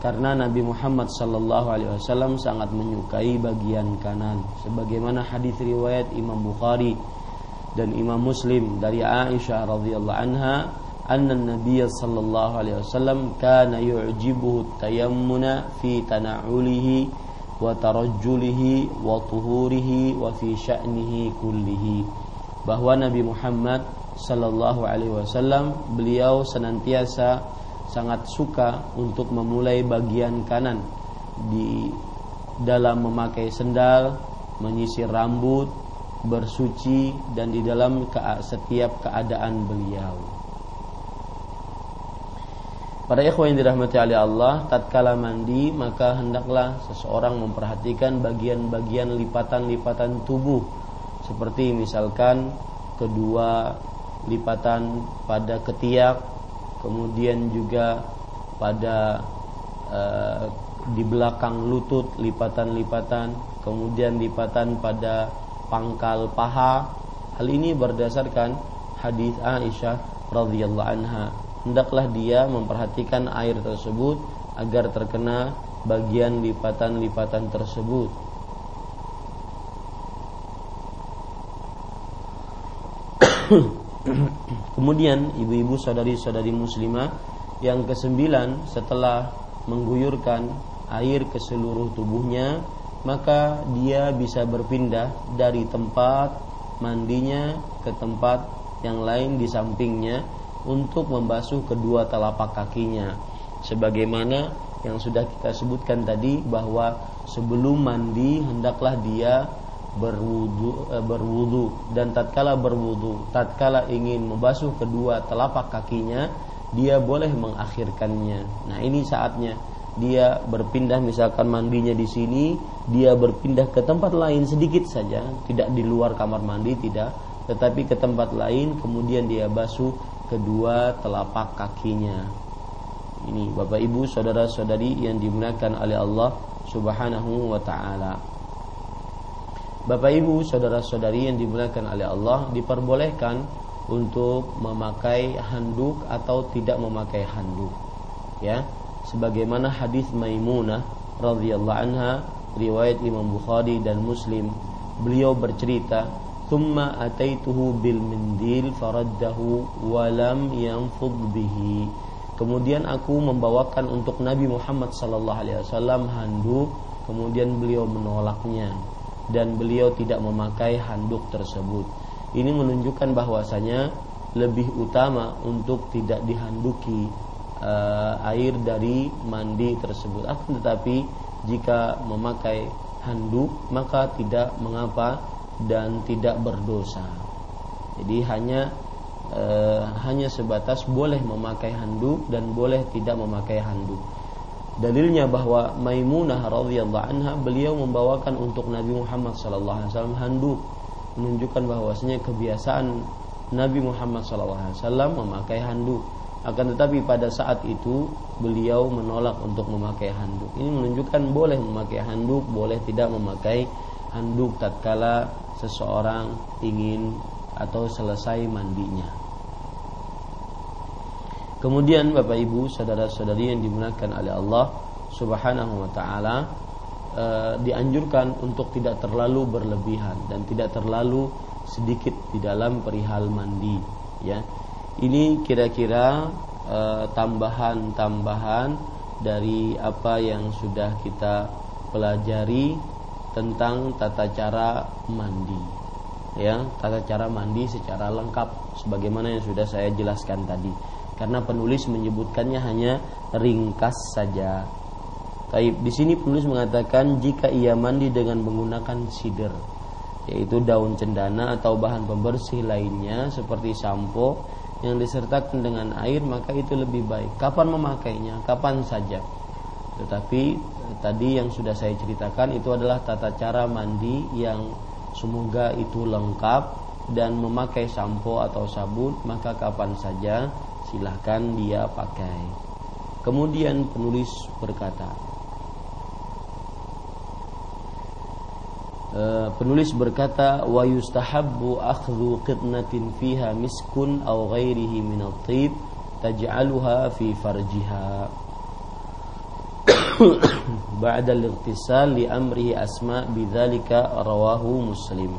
karena 0.00 0.36
Nabi 0.36 0.60
Muhammad 0.62 1.08
sallallahu 1.08 1.68
alaihi 1.72 1.92
wasallam 1.96 2.36
sangat 2.36 2.68
menyukai 2.74 3.38
bagian 3.40 3.96
kanan. 3.98 4.44
Sebagaimana 4.62 5.24
hadis 5.24 5.56
riwayat 5.58 6.12
Imam 6.12 6.40
Bukhari 6.42 6.94
dan 7.72 7.96
Imam 7.96 8.20
Muslim 8.20 8.78
dari 8.78 9.00
Aisyah 9.00 9.64
radhiyallahu 9.64 10.18
anha 10.18 10.72
anna 11.08 11.34
Nabi 11.34 11.82
sallallahu 11.82 12.54
alaihi 12.60 12.78
wasallam 12.84 13.34
kana 13.40 13.80
yu'jibuhu 13.80 14.78
tayammuna 14.78 15.68
fi 15.80 16.04
tana'ulihi 16.04 17.08
wa 17.62 17.72
tarajjulihi 17.72 19.02
wa 19.02 19.22
tuhurihi 19.26 20.18
wa 20.18 20.34
fi 20.36 20.52
sya'nihi 20.54 21.32
kullihi. 21.40 22.04
Bahwa 22.68 22.94
Nabi 22.94 23.26
Muhammad 23.26 23.82
sallallahu 24.18 24.84
alaihi 24.84 25.12
wasallam 25.12 25.72
beliau 25.96 26.44
senantiasa 26.44 27.61
sangat 27.92 28.24
suka 28.32 28.96
untuk 28.96 29.28
memulai 29.28 29.84
bagian 29.84 30.48
kanan 30.48 30.80
di 31.52 31.92
dalam 32.64 33.04
memakai 33.04 33.52
sendal, 33.52 34.16
menyisir 34.64 35.12
rambut, 35.12 35.68
bersuci 36.24 37.12
dan 37.36 37.52
di 37.52 37.60
dalam 37.60 38.08
setiap 38.40 39.04
keadaan 39.04 39.68
beliau. 39.68 40.16
Para 43.02 43.20
ikhwan 43.28 43.52
yang 43.52 43.58
dirahmati 43.60 43.98
oleh 44.00 44.16
Allah, 44.16 44.64
tatkala 44.72 45.12
mandi 45.18 45.68
maka 45.68 46.16
hendaklah 46.16 46.80
seseorang 46.88 47.36
memperhatikan 47.44 48.24
bagian-bagian 48.24 49.12
lipatan-lipatan 49.20 50.24
tubuh 50.24 50.64
seperti 51.26 51.76
misalkan 51.76 52.50
kedua 52.96 53.74
lipatan 54.30 55.02
pada 55.26 55.58
ketiak, 55.62 56.41
kemudian 56.82 57.48
juga 57.54 58.02
pada 58.58 59.22
uh, 59.88 60.44
di 60.92 61.06
belakang 61.06 61.70
lutut 61.70 62.18
lipatan-lipatan, 62.18 63.32
kemudian 63.62 64.18
lipatan 64.18 64.82
pada 64.82 65.30
pangkal 65.70 66.28
paha. 66.34 66.90
Hal 67.38 67.46
ini 67.48 67.72
berdasarkan 67.72 68.58
hadis 69.00 69.32
Aisyah 69.40 69.96
radhiyallahu 70.34 70.90
anha 70.90 71.32
hendaklah 71.62 72.10
dia 72.10 72.46
memperhatikan 72.50 73.30
air 73.30 73.54
tersebut 73.62 74.18
agar 74.58 74.90
terkena 74.90 75.54
bagian 75.86 76.42
lipatan-lipatan 76.42 77.50
tersebut. 77.50 78.10
Kemudian 84.76 85.30
ibu-ibu 85.38 85.78
saudari-saudari 85.78 86.50
muslimah 86.50 87.14
yang 87.62 87.86
kesembilan 87.86 88.66
setelah 88.66 89.30
mengguyurkan 89.70 90.50
air 90.90 91.22
ke 91.30 91.38
seluruh 91.38 91.94
tubuhnya 91.94 92.66
maka 93.06 93.62
dia 93.74 94.10
bisa 94.14 94.46
berpindah 94.46 95.34
dari 95.38 95.66
tempat 95.66 96.38
mandinya 96.82 97.58
ke 97.82 97.94
tempat 97.94 98.46
yang 98.82 99.02
lain 99.02 99.38
di 99.38 99.46
sampingnya 99.46 100.26
untuk 100.66 101.10
membasuh 101.10 101.62
kedua 101.66 102.06
telapak 102.06 102.54
kakinya. 102.54 103.14
Sebagaimana 103.62 104.54
yang 104.82 104.98
sudah 104.98 105.26
kita 105.26 105.54
sebutkan 105.54 106.02
tadi 106.02 106.42
bahwa 106.42 106.98
sebelum 107.30 107.86
mandi 107.86 108.42
hendaklah 108.42 108.98
dia 108.98 109.61
berwudu 109.96 110.88
e, 110.88 110.96
berwudu. 111.04 111.64
Dan 111.92 112.16
tatkala 112.16 112.56
berwudu 112.56 113.28
tatkala 113.32 113.88
ingin 113.88 114.24
membasuh 114.24 114.72
kedua 114.76 115.24
telapak 115.28 115.68
kakinya 115.72 116.28
dia 116.72 116.96
boleh 116.98 117.28
mengakhirkannya. 117.32 118.68
Nah 118.72 118.78
ini 118.80 119.04
saatnya. 119.04 119.56
Dia 119.92 120.40
berpindah 120.40 121.04
misalkan 121.04 121.52
mandinya 121.52 121.92
di 121.92 122.08
sini 122.08 122.56
dia 122.88 123.12
berpindah 123.12 123.68
ke 123.68 123.84
tempat 123.84 124.16
lain 124.16 124.48
sedikit 124.48 124.88
saja. 124.88 125.20
Tidak 125.44 125.68
di 125.68 125.84
luar 125.84 126.16
kamar 126.16 126.40
mandi 126.40 126.72
tidak. 126.80 127.12
Tetapi 127.44 127.92
ke 127.92 127.96
tempat 128.00 128.32
lain 128.32 128.80
kemudian 128.80 129.28
dia 129.28 129.52
basuh 129.52 129.92
kedua 130.32 130.96
telapak 131.04 131.60
kakinya. 131.60 132.24
Ini 133.22 133.52
Bapak 133.52 133.78
Ibu 133.78 134.08
saudara-saudari 134.08 135.04
yang 135.04 135.20
dimuliakan 135.20 135.78
oleh 135.78 135.94
Allah 135.94 136.30
Subhanahu 136.66 137.52
wa 137.52 137.60
taala. 137.60 138.31
Bapak 139.82 140.14
Ibu 140.14 140.46
saudara-saudari 140.46 141.26
yang 141.26 141.42
dimuliakan 141.42 141.90
oleh 141.90 142.06
Allah 142.06 142.46
diperbolehkan 142.54 143.42
untuk 143.90 144.54
memakai 144.62 145.34
handuk 145.34 146.06
atau 146.06 146.46
tidak 146.54 146.78
memakai 146.78 147.26
handuk. 147.26 147.74
Ya, 148.38 148.62
sebagaimana 149.10 149.66
hadis 149.66 150.06
Maimunah 150.14 150.86
radhiyallahu 151.18 151.80
anha 151.82 152.22
riwayat 152.54 153.02
Imam 153.02 153.26
Bukhari 153.34 153.82
dan 153.82 154.06
Muslim 154.06 154.54
beliau 155.02 155.34
bercerita 155.34 156.06
thumma 156.46 156.94
ataituhu 157.02 157.82
bil 157.82 157.98
mindil 157.98 158.70
faraddahu 158.78 159.66
walam 159.88 160.52
yanfud 160.52 161.32
bihi 161.32 161.88
kemudian 162.36 162.84
aku 162.84 163.18
membawakan 163.18 163.88
untuk 163.88 164.20
Nabi 164.20 164.46
Muhammad 164.46 164.92
sallallahu 164.92 165.40
alaihi 165.42 165.58
wasallam 165.64 166.12
handuk 166.12 166.68
kemudian 167.08 167.56
beliau 167.56 167.88
menolaknya 167.88 168.68
dan 169.32 169.56
beliau 169.56 169.96
tidak 169.96 170.20
memakai 170.20 170.76
handuk 170.76 171.26
tersebut 171.32 171.88
ini 172.36 172.52
menunjukkan 172.52 173.16
bahwasanya 173.16 173.92
lebih 174.32 174.72
utama 174.76 175.36
untuk 175.44 175.92
tidak 175.92 176.24
dihanduki 176.24 177.12
uh, 177.60 178.16
air 178.32 178.56
dari 178.56 179.12
mandi 179.28 179.76
tersebut 179.76 180.24
akan 180.24 180.60
tetapi 180.60 180.96
jika 181.44 182.00
memakai 182.06 182.72
handuk 183.02 183.50
maka 183.68 184.14
tidak 184.14 184.54
mengapa 184.62 185.18
dan 185.58 186.06
tidak 186.06 186.38
berdosa. 186.38 187.04
Jadi 187.98 188.24
hanya 188.24 188.72
e, 189.28 189.42
hanya 190.06 190.32
sebatas 190.32 190.86
boleh 190.88 191.20
memakai 191.20 191.74
handuk 191.74 192.30
dan 192.30 192.56
boleh 192.56 192.86
tidak 192.88 193.18
memakai 193.18 193.60
handuk. 193.60 194.00
Dalilnya 194.82 195.30
bahwa 195.30 195.78
Maimunah 195.78 196.42
radhiyallahu 196.50 197.06
anha 197.06 197.38
beliau 197.38 197.78
membawakan 197.78 198.34
untuk 198.34 198.66
Nabi 198.66 198.90
Muhammad 198.90 199.38
sallallahu 199.38 199.78
alaihi 199.78 199.90
wasallam 199.94 200.18
handuk 200.18 200.58
menunjukkan 201.14 201.62
bahwasanya 201.70 202.18
kebiasaan 202.18 202.98
Nabi 203.54 203.78
Muhammad 203.78 204.26
sallallahu 204.26 204.58
alaihi 204.58 204.78
wasallam 204.82 205.10
memakai 205.14 205.62
handuk. 205.62 206.02
Akan 206.42 206.74
tetapi 206.74 206.98
pada 207.06 207.30
saat 207.30 207.62
itu 207.62 208.10
beliau 208.42 208.90
menolak 208.90 209.38
untuk 209.38 209.70
memakai 209.70 210.10
handuk. 210.10 210.50
Ini 210.58 210.66
menunjukkan 210.66 211.30
boleh 211.30 211.62
memakai 211.62 212.02
handuk, 212.02 212.42
boleh 212.50 212.82
tidak 212.82 213.06
memakai 213.14 213.62
handuk 214.10 214.50
tatkala 214.58 215.30
seseorang 215.62 216.34
ingin 216.58 217.14
atau 217.54 217.86
selesai 217.86 218.50
mandinya. 218.50 219.21
Kemudian 221.62 222.10
Bapak 222.10 222.34
Ibu, 222.42 222.66
saudara-saudari 222.66 223.54
yang 223.54 223.62
dimuliakan 223.62 224.10
oleh 224.18 224.34
Allah 224.34 224.64
Subhanahu 225.14 225.86
wa 225.86 225.90
taala 225.94 226.36
e, 227.14 227.24
dianjurkan 227.62 228.42
untuk 228.42 228.74
tidak 228.74 228.98
terlalu 228.98 229.46
berlebihan 229.46 230.26
dan 230.26 230.42
tidak 230.42 230.74
terlalu 230.74 231.30
sedikit 231.62 232.12
di 232.34 232.42
dalam 232.42 232.82
perihal 232.82 233.30
mandi, 233.30 233.78
ya. 234.26 234.42
Ini 234.92 235.40
kira-kira 235.40 236.28
eh, 236.68 237.04
tambahan-tambahan 237.16 238.70
dari 239.24 239.72
apa 239.78 240.20
yang 240.20 240.52
sudah 240.52 241.00
kita 241.00 241.48
pelajari 241.94 242.76
tentang 243.32 243.96
tata 243.96 244.28
cara 244.36 244.84
mandi. 245.08 245.80
Ya, 246.36 246.64
tata 246.80 247.00
cara 247.04 247.28
mandi 247.28 247.68
secara 247.68 248.08
lengkap 248.08 248.76
sebagaimana 248.84 249.36
yang 249.36 249.44
sudah 249.44 249.64
saya 249.64 249.88
jelaskan 249.92 250.44
tadi. 250.44 250.72
Karena 251.16 251.44
penulis 251.44 251.86
menyebutkannya 251.86 252.60
hanya 252.60 252.92
ringkas 253.36 254.16
saja. 254.16 254.64
Taib 255.52 255.84
di 255.84 255.92
sini 255.92 256.16
penulis 256.16 256.48
mengatakan 256.48 257.20
jika 257.20 257.52
ia 257.52 257.76
mandi 257.76 258.08
dengan 258.08 258.40
menggunakan 258.40 259.04
sider 259.12 259.52
yaitu 260.30 260.62
daun 260.62 260.94
cendana 260.94 261.58
atau 261.58 261.74
bahan 261.74 262.06
pembersih 262.06 262.62
lainnya 262.62 263.26
seperti 263.26 263.74
sampo 263.74 264.46
yang 264.82 264.98
disertakan 264.98 265.62
dengan 265.62 265.88
air 265.98 266.22
maka 266.22 266.54
itu 266.54 266.74
lebih 266.74 267.06
baik. 267.06 267.38
Kapan 267.38 267.70
memakainya? 267.70 268.42
Kapan 268.42 268.82
saja. 268.82 269.22
Tetapi 269.98 270.42
tadi 270.98 271.38
yang 271.38 271.52
sudah 271.52 271.74
saya 271.76 271.94
ceritakan 271.94 272.58
itu 272.58 272.72
adalah 272.74 272.98
tata 273.04 273.34
cara 273.36 273.68
mandi 273.68 274.26
yang 274.34 274.72
semoga 275.14 275.70
itu 275.76 276.02
lengkap 276.08 276.62
dan 277.12 277.36
memakai 277.36 277.86
sampo 277.90 278.40
atau 278.40 278.64
sabun 278.66 279.20
maka 279.26 279.54
kapan 279.58 279.92
saja 279.98 280.48
silahkan 280.92 281.40
dia 281.56 281.88
pakai. 281.88 282.44
Kemudian 283.24 283.88
penulis 283.88 284.28
berkata, 284.60 285.08
e, 289.12 289.22
penulis 289.56 289.92
berkata 289.96 290.64
wa 290.68 290.84
yustahabbu 290.84 291.80
akhdhu 291.80 292.44
qitnatin 292.44 293.12
fiha 293.16 293.56
miskun 293.56 294.20
aw 294.24 294.52
ghairihi 294.52 294.98
min 295.00 295.20
at-tib 295.24 295.72
taj'aluha 296.24 297.12
fi 297.16 297.32
farjiha 297.36 298.28
ba'da 301.02 301.32
al-ightisal 301.34 302.14
li 302.14 302.28
amrihi 302.28 302.76
asma 302.76 303.26
bidzalika 303.26 304.22
rawahu 304.22 304.92
muslim 304.92 305.34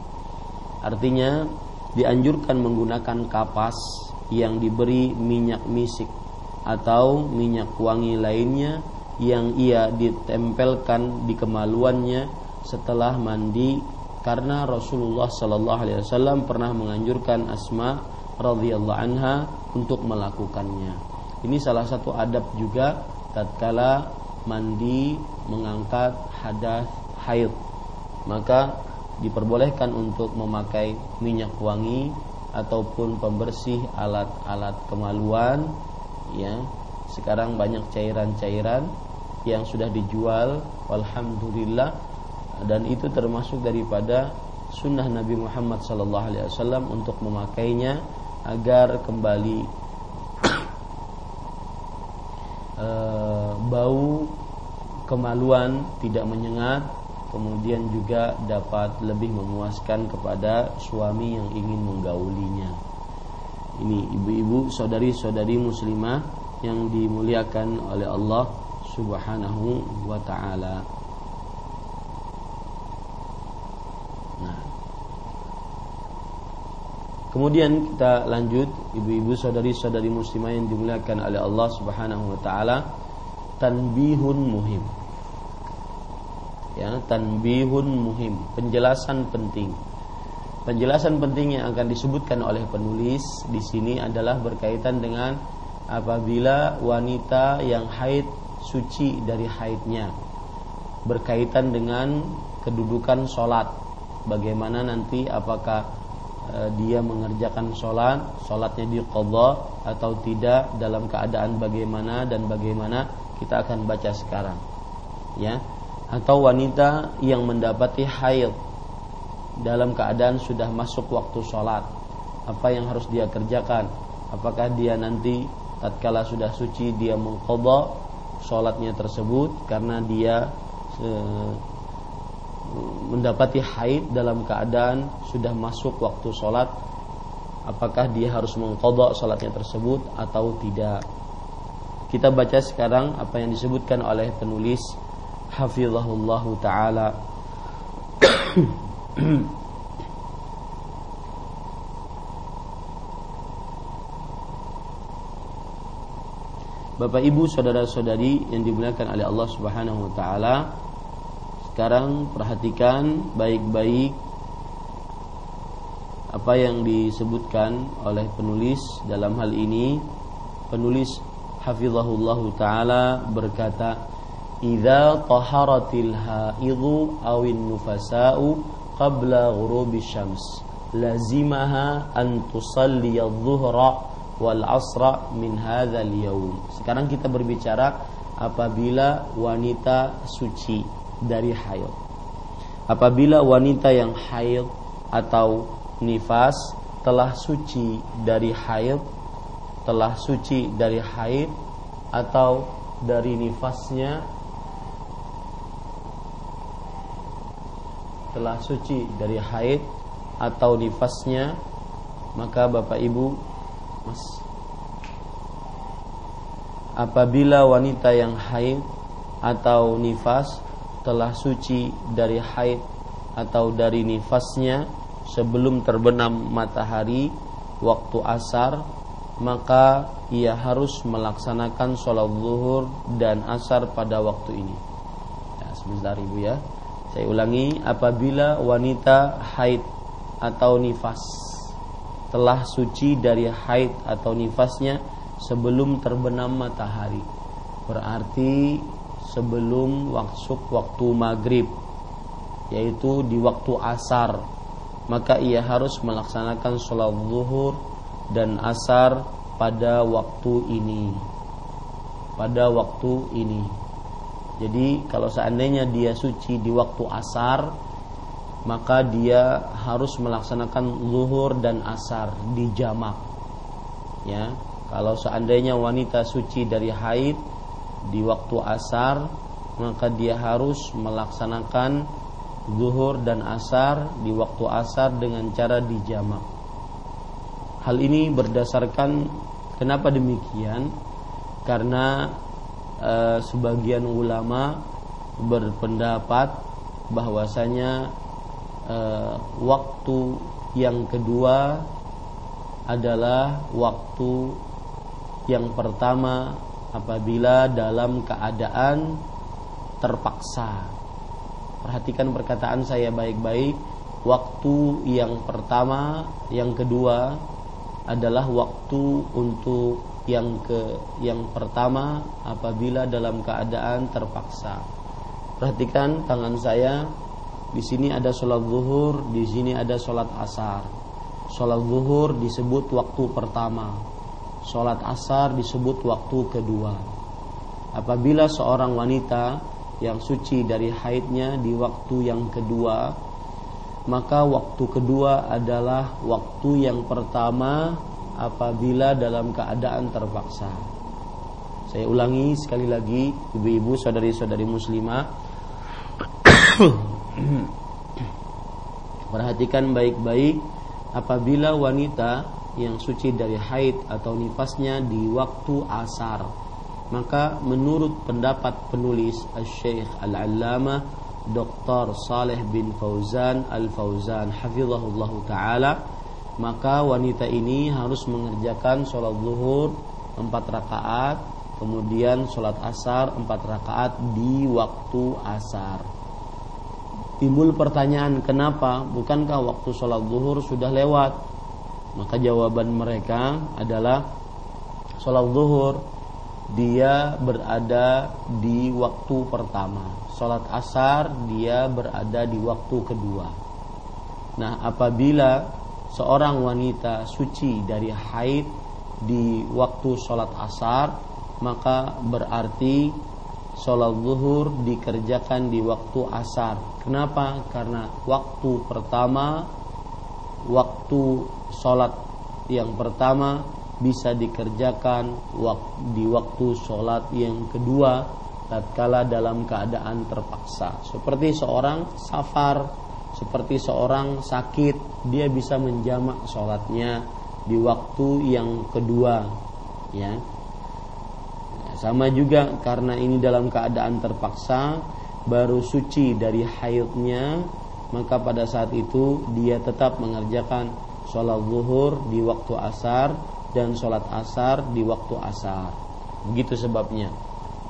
artinya 0.84 1.48
dianjurkan 1.94 2.58
menggunakan 2.58 3.30
kapas 3.30 3.78
yang 4.34 4.58
diberi 4.58 5.14
minyak 5.14 5.66
misik 5.70 6.10
atau 6.64 7.28
minyak 7.28 7.76
wangi 7.78 8.18
lainnya 8.18 8.82
yang 9.22 9.54
ia 9.60 9.94
ditempelkan 9.94 11.30
di 11.30 11.38
kemaluannya 11.38 12.26
setelah 12.66 13.14
mandi 13.20 13.78
karena 14.24 14.64
Rasulullah 14.64 15.28
Sallallahu 15.28 15.80
Alaihi 15.84 16.00
Wasallam 16.02 16.48
pernah 16.48 16.72
menganjurkan 16.72 17.52
Asma 17.52 18.00
radhiyallahu 18.40 18.98
anha 18.98 19.46
untuk 19.76 20.02
melakukannya. 20.02 20.96
Ini 21.44 21.58
salah 21.60 21.84
satu 21.84 22.16
adab 22.16 22.56
juga 22.56 23.04
tatkala 23.36 24.10
mandi 24.48 25.20
mengangkat 25.52 26.16
hadas 26.42 26.88
haid 27.28 27.52
maka 28.28 28.80
diperbolehkan 29.20 29.92
untuk 29.92 30.34
memakai 30.34 30.96
minyak 31.20 31.52
wangi 31.60 32.12
ataupun 32.54 33.18
pembersih 33.18 33.82
alat-alat 33.98 34.78
kemaluan 34.88 35.74
ya. 36.38 36.62
Sekarang 37.10 37.60
banyak 37.60 37.94
cairan-cairan 37.94 38.90
yang 39.44 39.68
sudah 39.68 39.92
dijual 39.92 40.64
alhamdulillah 40.88 41.92
dan 42.64 42.88
itu 42.88 43.12
termasuk 43.12 43.60
daripada 43.60 44.32
sunnah 44.72 45.06
Nabi 45.06 45.36
Muhammad 45.36 45.84
sallallahu 45.84 46.26
alaihi 46.32 46.48
wasallam 46.48 46.88
untuk 46.90 47.20
memakainya 47.20 48.00
agar 48.48 49.04
kembali 49.04 49.60
e, 52.80 52.88
bau 53.68 54.26
kemaluan 55.06 55.84
tidak 56.00 56.24
menyengat 56.24 57.03
kemudian 57.34 57.90
juga 57.90 58.38
dapat 58.46 59.02
lebih 59.02 59.34
memuaskan 59.34 60.06
kepada 60.06 60.78
suami 60.78 61.34
yang 61.34 61.50
ingin 61.50 61.82
menggaulinya. 61.82 62.70
Ini 63.82 64.14
ibu-ibu 64.14 64.70
saudari-saudari 64.70 65.58
muslimah 65.58 66.22
yang 66.62 66.94
dimuliakan 66.94 67.82
oleh 67.90 68.06
Allah 68.06 68.46
Subhanahu 68.94 69.82
wa 70.06 70.22
taala. 70.22 70.86
Kemudian 77.34 77.98
kita 77.98 78.30
lanjut 78.30 78.70
ibu-ibu 78.94 79.34
saudari-saudari 79.34 80.06
muslimah 80.06 80.54
yang 80.54 80.70
dimuliakan 80.70 81.18
oleh 81.18 81.42
Allah 81.42 81.68
Subhanahu 81.82 82.38
wa 82.38 82.40
taala. 82.46 82.78
Tanbihun 83.58 84.38
muhim. 84.38 85.03
Ya, 86.74 86.98
tanbihun 87.06 87.86
muhim, 87.86 88.42
penjelasan 88.58 89.30
penting. 89.30 89.74
Penjelasan 90.66 91.22
penting 91.22 91.60
yang 91.60 91.70
akan 91.70 91.92
disebutkan 91.92 92.42
oleh 92.42 92.66
penulis 92.66 93.22
di 93.52 93.62
sini 93.62 94.00
adalah 94.00 94.40
berkaitan 94.40 95.04
dengan 95.04 95.38
apabila 95.86 96.80
wanita 96.80 97.62
yang 97.62 97.86
haid 97.92 98.26
suci 98.64 99.20
dari 99.28 99.44
haidnya 99.44 100.08
berkaitan 101.04 101.76
dengan 101.76 102.24
kedudukan 102.64 103.28
sholat 103.28 103.68
bagaimana 104.24 104.88
nanti 104.88 105.28
apakah 105.28 105.84
Eh, 106.44 106.70
dia 106.76 107.00
mengerjakan 107.00 107.72
sholat, 107.72 108.20
sholatnya 108.44 108.84
diqadha 109.00 109.48
atau 109.88 110.12
tidak 110.28 110.76
dalam 110.76 111.08
keadaan 111.08 111.56
bagaimana 111.56 112.28
dan 112.28 112.52
bagaimana 112.52 113.08
kita 113.40 113.64
akan 113.64 113.88
baca 113.88 114.12
sekarang. 114.12 114.60
Ya. 115.40 115.64
Atau 116.14 116.46
wanita 116.46 117.18
yang 117.26 117.42
mendapati 117.42 118.06
haid 118.06 118.54
dalam 119.66 119.98
keadaan 119.98 120.38
sudah 120.38 120.70
masuk 120.70 121.10
waktu 121.10 121.42
sholat, 121.42 121.82
apa 122.46 122.68
yang 122.70 122.86
harus 122.86 123.10
dia 123.10 123.26
kerjakan? 123.26 123.90
Apakah 124.30 124.70
dia 124.78 124.94
nanti 124.94 125.50
tatkala 125.82 126.22
sudah 126.22 126.54
suci 126.54 126.94
dia 126.94 127.18
mengqadha 127.18 127.98
sholatnya 128.46 128.94
tersebut 128.94 129.66
karena 129.66 130.06
dia 130.06 130.54
eh, 131.02 131.52
mendapati 133.10 133.58
haid 133.58 134.14
dalam 134.14 134.46
keadaan 134.46 135.10
sudah 135.34 135.54
masuk 135.58 135.98
waktu 135.98 136.30
sholat? 136.30 136.70
Apakah 137.66 138.12
dia 138.14 138.30
harus 138.30 138.54
mengkodok 138.54 139.18
sholatnya 139.18 139.50
tersebut 139.50 140.14
atau 140.14 140.62
tidak? 140.62 141.02
Kita 142.14 142.30
baca 142.30 142.62
sekarang 142.62 143.18
apa 143.18 143.42
yang 143.42 143.50
disebutkan 143.50 144.06
oleh 144.06 144.30
penulis 144.38 145.02
hafizahullah 145.54 146.44
taala. 146.60 147.08
Bapak 156.94 157.26
Ibu 157.26 157.50
saudara-saudari 157.50 158.54
yang 158.54 158.64
dimuliakan 158.64 159.18
oleh 159.18 159.26
Allah 159.26 159.48
Subhanahu 159.50 160.00
wa 160.08 160.12
taala 160.14 160.56
sekarang 161.74 162.30
perhatikan 162.30 163.34
baik-baik 163.34 164.14
apa 166.34 166.54
yang 166.54 166.86
disebutkan 166.86 167.90
oleh 168.06 168.30
penulis 168.38 168.82
dalam 169.10 169.38
hal 169.42 169.54
ini. 169.54 169.98
Penulis 170.70 171.10
hafizahullah 171.66 172.40
taala 172.58 173.26
berkata 173.30 174.13
idza 174.64 175.28
taharatil 175.28 176.16
haidhu 176.16 177.20
awin 177.20 177.68
nufasa'u 177.68 178.64
qabla 178.96 179.52
ghurubi 179.52 180.00
syams 180.00 180.64
lazimaha 180.96 182.08
an 182.16 182.48
tusalli 182.48 183.20
adh-dhuhra 183.20 183.90
wal 184.40 184.64
asra 184.64 185.36
min 185.36 185.60
hadzal 185.60 186.08
yaum 186.08 186.56
sekarang 186.80 187.12
kita 187.12 187.28
berbicara 187.28 188.08
apabila 188.40 189.30
wanita 189.38 190.26
suci 190.26 190.82
dari 191.22 191.54
haid. 191.54 191.92
Apabila 192.90 193.40
wanita 193.40 193.94
yang 193.96 194.12
haid 194.12 194.68
atau 195.14 195.70
nifas 196.04 196.56
telah 197.06 197.32
suci 197.36 198.04
dari 198.28 198.52
haid, 198.52 199.00
telah 199.88 200.16
suci 200.20 200.68
dari 200.76 201.00
haid 201.00 201.48
atau 202.12 202.68
dari 203.04 203.36
nifasnya 203.40 204.24
telah 208.34 208.58
suci 208.60 209.06
dari 209.16 209.38
haid 209.38 209.82
atau 210.42 210.76
nifasnya 210.76 211.54
maka 212.34 212.66
Bapak 212.66 212.98
Ibu 212.98 213.26
Mas 214.10 214.24
apabila 216.98 217.66
wanita 217.66 218.14
yang 218.14 218.34
haid 218.38 218.82
atau 219.42 219.98
nifas 220.02 220.62
telah 221.06 221.32
suci 221.36 221.94
dari 222.14 222.42
haid 222.42 222.80
atau 223.34 223.74
dari 223.74 224.06
nifasnya 224.06 224.86
sebelum 225.30 225.82
terbenam 225.82 226.32
matahari 226.54 227.34
waktu 227.82 228.18
asar 228.24 228.86
maka 229.42 230.14
ia 230.30 230.54
harus 230.54 231.02
melaksanakan 231.04 231.98
sholat 231.98 232.30
zuhur 232.30 232.84
dan 233.18 233.42
asar 233.50 233.90
pada 233.92 234.22
waktu 234.22 234.62
ini. 234.62 234.76
Ya, 235.58 235.70
sebentar 235.74 236.16
ibu 236.22 236.38
ya. 236.38 236.62
Saya 237.14 237.30
ulangi, 237.30 237.78
apabila 237.86 238.58
wanita 238.58 239.38
haid 239.54 239.86
atau 240.42 240.82
nifas 240.82 241.22
telah 242.34 242.66
suci 242.66 243.14
dari 243.22 243.46
haid 243.46 244.02
atau 244.02 244.34
nifasnya 244.34 244.98
sebelum 245.38 246.02
terbenam 246.02 246.58
matahari, 246.58 247.22
berarti 247.86 248.82
sebelum 249.30 250.10
waktu 250.10 250.58
waktu 250.74 251.06
maghrib, 251.14 251.70
yaitu 252.74 253.22
di 253.30 253.38
waktu 253.38 253.78
asar, 253.78 254.42
maka 255.06 255.38
ia 255.38 255.62
harus 255.62 256.02
melaksanakan 256.02 256.82
sholat 256.82 257.14
zuhur 257.14 257.78
dan 258.34 258.58
asar 258.58 259.22
pada 259.62 260.02
waktu 260.02 260.66
ini. 260.82 261.14
Pada 262.34 262.74
waktu 262.74 263.30
ini. 263.38 263.83
Jadi 264.64 265.12
kalau 265.12 265.28
seandainya 265.28 265.84
dia 265.84 266.16
suci 266.16 266.56
di 266.56 266.72
waktu 266.72 267.04
asar 267.12 267.60
maka 268.64 269.04
dia 269.04 269.60
harus 269.84 270.16
melaksanakan 270.24 271.04
zuhur 271.12 271.60
dan 271.60 271.84
asar 271.84 272.32
di 272.56 272.72
jamak. 272.72 273.20
Ya, 274.24 274.56
kalau 274.88 275.20
seandainya 275.20 275.76
wanita 275.76 276.24
suci 276.24 276.64
dari 276.64 276.88
haid 276.88 277.36
di 278.08 278.24
waktu 278.24 278.56
asar 278.64 279.28
maka 279.76 280.08
dia 280.08 280.40
harus 280.40 280.80
melaksanakan 280.96 282.08
zuhur 282.80 283.20
dan 283.20 283.44
asar 283.44 284.16
di 284.24 284.32
waktu 284.32 284.64
asar 284.64 285.12
dengan 285.20 285.52
cara 285.52 285.84
di 285.84 286.00
jamak. 286.08 286.44
Hal 287.84 288.00
ini 288.00 288.32
berdasarkan 288.32 289.28
kenapa 289.76 290.08
demikian? 290.08 290.88
Karena 291.68 292.32
Eh, 293.04 293.40
sebagian 293.44 294.08
ulama 294.08 294.80
berpendapat 295.36 296.56
bahwasanya 297.12 298.08
uh, 298.88 299.36
waktu 299.60 300.40
yang 300.72 301.04
kedua 301.12 301.84
adalah 302.88 303.68
waktu 303.76 304.56
yang 305.52 305.76
pertama 305.76 306.56
apabila 306.96 307.68
dalam 307.68 308.24
keadaan 308.24 309.20
terpaksa. 310.00 310.88
Perhatikan 311.84 312.32
perkataan 312.32 312.88
saya 312.88 313.12
baik-baik. 313.12 313.76
Waktu 314.24 315.04
yang 315.12 315.44
pertama, 315.44 316.24
yang 316.48 316.72
kedua 316.72 317.36
adalah 318.08 318.48
waktu 318.48 319.28
untuk 319.36 320.13
yang 320.24 320.64
ke 320.64 320.96
yang 321.20 321.52
pertama 321.52 322.24
apabila 322.48 323.04
dalam 323.04 323.44
keadaan 323.44 324.08
terpaksa. 324.08 324.80
Perhatikan 325.60 326.24
tangan 326.24 326.56
saya 326.60 327.04
di 327.74 327.82
sini 327.84 328.14
ada 328.14 328.32
sholat 328.32 328.62
zuhur, 328.64 329.34
di 329.34 329.44
sini 329.44 329.76
ada 329.76 330.00
sholat 330.00 330.30
asar. 330.40 330.84
Sholat 331.52 331.82
zuhur 331.84 332.40
disebut 332.40 332.94
waktu 332.96 333.24
pertama, 333.36 334.00
sholat 334.64 335.04
asar 335.04 335.58
disebut 335.58 336.02
waktu 336.08 336.40
kedua. 336.50 336.94
Apabila 337.94 338.50
seorang 338.50 338.96
wanita 338.98 339.62
yang 340.02 340.18
suci 340.18 340.66
dari 340.66 340.90
haidnya 340.90 341.60
di 341.60 341.76
waktu 341.78 342.32
yang 342.32 342.50
kedua, 342.50 343.14
maka 344.10 344.44
waktu 344.44 344.84
kedua 344.90 345.48
adalah 345.48 346.20
waktu 346.26 346.90
yang 346.90 347.06
pertama 347.08 347.96
apabila 348.38 349.16
dalam 349.18 349.54
keadaan 349.54 350.10
terpaksa. 350.10 350.70
Saya 351.94 352.10
ulangi 352.10 352.58
sekali 352.58 352.90
lagi, 352.90 353.30
ibu-ibu, 353.54 353.94
saudari-saudari 354.00 354.66
muslimah. 354.66 355.24
Perhatikan 359.34 359.94
baik-baik 359.94 360.58
apabila 361.14 361.78
wanita 361.78 362.50
yang 362.82 362.98
suci 362.98 363.38
dari 363.38 363.54
haid 363.54 364.10
atau 364.10 364.34
nifasnya 364.34 365.06
di 365.06 365.30
waktu 365.30 365.86
asar 365.86 366.42
maka 367.14 367.62
menurut 367.62 368.26
pendapat 368.26 368.90
penulis 368.90 369.38
Al-Syeikh 369.54 370.10
Al-Allamah 370.26 371.06
Dr. 371.54 372.18
Saleh 372.26 372.58
bin 372.74 372.90
Fauzan 372.98 373.70
Al-Fauzan 373.70 374.50
hafizahullah 374.50 375.32
taala 375.46 375.92
maka 376.62 377.02
wanita 377.02 377.50
ini 377.50 377.90
harus 377.90 378.30
mengerjakan 378.30 379.10
sholat 379.10 379.34
zuhur 379.42 379.98
empat 380.38 380.66
rakaat 380.70 381.38
kemudian 381.82 382.46
sholat 382.50 382.78
asar 382.86 383.34
empat 383.34 383.62
rakaat 383.66 384.12
di 384.38 384.70
waktu 384.70 385.24
asar. 385.44 386.00
Timbul 387.42 387.76
pertanyaan 387.76 388.40
kenapa? 388.40 389.04
Bukankah 389.04 389.60
waktu 389.60 389.90
sholat 389.92 390.22
zuhur 390.24 390.64
sudah 390.64 390.88
lewat? 390.94 391.34
Maka 392.14 392.38
jawaban 392.38 392.94
mereka 392.94 393.58
adalah 393.76 394.32
sholat 395.20 395.46
zuhur. 395.52 395.96
Dia 396.78 397.36
berada 397.42 398.32
di 398.64 398.88
waktu 398.94 399.44
pertama. 399.52 400.16
Sholat 400.40 400.64
asar 400.72 401.36
dia 401.52 401.92
berada 401.92 402.48
di 402.48 402.58
waktu 402.62 402.98
kedua. 403.04 403.48
Nah 404.56 404.80
apabila 404.80 405.83
seorang 406.14 406.62
wanita 406.62 407.26
suci 407.26 407.82
dari 407.82 408.14
haid 408.14 408.66
di 409.18 409.66
waktu 409.74 410.14
sholat 410.14 410.54
asar 410.62 411.08
maka 411.66 412.22
berarti 412.22 413.10
sholat 413.74 414.14
zuhur 414.22 414.70
dikerjakan 414.86 415.74
di 415.74 415.82
waktu 415.82 416.22
asar 416.30 417.02
kenapa? 417.02 417.66
karena 417.74 418.06
waktu 418.30 418.72
pertama 418.86 419.66
waktu 420.70 421.22
sholat 421.74 422.14
yang 422.70 422.94
pertama 422.94 423.66
bisa 423.98 424.38
dikerjakan 424.38 425.34
di 426.14 426.30
waktu 426.30 426.66
sholat 426.78 427.34
yang 427.34 427.66
kedua 427.74 428.22
tatkala 428.70 429.26
dalam 429.26 429.66
keadaan 429.66 430.30
terpaksa 430.30 431.02
seperti 431.04 431.58
seorang 431.58 432.16
safar 432.18 433.03
seperti 433.44 433.76
seorang 433.76 434.40
sakit 434.40 435.28
dia 435.28 435.52
bisa 435.52 435.76
menjamak 435.76 436.48
sholatnya 436.48 437.28
di 437.68 437.76
waktu 437.76 438.56
yang 438.56 438.88
kedua 438.88 439.44
ya. 440.16 440.32
Sama 442.00 442.32
juga 442.32 442.80
karena 442.80 443.20
ini 443.20 443.38
dalam 443.38 443.68
keadaan 443.68 444.24
terpaksa 444.24 445.04
baru 445.44 445.84
suci 445.84 446.40
dari 446.40 446.64
haidnya 446.64 447.60
maka 448.16 448.40
pada 448.40 448.64
saat 448.64 448.96
itu 448.96 449.44
dia 449.52 449.76
tetap 449.84 450.24
mengerjakan 450.24 450.88
sholat 451.28 451.60
zuhur 451.68 452.24
di 452.32 452.40
waktu 452.40 452.74
asar 452.80 453.36
dan 453.76 453.92
sholat 453.98 454.24
asar 454.32 454.88
di 454.96 455.04
waktu 455.04 455.36
asar. 455.44 455.92
Begitu 456.48 456.80
sebabnya 456.80 457.28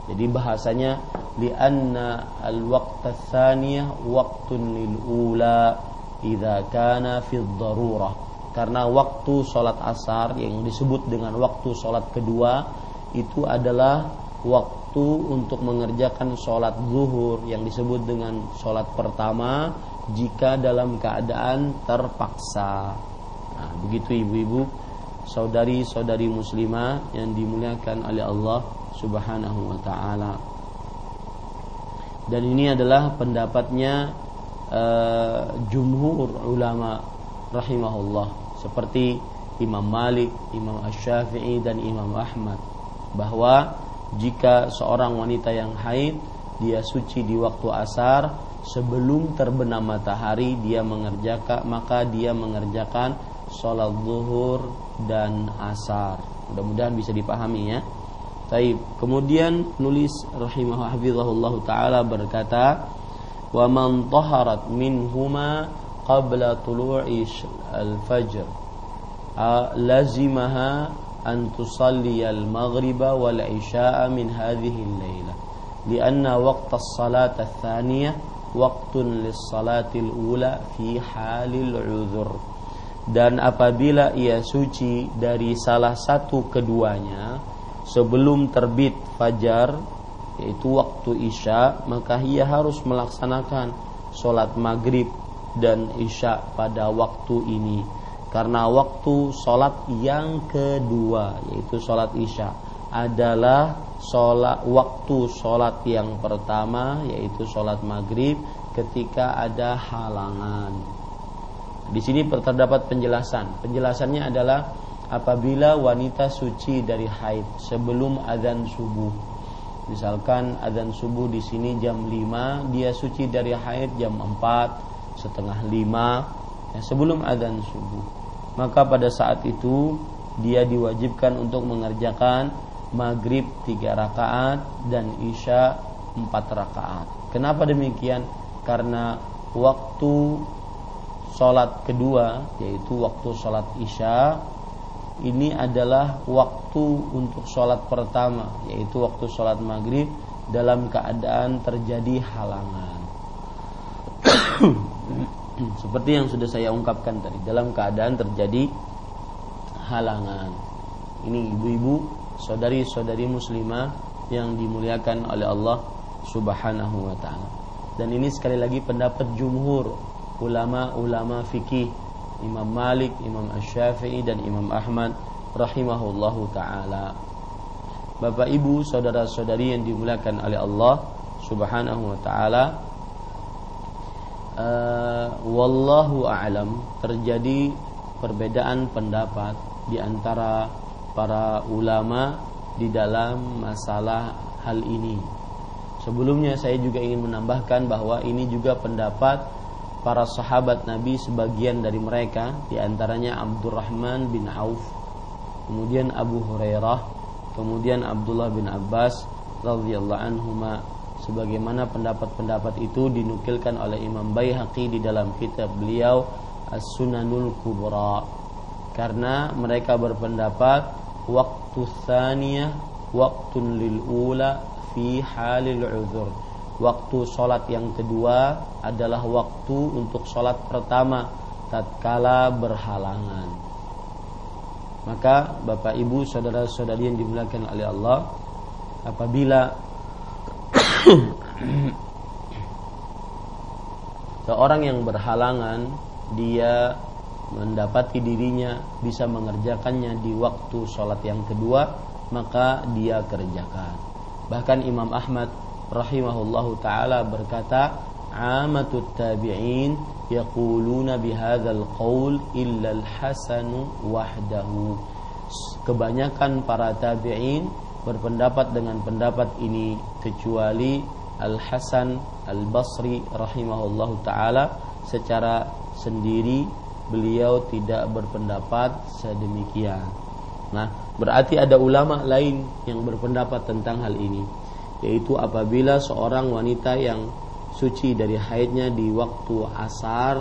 jadi 0.03 0.25
bahasanya 0.27 0.91
lianna 1.39 2.39
al-waqt 2.43 3.07
tsaniyah 3.31 4.03
waqtun 4.03 4.61
lil 4.75 4.95
ula 5.07 5.79
idza 6.19 6.67
kana 6.67 7.23
fi 7.23 7.39
darurah. 7.39 8.11
Karena 8.53 8.85
waktu 8.85 9.47
sholat 9.47 9.79
asar 9.81 10.37
yang 10.37 10.61
disebut 10.61 11.09
dengan 11.09 11.33
waktu 11.39 11.73
sholat 11.73 12.11
kedua 12.13 12.67
itu 13.15 13.47
adalah 13.47 14.13
waktu 14.43 15.07
untuk 15.31 15.63
mengerjakan 15.63 16.35
sholat 16.37 16.77
zuhur 16.91 17.41
yang 17.49 17.65
disebut 17.65 18.03
dengan 18.05 18.43
sholat 18.59 18.85
pertama 18.93 19.73
jika 20.11 20.59
dalam 20.59 20.99
keadaan 20.99 21.87
terpaksa. 21.87 22.93
Nah, 23.55 23.71
begitu 23.87 24.21
ibu-ibu, 24.21 24.67
saudari-saudari 25.25 26.27
muslimah 26.27 27.15
yang 27.15 27.31
dimuliakan 27.31 28.03
oleh 28.05 28.21
Allah 28.27 28.82
Subhanahu 29.03 29.75
wa 29.75 29.77
taala. 29.83 30.39
Dan 32.23 32.55
ini 32.55 32.71
adalah 32.71 33.19
pendapatnya 33.19 34.15
uh, 34.71 35.51
jumhur 35.67 36.31
ulama 36.47 37.03
rahimahullah. 37.51 38.55
Seperti 38.63 39.19
Imam 39.59 39.83
Malik, 39.83 40.31
Imam 40.55 40.79
Asy-Syafi'i 40.87 41.59
dan 41.59 41.83
Imam 41.83 42.15
Ahmad. 42.15 42.55
Bahwa 43.11 43.75
jika 44.15 44.71
seorang 44.71 45.19
wanita 45.19 45.51
yang 45.51 45.75
haid 45.75 46.15
dia 46.63 46.79
suci 46.79 47.25
di 47.27 47.35
waktu 47.35 47.67
asar 47.75 48.29
sebelum 48.63 49.35
terbenam 49.35 49.83
matahari 49.83 50.55
dia 50.63 50.79
mengerjakan 50.85 51.65
maka 51.67 52.07
dia 52.07 52.31
mengerjakan 52.31 53.19
sholat 53.51 53.91
zuhur 54.05 54.71
dan 55.09 55.51
asar. 55.59 56.23
Mudah-mudahan 56.53 56.95
bisa 56.95 57.11
dipahami 57.11 57.73
ya 57.73 57.83
Taib. 58.52 58.80
Kemudian 58.96 59.76
nulis 59.76 60.12
rahimahullah 60.32 60.96
hafizahullah 60.96 61.54
taala 61.68 62.00
berkata, 62.00 62.88
"Wa 63.52 63.68
man 63.68 64.08
taharat 64.08 64.72
minhuma 64.72 65.68
qabla 66.08 66.56
tulu'i 66.64 67.28
al-fajr 67.72 68.48
lazimaha 69.76 70.88
أن 71.26 71.50
تصلي 71.58 72.30
المغرب 72.30 73.00
والعشاء 73.00 74.08
من 74.08 74.30
هذه 74.30 74.76
الليلة 74.88 75.34
لأن 75.90 76.26
وقت 76.26 76.74
الصلاة 76.74 77.36
الثانية 77.38 78.16
وقت 78.54 78.96
للصلاة 78.96 79.92
الأولى 79.94 80.52
في 80.76 81.00
حال 81.00 81.52
العذر 81.54 82.30
dan 83.08 83.40
apabila 83.40 84.12
ia 84.12 84.44
suci 84.44 85.08
dari 85.16 85.56
salah 85.56 85.96
satu 85.96 86.52
keduanya 86.52 87.40
sebelum 87.87 88.51
terbit 88.51 88.95
fajar 89.19 89.75
yaitu 90.41 90.79
waktu 90.79 91.29
isya 91.29 91.85
maka 91.85 92.19
ia 92.25 92.47
harus 92.47 92.81
melaksanakan 92.83 93.71
sholat 94.15 94.57
maghrib 94.57 95.09
dan 95.53 95.93
isya 96.01 96.41
pada 96.57 96.89
waktu 96.89 97.37
ini 97.45 97.85
karena 98.33 98.65
waktu 98.65 99.29
sholat 99.29 99.85
yang 100.01 100.49
kedua 100.49 101.37
yaitu 101.53 101.77
sholat 101.77 102.17
isya 102.17 102.49
adalah 102.89 103.77
sholat 104.01 104.65
waktu 104.65 105.29
sholat 105.29 105.85
yang 105.85 106.17
pertama 106.17 107.05
yaitu 107.05 107.45
sholat 107.45 107.81
maghrib 107.85 108.41
ketika 108.73 109.37
ada 109.37 109.77
halangan. 109.77 110.73
Di 111.93 112.01
sini 112.01 112.25
terdapat 112.25 112.89
penjelasan. 112.89 113.61
Penjelasannya 113.61 114.33
adalah 114.33 114.65
apabila 115.13 115.77
wanita 115.77 116.33
suci 116.33 116.81
dari 116.81 117.05
haid 117.05 117.61
sebelum 117.61 118.25
adzan 118.25 118.65
subuh. 118.65 119.13
Misalkan 119.93 120.57
adzan 120.57 120.89
subuh 120.89 121.29
di 121.29 121.37
sini 121.37 121.77
jam 121.77 122.09
5, 122.09 122.73
dia 122.73 122.89
suci 122.89 123.29
dari 123.29 123.53
haid 123.53 123.93
jam 124.01 124.17
4, 124.17 125.21
setengah 125.21 125.61
5 125.69 126.73
ya, 126.73 126.79
sebelum 126.81 127.21
adzan 127.21 127.61
subuh 127.61 128.23
maka 128.53 128.85
pada 128.85 129.09
saat 129.09 129.41
itu 129.45 129.97
dia 130.41 130.65
diwajibkan 130.65 131.37
untuk 131.37 131.65
mengerjakan 131.65 132.53
maghrib 132.93 133.45
tiga 133.65 133.97
rakaat 133.97 134.61
dan 134.89 135.09
isya 135.25 135.77
empat 136.13 136.45
rakaat. 136.53 137.07
Kenapa 137.33 137.65
demikian? 137.65 138.21
Karena 138.61 139.17
waktu 139.57 140.37
sholat 141.33 141.81
kedua 141.89 142.45
yaitu 142.61 143.01
waktu 143.01 143.33
sholat 143.33 143.65
isya 143.81 144.37
ini 145.21 145.53
adalah 145.53 146.25
waktu 146.25 146.85
untuk 147.13 147.45
sholat 147.45 147.85
pertama 147.85 148.65
yaitu 148.65 148.97
waktu 148.97 149.29
sholat 149.29 149.61
maghrib 149.61 150.09
dalam 150.49 150.89
keadaan 150.89 151.61
terjadi 151.61 152.17
halangan. 152.33 152.99
seperti 155.81 156.09
yang 156.17 156.25
sudah 156.25 156.49
saya 156.49 156.73
ungkapkan 156.73 157.21
tadi 157.21 157.37
dalam 157.45 157.69
keadaan 157.71 158.17
terjadi 158.17 158.65
halangan. 159.85 160.49
Ini 161.29 161.53
ibu-ibu 161.53 161.95
saudari-saudari 162.41 163.29
muslimah 163.29 163.93
yang 164.33 164.57
dimuliakan 164.57 165.29
oleh 165.29 165.45
Allah 165.45 165.77
Subhanahu 166.25 166.97
wa 167.11 167.15
taala. 167.21 167.47
Dan 167.93 168.09
ini 168.09 168.33
sekali 168.33 168.57
lagi 168.57 168.81
pendapat 168.81 169.37
jumhur 169.37 169.93
ulama-ulama 170.41 171.45
fikih 171.45 172.02
Imam 172.43 172.67
Malik, 172.67 173.15
Imam 173.23 173.47
Asy-Syafi'i 173.55 174.21
dan 174.21 174.43
Imam 174.43 174.67
Ahmad 174.69 175.15
rahimahullahu 175.55 176.51
taala 176.51 177.15
Bapak 178.19 178.47
Ibu, 178.47 178.85
saudara-saudari 178.85 179.73
yang 179.73 179.83
dimuliakan 179.83 180.43
oleh 180.43 180.59
Allah 180.59 180.95
Subhanahu 181.43 182.13
wa 182.13 182.19
taala 182.23 182.63
uh, 184.55 185.27
wallahu 185.43 186.29
a'lam 186.29 186.79
terjadi 187.01 187.73
perbedaan 188.21 188.87
pendapat 188.93 189.57
di 189.91 189.99
antara 189.99 190.71
para 191.11 191.65
ulama 191.67 192.39
di 192.79 192.87
dalam 192.89 193.61
masalah 193.61 194.33
hal 194.63 194.79
ini. 194.81 195.19
Sebelumnya 196.01 196.55
saya 196.55 196.79
juga 196.79 196.99
ingin 196.99 197.27
menambahkan 197.27 197.87
bahwa 197.87 198.23
ini 198.23 198.47
juga 198.47 198.75
pendapat 198.75 199.43
para 200.03 200.27
sahabat 200.27 200.83
Nabi 200.83 201.15
sebagian 201.15 201.79
dari 201.79 201.97
mereka 201.97 202.51
di 202.67 202.75
antaranya 202.75 203.39
Abdurrahman 203.39 204.27
bin 204.29 204.51
Auf, 204.51 204.83
kemudian 205.71 206.11
Abu 206.11 206.43
Hurairah, 206.43 206.99
kemudian 207.55 208.03
Abdullah 208.03 208.51
bin 208.51 208.67
Abbas 208.67 209.25
radhiyallahu 209.63 210.21
anhuma. 210.21 210.83
Sebagaimana 211.23 211.87
pendapat-pendapat 211.87 212.83
itu 212.83 213.07
dinukilkan 213.07 213.79
oleh 213.79 213.95
Imam 214.03 214.35
Baihaqi 214.35 214.91
di 214.91 214.99
dalam 214.99 215.31
kitab 215.39 215.71
beliau 215.71 216.27
As-Sunanul 216.67 217.55
Kubra. 217.63 218.27
Karena 218.91 219.55
mereka 219.55 219.95
berpendapat 219.95 220.83
waktu 221.31 221.81
tsaniyah 222.03 222.75
waktu 223.15 223.57
lil 223.63 223.97
ula 224.03 224.67
fi 224.91 225.23
halil 225.23 225.87
uzur 225.87 226.52
waktu 226.81 227.17
salat 227.29 227.69
yang 227.69 227.93
kedua 227.93 228.57
adalah 228.81 229.21
waktu 229.21 229.77
untuk 229.93 230.25
salat 230.25 230.57
pertama 230.69 231.29
tatkala 231.69 232.49
berhalangan 232.53 233.49
maka 235.03 235.59
Bapak 235.67 235.99
Ibu 235.99 236.23
saudara-saudari 236.23 237.11
yang 237.11 237.17
dimuliakan 237.19 237.67
oleh 237.67 237.85
Allah 237.85 238.19
apabila 239.03 239.61
Seorang 244.43 244.83
yang 244.83 245.07
berhalangan 245.07 245.87
dia 246.35 246.99
mendapati 247.55 248.19
dirinya 248.19 248.75
bisa 248.99 249.23
mengerjakannya 249.23 250.19
di 250.19 250.35
waktu 250.35 250.83
sholat 250.83 251.23
yang 251.23 251.39
kedua 251.47 251.87
maka 252.33 252.83
dia 252.91 253.23
kerjakan. 253.23 253.95
Bahkan 254.51 254.83
Imam 254.83 255.15
Ahmad 255.15 255.47
rahimahullahu 255.93 256.81
taala 256.81 257.21
berkata, 257.21 258.01
"Amatut 258.33 259.13
tabi'in 259.13 259.93
yaquluna 260.33 261.21
bihadzal 261.21 261.85
qaul 261.95 262.41
illa 262.57 262.97
al-Hasan 262.97 263.69
wahdahu." 264.01 264.97
Kebanyakan 265.85 266.65
para 266.65 266.97
tabi'in 266.97 267.69
berpendapat 268.03 268.73
dengan 268.73 268.99
pendapat 269.05 269.53
ini 269.61 269.95
kecuali 270.19 270.99
Al 271.39 271.57
Hasan 271.57 272.19
Al 272.45 272.61
Basri 272.69 273.19
rahimahullahu 273.31 274.21
taala 274.23 274.79
secara 275.07 275.65
sendiri 275.97 276.67
beliau 277.11 277.67
tidak 277.67 278.07
berpendapat 278.11 278.95
sedemikian. 279.19 280.03
Nah, 280.73 280.89
berarti 281.19 281.59
ada 281.59 281.77
ulama 281.77 282.25
lain 282.25 282.65
yang 282.89 283.05
berpendapat 283.05 283.69
tentang 283.69 284.01
hal 284.01 284.15
ini, 284.17 284.41
yaitu 285.03 285.35
apabila 285.35 285.99
seorang 285.99 286.47
wanita 286.49 286.95
yang 286.95 287.27
suci 287.75 288.15
dari 288.15 288.39
haidnya 288.39 288.87
di 288.87 289.11
waktu 289.11 289.67
asar, 289.75 290.39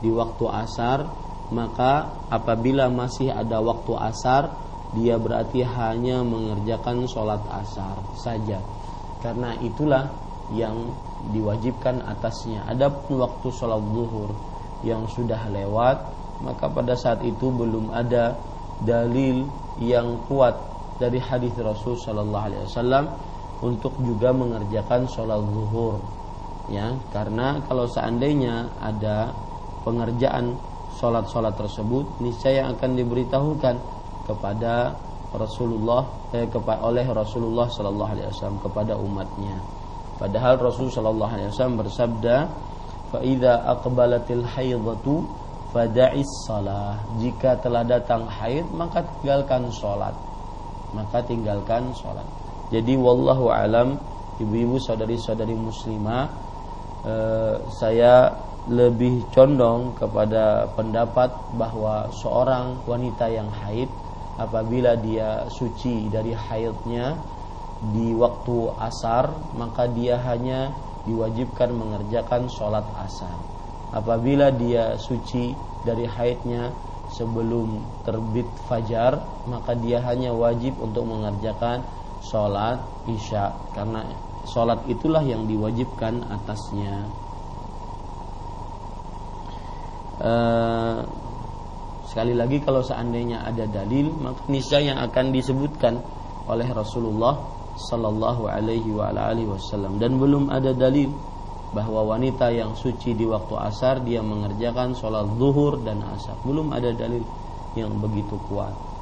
di 0.00 0.08
waktu 0.08 0.44
asar, 0.48 1.04
maka 1.52 2.24
apabila 2.32 2.88
masih 2.88 3.28
ada 3.28 3.60
waktu 3.60 3.92
asar, 4.00 4.56
dia 4.96 5.20
berarti 5.20 5.60
hanya 5.60 6.24
mengerjakan 6.24 7.04
sholat 7.04 7.44
asar 7.52 8.00
saja. 8.16 8.58
Karena 9.20 9.54
itulah 9.60 10.08
yang 10.56 10.90
diwajibkan 11.30 12.02
atasnya. 12.02 12.64
Adapun 12.66 13.20
waktu 13.20 13.48
sholat 13.52 13.80
zuhur 13.92 14.32
yang 14.82 15.06
sudah 15.06 15.46
lewat 15.52 16.22
maka 16.42 16.66
pada 16.66 16.98
saat 16.98 17.22
itu 17.22 17.54
belum 17.54 17.94
ada 17.94 18.34
dalil 18.82 19.46
yang 19.78 20.18
kuat 20.26 20.58
dari 20.98 21.22
hadis 21.22 21.54
Rasul 21.54 21.94
Shallallahu 21.94 22.46
Alaihi 22.50 22.62
Wasallam 22.66 23.04
untuk 23.62 23.94
juga 24.02 24.34
mengerjakan 24.34 25.06
sholat 25.06 25.38
zuhur 25.38 26.02
ya 26.70 26.94
karena 27.14 27.62
kalau 27.70 27.86
seandainya 27.86 28.70
ada 28.82 29.30
pengerjaan 29.86 30.54
sholat-sholat 30.98 31.54
tersebut 31.58 32.04
niscaya 32.22 32.70
akan 32.70 32.90
diberitahukan 32.94 33.76
kepada 34.26 34.94
Rasulullah 35.32 36.04
eh, 36.36 36.46
kepada 36.46 36.84
oleh 36.84 37.08
Rasulullah 37.08 37.66
Sallallahu 37.66 38.10
Alaihi 38.12 38.28
Wasallam 38.28 38.60
kepada 38.60 38.92
umatnya. 39.00 39.56
Padahal 40.20 40.60
Rasul 40.60 40.92
Sallallahu 40.92 41.32
Alaihi 41.32 41.48
Wasallam 41.50 41.80
bersabda, 41.80 42.36
"Faida 43.10 43.64
akbalatil 43.64 44.44
haidatu 44.44 45.24
fada'is 45.72 46.28
salah." 46.44 47.00
Jika 47.16 47.58
telah 47.64 47.82
datang 47.82 48.28
haid 48.28 48.68
maka 48.76 49.02
tinggalkan 49.18 49.72
sholat. 49.72 50.14
Maka 50.92 51.24
tinggalkan 51.24 51.96
sholat. 51.96 52.41
Jadi 52.72 52.96
wallahu 52.96 53.52
alam, 53.52 54.00
ibu-ibu 54.40 54.80
saudari-saudari 54.80 55.52
muslimah, 55.52 56.24
eh, 57.04 57.60
saya 57.68 58.32
lebih 58.72 59.28
condong 59.34 59.92
kepada 59.98 60.70
pendapat 60.72 61.34
bahwa 61.58 62.08
seorang 62.24 62.80
wanita 62.88 63.28
yang 63.28 63.50
haid 63.50 63.90
apabila 64.38 64.96
dia 64.96 65.44
suci 65.50 66.08
dari 66.08 66.32
haidnya 66.32 67.18
di 67.92 68.14
waktu 68.14 68.70
asar 68.78 69.34
maka 69.58 69.90
dia 69.90 70.14
hanya 70.22 70.70
diwajibkan 71.02 71.74
mengerjakan 71.74 72.46
sholat 72.46 72.86
asar. 73.02 73.34
Apabila 73.92 74.54
dia 74.54 74.94
suci 74.96 75.52
dari 75.82 76.06
haidnya 76.06 76.70
sebelum 77.10 77.82
terbit 78.06 78.46
fajar 78.70 79.18
maka 79.50 79.74
dia 79.74 79.98
hanya 80.06 80.30
wajib 80.30 80.78
untuk 80.78 81.02
mengerjakan 81.04 81.82
sholat 82.22 82.78
isya 83.10 83.50
karena 83.74 84.06
sholat 84.46 84.78
itulah 84.86 85.22
yang 85.22 85.46
diwajibkan 85.46 86.22
atasnya. 86.30 87.06
Uh, 90.22 91.02
sekali 92.06 92.38
lagi 92.38 92.62
kalau 92.62 92.78
seandainya 92.78 93.42
ada 93.42 93.66
dalil 93.66 94.14
maka 94.22 94.38
niscaya 94.46 94.94
yang 94.94 95.00
akan 95.02 95.34
disebutkan 95.34 95.98
oleh 96.46 96.68
Rasulullah 96.70 97.42
Sallallahu 97.74 98.46
Alaihi 98.46 98.94
Wasallam. 99.48 99.98
Dan 99.98 100.22
belum 100.22 100.48
ada 100.52 100.70
dalil 100.70 101.10
bahwa 101.72 102.14
wanita 102.14 102.52
yang 102.52 102.76
suci 102.76 103.16
di 103.16 103.24
waktu 103.24 103.54
asar 103.56 104.04
dia 104.04 104.20
mengerjakan 104.20 104.94
sholat 104.94 105.26
zuhur 105.40 105.80
dan 105.82 106.04
asar. 106.14 106.36
Belum 106.46 106.70
ada 106.70 106.92
dalil 106.94 107.24
yang 107.74 107.90
begitu 107.98 108.36
kuat 108.46 108.92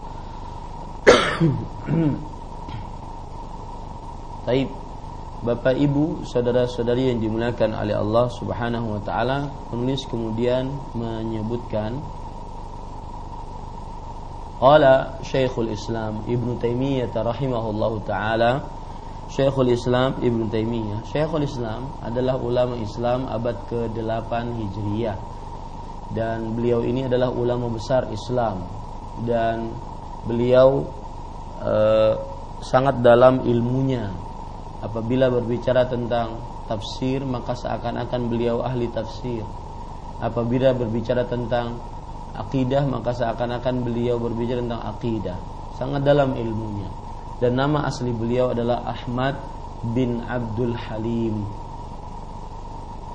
Taib 4.47 4.69
Bapak 5.41 5.73
Ibu, 5.73 6.29
saudara-saudari 6.29 7.09
yang 7.09 7.19
dimuliakan 7.25 7.73
oleh 7.73 7.97
Allah 7.97 8.29
Subhanahu 8.29 8.93
wa 8.93 9.01
taala, 9.01 9.49
penulis 9.73 10.05
kemudian 10.05 10.69
menyebutkan 10.93 11.97
Qala 14.61 15.17
Syekhul 15.25 15.73
Islam 15.73 16.29
Ibnu 16.29 16.61
Taimiyah 16.61 17.09
rahimahullahu 17.09 18.05
taala 18.05 18.81
Syekhul 19.31 19.71
Islam 19.71 20.19
Ibn 20.19 20.51
Taimiyah. 20.51 21.07
Syekhul 21.07 21.47
Islam 21.47 21.87
adalah 22.03 22.35
ulama 22.35 22.75
Islam 22.83 23.31
abad 23.31 23.55
ke-8 23.71 24.33
Hijriyah. 24.59 25.17
Dan 26.11 26.59
beliau 26.59 26.83
ini 26.83 27.07
adalah 27.07 27.31
ulama 27.31 27.71
besar 27.71 28.11
Islam 28.11 28.67
dan 29.23 29.71
beliau 30.27 30.83
eh, 31.63 32.19
sangat 32.59 32.99
dalam 33.07 33.47
ilmunya. 33.47 34.11
Apabila 34.81 35.29
berbicara 35.29 35.85
tentang 35.85 36.41
tafsir 36.65 37.21
maka 37.25 37.53
seakan-akan 37.53 38.21
beliau 38.33 38.65
ahli 38.65 38.89
tafsir. 38.89 39.45
Apabila 40.21 40.73
berbicara 40.73 41.29
tentang 41.29 41.77
akidah 42.37 42.85
maka 42.89 43.13
seakan-akan 43.13 43.85
beliau 43.85 44.17
berbicara 44.17 44.65
tentang 44.65 44.85
akidah. 44.85 45.39
Sangat 45.77 46.05
dalam 46.05 46.37
ilmunya 46.37 47.11
dan 47.41 47.57
nama 47.57 47.89
asli 47.89 48.13
beliau 48.13 48.53
adalah 48.53 48.85
Ahmad 48.85 49.41
bin 49.97 50.21
Abdul 50.21 50.77
Halim 50.77 51.41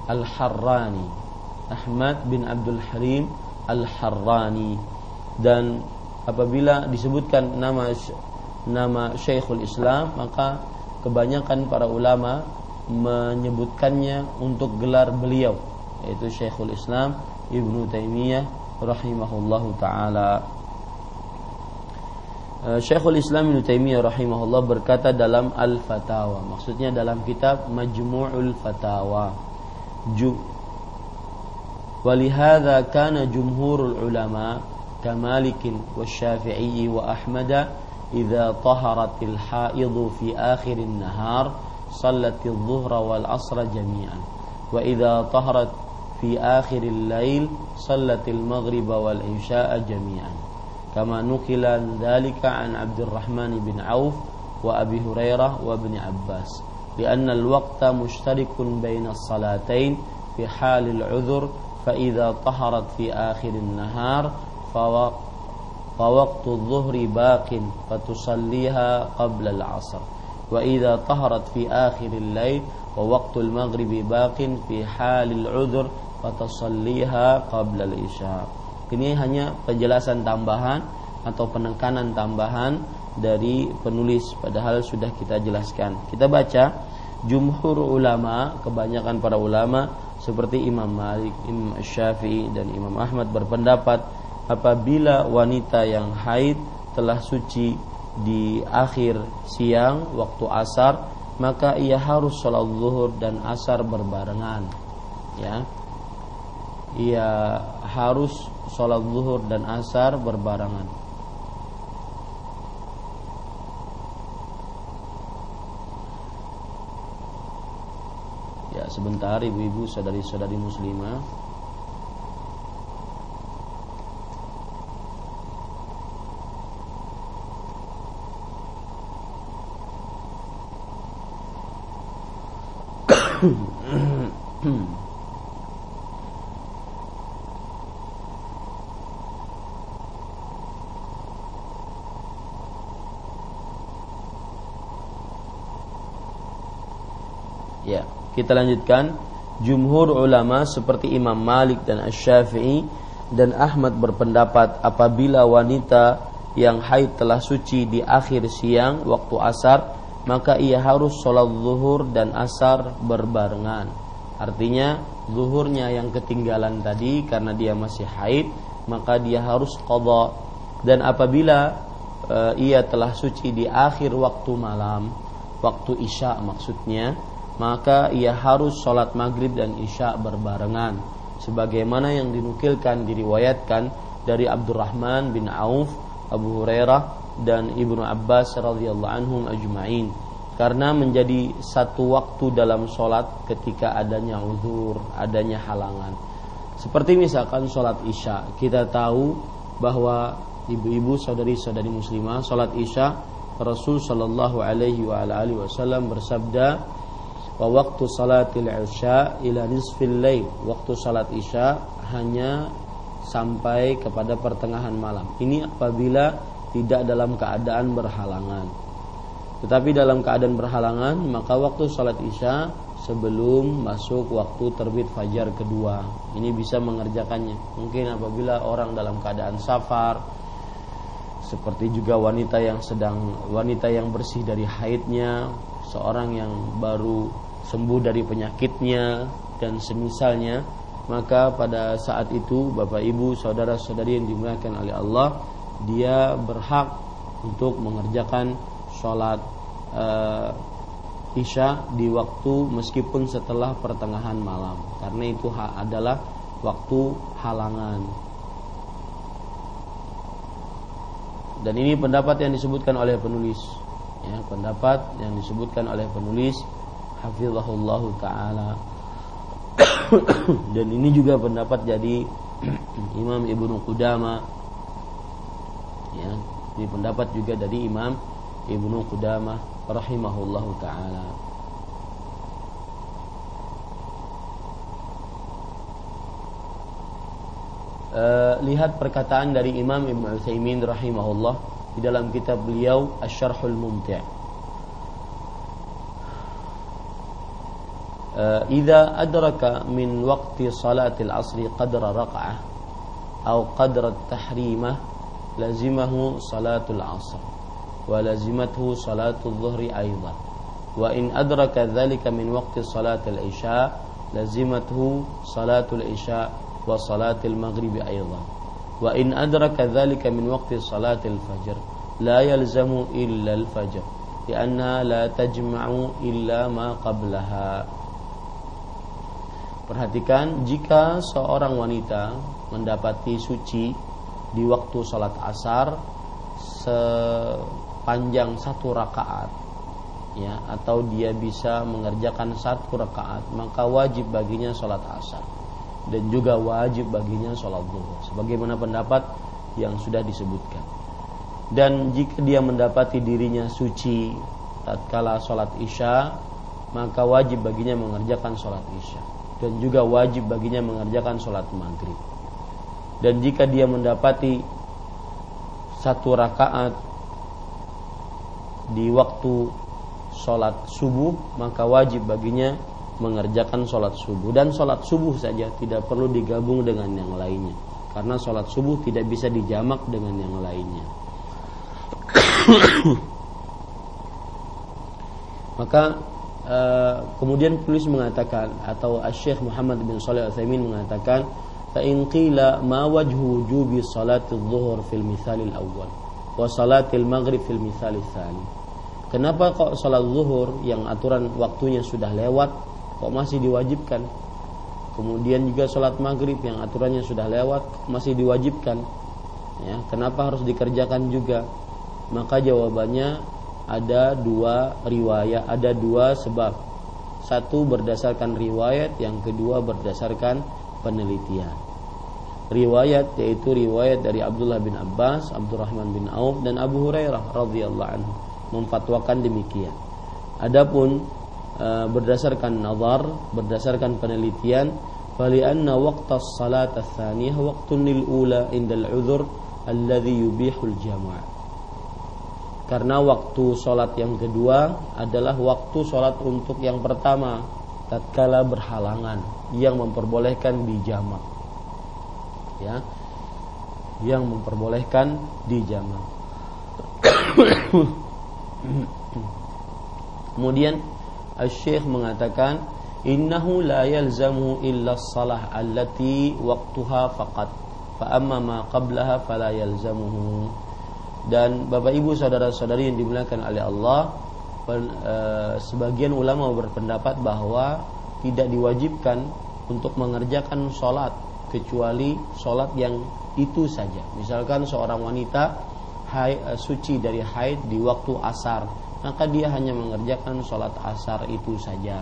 Al-Harrani 0.09 1.05
Ahmad 1.69 2.25
bin 2.25 2.41
Abdul 2.41 2.81
Halim 2.89 3.29
Al-Harrani 3.69 4.81
dan 5.37 5.85
apabila 6.25 6.89
disebutkan 6.89 7.61
nama 7.61 7.93
nama 8.65 9.13
Syekhul 9.13 9.61
Islam 9.61 10.17
maka 10.17 10.57
kebanyakan 11.06 11.66
para 11.66 11.88
ulama 11.88 12.44
menyebutkannya 12.90 14.42
untuk 14.42 14.76
gelar 14.82 15.14
beliau 15.14 15.56
yaitu 16.06 16.32
Syekhul 16.32 16.74
Islam 16.74 17.20
Ibnu 17.52 17.86
Taimiyah 17.92 18.44
rahimahullahu 18.80 19.76
taala 19.76 20.60
Eh, 22.60 22.76
Syekhul 22.76 23.16
Islam 23.16 23.48
Ibnu 23.48 23.64
Taimiyah 23.64 24.04
rahimahullah 24.04 24.60
berkata 24.68 25.16
dalam 25.16 25.48
Al-Fatawa, 25.56 26.44
maksudnya 26.44 26.92
dalam 26.92 27.24
kitab 27.24 27.72
Majmu'ul 27.72 28.52
Fatawa. 28.60 29.32
Ju 30.12 30.36
ولهذا 32.00 32.80
كان 32.96 33.28
جمهور 33.28 33.92
العلماء 33.92 34.56
كمالك 35.04 35.62
والشافعي 36.00 36.88
وأحمد 36.88 37.52
إذا 38.15 38.55
طهرت 38.63 39.23
الحائض 39.23 40.11
في 40.19 40.37
آخر 40.37 40.71
النهار 40.71 41.51
صلت 41.91 42.45
الظهر 42.45 42.93
والعصر 42.93 43.63
جميعا. 43.63 44.17
وإذا 44.73 45.21
طهرت 45.21 45.71
في 46.21 46.39
آخر 46.39 46.77
الليل 46.77 47.49
صلت 47.77 48.27
المغرب 48.27 48.87
والعشاء 48.89 49.79
جميعا. 49.79 50.31
nukila 50.95 51.79
dzalika 51.99 52.55
an 52.55 52.75
Abdurrahman 52.75 53.59
bin 53.59 53.83
Auf 53.83 54.15
wa 54.63 54.79
Abi 54.79 54.99
Hurairah 54.99 55.59
wa 55.59 55.75
Ibn 55.75 55.91
Abbas 55.99 56.47
لأن 56.97 57.29
الوقت 57.29 57.83
مشترك 57.83 58.55
بين 58.61 59.07
الصلاتين 59.07 59.97
في 60.37 60.47
حال 60.47 60.87
العذر 60.87 61.49
فإذا 61.85 62.35
طهرت 62.45 62.83
في 62.97 63.13
آخر 63.13 63.49
النهار 63.49 64.31
فوقت 66.00 66.44
الظهر 66.48 66.94
باق 67.06 67.48
فتصليها 67.90 68.88
قبل 69.20 69.48
العصر 69.48 70.02
وإذا 70.50 70.96
طهرت 70.96 71.44
في 71.52 71.68
آخر 71.68 72.10
الليل 72.12 72.62
ووقت 72.96 73.36
المغرب 73.36 73.92
باق 74.08 74.38
في 74.68 74.86
حال 74.86 75.28
العذر 75.32 75.86
فتصليها 76.22 77.26
قبل 77.52 77.78
العشاء 77.82 78.46
Ini 78.90 79.14
hanya 79.14 79.54
penjelasan 79.70 80.26
tambahan 80.26 80.82
atau 81.22 81.46
penekanan 81.46 82.10
tambahan 82.10 82.82
dari 83.14 83.70
penulis 83.86 84.34
padahal 84.42 84.82
sudah 84.82 85.14
kita 85.14 85.38
jelaskan. 85.38 85.94
Kita 86.10 86.26
baca 86.26 86.74
jumhur 87.22 87.78
ulama, 87.86 88.58
kebanyakan 88.66 89.22
para 89.22 89.38
ulama 89.38 89.94
seperti 90.18 90.58
Imam 90.66 90.90
Malik, 90.90 91.30
Imam 91.46 91.78
Syafi'i 91.78 92.50
dan 92.50 92.66
Imam 92.74 92.98
Ahmad 92.98 93.30
berpendapat 93.30 94.02
apabila 94.45 95.25
wanita 95.25 95.85
yang 95.85 96.13
haid 96.13 96.57
telah 96.93 97.19
suci 97.19 97.75
di 98.21 98.63
akhir 98.63 99.19
siang 99.49 100.15
waktu 100.15 100.45
asar 100.47 100.93
maka 101.41 101.75
ia 101.75 101.99
harus 101.99 102.39
sholat 102.39 102.63
zuhur 102.63 103.11
dan 103.19 103.43
asar 103.43 103.83
berbarengan 103.83 104.71
ya 105.35 105.67
ia 106.95 107.59
harus 107.83 108.31
sholat 108.71 109.03
zuhur 109.03 109.43
dan 109.51 109.67
asar 109.67 110.15
berbarengan. 110.15 110.87
Ya, 118.75 118.87
sebentar 118.91 119.43
ibu-ibu 119.43 119.87
saudari-saudari 119.87 120.55
muslimah. 120.55 121.19
Hmm. 134.65 134.89
Ya, 147.85 148.01
kita 148.35 148.51
lanjutkan. 148.53 149.15
Jumhur 149.63 150.11
ulama 150.11 150.67
seperti 150.67 151.15
Imam 151.15 151.39
Malik 151.39 151.87
dan 151.87 152.03
Asy-Syafi'i 152.03 152.83
dan 153.31 153.55
Ahmad 153.55 153.95
berpendapat 153.95 154.83
apabila 154.83 155.47
wanita 155.47 156.35
yang 156.59 156.79
haid 156.79 157.19
telah 157.19 157.39
suci 157.39 157.87
di 157.87 157.99
akhir 157.99 158.47
siang 158.47 159.03
waktu 159.03 159.35
asar 159.39 159.79
maka 160.25 160.57
ia 160.57 160.79
harus 160.81 161.19
sholat 161.19 161.45
zuhur 161.47 162.07
dan 162.09 162.31
asar 162.31 162.95
berbarengan 163.03 163.91
artinya 164.39 165.03
zuhurnya 165.31 165.91
yang 165.91 166.11
ketinggalan 166.15 166.79
tadi 166.79 167.27
karena 167.27 167.51
dia 167.51 167.75
masih 167.75 168.07
haid 168.07 168.47
maka 168.87 169.19
dia 169.19 169.43
harus 169.43 169.75
qadha 169.83 170.35
dan 170.85 171.03
apabila 171.03 171.75
e, 172.25 172.37
ia 172.71 172.83
telah 172.87 173.11
suci 173.11 173.51
di 173.51 173.65
akhir 173.67 174.15
waktu 174.15 174.51
malam 174.55 175.11
waktu 175.59 175.97
isya 176.03 176.39
maksudnya 176.39 177.17
maka 177.57 178.11
ia 178.11 178.35
harus 178.35 178.79
sholat 178.83 179.15
maghrib 179.15 179.55
dan 179.55 179.79
isya 179.79 180.19
berbarengan 180.19 180.99
sebagaimana 181.39 182.15
yang 182.15 182.31
dinukilkan 182.31 183.05
diriwayatkan 183.05 183.91
dari 184.25 184.49
Abdurrahman 184.49 185.29
bin 185.35 185.45
Auf, 185.45 185.93
Abu 186.33 186.63
Hurairah 186.63 187.01
dan 187.45 187.75
Ibnu 187.75 188.01
Abbas 188.01 188.57
radhiyallahu 188.57 189.11
anhum 189.11 189.45
ajma'in 189.45 190.09
karena 190.55 190.95
menjadi 190.95 191.51
satu 191.59 192.15
waktu 192.15 192.55
dalam 192.55 192.87
sholat 192.87 193.43
ketika 193.45 193.91
adanya 193.91 194.39
uzur, 194.39 195.03
adanya 195.19 195.59
halangan. 195.59 196.15
Seperti 196.79 197.19
misalkan 197.19 197.67
sholat 197.67 197.99
isya, 198.07 198.47
kita 198.55 198.87
tahu 198.87 199.35
bahwa 199.83 200.39
ibu-ibu 200.71 201.19
saudari-saudari 201.19 201.91
muslimah 201.91 202.39
sholat 202.39 202.71
isya 202.79 203.19
Rasul 203.59 203.99
Shallallahu 204.03 204.63
Alaihi 204.63 205.03
Wasallam 205.07 206.11
bersabda 206.11 206.79
wa 207.55 207.67
waktu 207.71 208.03
salatil 208.11 208.67
isya 208.67 209.39
ila 209.39 209.63
nisfil 209.67 210.19
lail 210.19 210.43
waktu 210.67 210.91
salat 210.99 211.31
isya 211.31 211.79
hanya 212.11 212.67
sampai 213.25 213.97
kepada 213.97 214.37
pertengahan 214.37 214.93
malam. 214.93 215.25
Ini 215.41 215.65
apabila 215.65 216.37
tidak 216.71 217.01
dalam 217.07 217.33
keadaan 217.35 217.97
berhalangan. 217.97 218.67
Tetapi 219.65 219.89
dalam 219.95 220.21
keadaan 220.21 220.59
berhalangan, 220.59 221.15
maka 221.25 221.57
waktu 221.57 221.89
sholat 221.89 222.19
isya 222.21 222.69
sebelum 223.01 223.87
masuk 223.87 224.29
waktu 224.29 224.69
terbit 224.77 225.07
fajar 225.15 225.49
kedua. 225.55 226.05
Ini 226.37 226.53
bisa 226.53 226.77
mengerjakannya. 226.77 227.79
Mungkin 227.79 228.19
apabila 228.19 228.61
orang 228.61 228.93
dalam 228.93 229.17
keadaan 229.23 229.57
safar, 229.57 230.21
seperti 231.45 231.93
juga 231.93 232.19
wanita 232.19 232.59
yang 232.59 232.83
sedang 232.83 233.47
wanita 233.49 233.87
yang 233.89 234.11
bersih 234.11 234.43
dari 234.43 234.67
haidnya, 234.67 235.49
seorang 235.87 236.35
yang 236.35 236.51
baru 236.77 237.44
sembuh 237.65 237.99
dari 237.99 238.21
penyakitnya 238.21 239.05
dan 239.57 239.81
semisalnya 239.81 240.61
maka 241.05 241.53
pada 241.53 241.97
saat 242.01 242.33
itu 242.33 242.73
Bapak 242.73 243.01
Ibu 243.01 243.37
saudara-saudari 243.37 244.17
yang 244.17 244.25
dimuliakan 244.25 244.73
oleh 244.85 244.93
Allah 244.93 245.27
dia 245.85 246.33
berhak 246.39 246.97
untuk 247.45 247.77
mengerjakan 247.77 248.57
sholat 248.97 249.37
uh, 249.93 250.49
isya 251.35 251.83
di 251.99 252.07
waktu 252.07 252.53
meskipun 252.71 253.27
setelah 253.27 253.75
pertengahan 253.75 254.39
malam. 254.39 254.79
Karena 255.03 255.23
itu 255.29 255.51
adalah 255.53 256.23
waktu 256.63 256.99
halangan. 257.43 258.01
Dan 261.61 261.73
ini 261.75 261.97
pendapat 261.99 262.39
yang 262.39 262.55
disebutkan 262.55 262.95
oleh 262.95 263.19
penulis. 263.19 263.59
Ya 264.25 264.41
pendapat 264.47 265.21
yang 265.21 265.37
disebutkan 265.37 265.85
oleh 265.85 266.07
penulis 266.09 266.57
hafizahullah 267.29 268.03
taala. 268.21 268.69
Dan 270.75 270.87
ini 270.93 271.09
juga 271.09 271.35
pendapat 271.41 271.83
jadi 271.83 272.25
Imam 273.21 273.43
Ibnu 273.49 273.81
Qudama 273.83 274.55
ya 276.15 276.31
ini 276.75 276.85
pendapat 276.87 277.31
juga 277.35 277.55
dari 277.55 277.87
Imam 277.87 278.15
Ibnu 278.67 278.97
Qudama 279.11 279.59
rahimahullahu 279.87 280.71
taala. 280.81 281.25
Uh, 288.15 288.55
lihat 288.63 288.95
perkataan 288.95 289.51
dari 289.51 289.75
Imam 289.75 290.07
Ibn 290.07 290.39
Utsaimin 290.39 290.79
rahimahullah 290.79 291.55
di 291.95 291.99
dalam 291.99 292.31
kitab 292.31 292.63
beliau 292.63 293.19
Asy-Syarhul 293.19 293.75
Mumti'. 293.75 294.34
إذا 298.69 299.21
أدرك 299.21 299.87
من 299.87 300.23
وقت 300.23 300.59
صلاة 300.67 301.15
العصر 301.21 301.67
قدر 301.79 302.03
رقعة 302.03 302.55
أو 303.47 303.65
قدر 303.79 304.07
التحريمة 304.07 304.95
لزمه 305.59 306.13
صلاة 306.39 306.85
العصر 306.89 307.41
ولزمته 308.07 308.93
صلاة 308.93 309.39
الظهر 309.45 309.79
أيضا. 309.79 310.33
وإن 310.97 311.31
أدرك 311.31 311.77
ذلك 311.77 312.27
من 312.27 312.51
وقت 312.51 312.79
صلاة 312.79 313.23
العشاء 313.27 314.05
لزمته 314.33 315.23
صلاة 315.43 315.87
العشاء 315.91 316.51
وصلاة 316.87 317.41
المغرب 317.45 317.95
أيضا. 317.95 318.39
وإن 319.01 319.33
أدرك 319.33 319.81
ذلك 319.81 320.27
من 320.27 320.49
وقت 320.49 320.73
صلاة 320.73 321.23
الفجر 321.25 321.77
لا 322.19 322.39
يلزم 322.39 323.05
إلا 323.15 323.53
الفجر 323.53 324.03
لأنها 324.49 325.03
لا 325.03 325.27
تجمع 325.27 325.87
إلا 326.23 326.67
ما 326.67 326.93
قبلها. 326.93 327.85
Perhatikan 329.85 330.65
jika 330.65 331.21
seorang 331.21 331.77
wanita 331.77 332.33
mendapati 332.73 333.37
suci 333.37 333.93
di 334.49 334.65
waktu 334.65 334.97
sholat 335.05 335.37
asar 335.45 335.93
sepanjang 336.81 338.57
satu 338.57 338.97
rakaat 338.97 339.45
ya 340.41 340.57
atau 340.73 341.05
dia 341.05 341.37
bisa 341.37 341.85
mengerjakan 341.85 342.57
satu 342.57 342.97
rakaat 342.97 343.45
maka 343.53 343.85
wajib 343.85 344.25
baginya 344.33 344.73
sholat 344.73 345.05
asar. 345.21 345.45
Dan 346.09 346.33
juga 346.33 346.57
wajib 346.57 347.13
baginya 347.13 347.53
sholat 347.53 347.85
zuhur. 347.85 348.17
Sebagaimana 348.25 348.73
pendapat 348.81 349.21
yang 349.77 350.01
sudah 350.01 350.25
disebutkan. 350.25 350.81
Dan 351.69 352.09
jika 352.09 352.41
dia 352.41 352.57
mendapati 352.57 353.21
dirinya 353.21 353.69
suci 353.69 354.33
tatkala 354.81 355.37
sholat 355.45 355.77
isya 355.77 356.41
maka 356.89 357.21
wajib 357.21 357.61
baginya 357.61 357.93
mengerjakan 357.93 358.57
sholat 358.57 358.81
isya 358.97 359.34
dan 359.63 359.71
juga 359.79 360.03
wajib 360.03 360.51
baginya 360.51 360.83
mengerjakan 360.83 361.39
sholat 361.39 361.63
maghrib. 361.71 362.17
Dan 363.23 363.39
jika 363.39 363.63
dia 363.63 363.87
mendapati 363.87 364.59
satu 366.03 366.35
rakaat 366.35 366.93
di 368.91 369.07
waktu 369.09 369.71
sholat 370.35 370.91
subuh, 370.91 371.33
maka 371.55 371.87
wajib 371.87 372.27
baginya 372.27 372.75
mengerjakan 373.23 373.87
sholat 373.87 374.13
subuh. 374.19 374.51
Dan 374.51 374.75
sholat 374.75 375.07
subuh 375.07 375.39
saja 375.39 375.71
tidak 375.79 376.03
perlu 376.11 376.27
digabung 376.27 376.83
dengan 376.83 377.07
yang 377.15 377.31
lainnya. 377.39 377.73
Karena 378.11 378.35
sholat 378.35 378.67
subuh 378.67 378.99
tidak 379.07 379.23
bisa 379.31 379.47
dijamak 379.47 380.03
dengan 380.11 380.35
yang 380.35 380.59
lainnya. 380.59 381.05
maka 385.79 386.15
Eh, 386.65 387.15
kemudian 387.37 387.77
penulis 387.85 388.09
mengatakan 388.09 388.73
atau 388.81 389.21
Syekh 389.29 389.61
Muhammad 389.61 390.01
bin 390.01 390.17
Shalih 390.17 390.49
Al-Utsaimin 390.49 390.81
mengatakan 390.89 391.45
fa 391.93 392.01
in 392.01 392.25
qila 392.25 392.81
ma 392.81 393.05
wajhu 393.05 393.61
wujubi 393.61 394.01
zuhur 394.01 394.97
fil 395.05 395.21
mithalil 395.21 395.69
awwal 395.77 396.09
wa 396.57 396.65
salatil 396.65 397.21
maghrib 397.21 397.61
fil 397.69 397.77
mithalil 397.77 398.25
tsani 398.33 398.65
Kenapa 399.29 399.77
kok 399.77 399.93
salat 399.93 400.25
zuhur 400.25 400.81
yang 400.81 401.05
aturan 401.05 401.53
waktunya 401.53 402.01
sudah 402.01 402.33
lewat 402.33 402.73
kok 403.21 403.29
masih 403.29 403.61
diwajibkan? 403.61 404.25
Kemudian 405.13 405.69
juga 405.69 405.85
salat 405.85 406.17
maghrib 406.17 406.57
yang 406.65 406.81
aturannya 406.81 407.21
sudah 407.21 407.45
lewat 407.45 408.09
masih 408.09 408.33
diwajibkan. 408.33 409.05
Ya, 409.85 410.01
kenapa 410.09 410.49
harus 410.49 410.65
dikerjakan 410.65 411.29
juga? 411.29 411.61
Maka 412.33 412.57
jawabannya 412.57 413.54
ada 413.85 414.33
dua 414.33 414.97
riwayat, 415.05 415.69
ada 415.69 415.93
dua 415.93 416.33
sebab. 416.33 416.73
Satu 417.45 417.85
berdasarkan 417.85 418.57
riwayat, 418.57 419.21
yang 419.21 419.37
kedua 419.45 419.77
berdasarkan 419.85 420.65
penelitian. 421.05 421.69
Riwayat 422.73 423.37
yaitu 423.37 423.77
riwayat 423.77 424.25
dari 424.25 424.41
Abdullah 424.41 424.81
bin 424.81 424.97
Abbas, 424.97 425.53
Abdurrahman 425.53 426.09
bin 426.17 426.25
Auf 426.33 426.65
dan 426.65 426.81
Abu 426.81 427.05
Hurairah 427.05 427.53
radhiyallahu 427.53 428.09
anhu 428.09 428.33
memfatwakan 428.73 429.45
demikian. 429.45 429.93
Adapun 430.57 431.21
e, 431.77 431.87
berdasarkan 432.09 432.81
nazar, 432.81 433.21
berdasarkan 433.53 434.17
penelitian, 434.17 434.89
waqta 435.37 436.41
as-salat 436.41 436.97
ats-tsaniyah 436.97 437.53
waqtun 437.53 438.01
lil 438.01 438.25
ula 438.25 438.73
indal 438.73 439.05
'udhr 439.13 439.45
alladhi 439.85 440.41
yubihul 440.41 440.97
jama'. 441.05 441.54
Karena 442.85 443.17
waktu 443.17 443.73
sholat 443.81 444.13
yang 444.13 444.37
kedua 444.37 444.93
adalah 445.17 445.57
waktu 445.57 446.05
sholat 446.05 446.37
untuk 446.45 446.77
yang 446.77 447.01
pertama 447.01 447.65
tatkala 448.13 448.61
berhalangan 448.61 449.41
yang 449.73 449.97
memperbolehkan 449.97 450.85
di 450.85 451.01
jamak. 451.01 451.41
Ya 452.77 453.01
yang 454.23 454.47
memperbolehkan 454.47 455.35
di 455.67 455.83
jamak. 455.83 456.23
Kemudian 460.55 461.03
Syekh 461.67 462.07
mengatakan 462.07 462.85
innahu 463.27 463.83
la 463.83 464.07
yalzamu 464.07 464.79
illa 464.85 465.17
salah 465.19 465.67
allati 465.73 466.55
waqtuha 466.55 467.33
faqat. 467.35 467.69
Fa 468.15 468.39
amma 468.39 468.63
ma 468.63 468.77
qablaha 468.87 469.43
fala 469.43 469.75
yalzamuhu 469.75 470.84
dan 471.45 471.85
Bapak 471.93 472.09
Ibu 472.09 472.33
saudara-saudari 472.33 473.13
yang 473.13 473.17
dimuliakan 473.21 473.61
oleh 473.69 473.81
Allah 473.85 474.21
eh, 474.89 475.73
sebagian 475.77 476.33
ulama 476.33 476.73
berpendapat 476.73 477.37
bahwa 477.41 478.01
tidak 478.41 478.69
diwajibkan 478.69 479.45
untuk 479.85 480.17
mengerjakan 480.17 480.89
sholat 480.89 481.33
kecuali 481.69 482.33
sholat 482.57 482.93
yang 482.97 483.21
itu 483.55 483.85
saja. 483.85 484.21
Misalkan 484.37 484.89
seorang 484.89 485.21
wanita 485.21 485.63
haid, 486.33 486.57
eh, 486.65 486.77
suci 486.81 487.21
dari 487.21 487.45
haid 487.45 487.85
di 487.85 488.01
waktu 488.01 488.33
asar 488.41 489.05
maka 489.25 489.49
dia 489.49 489.73
hanya 489.73 489.89
mengerjakan 489.89 490.61
sholat 490.61 490.93
asar 491.01 491.49
itu 491.49 491.73
saja. 491.81 492.21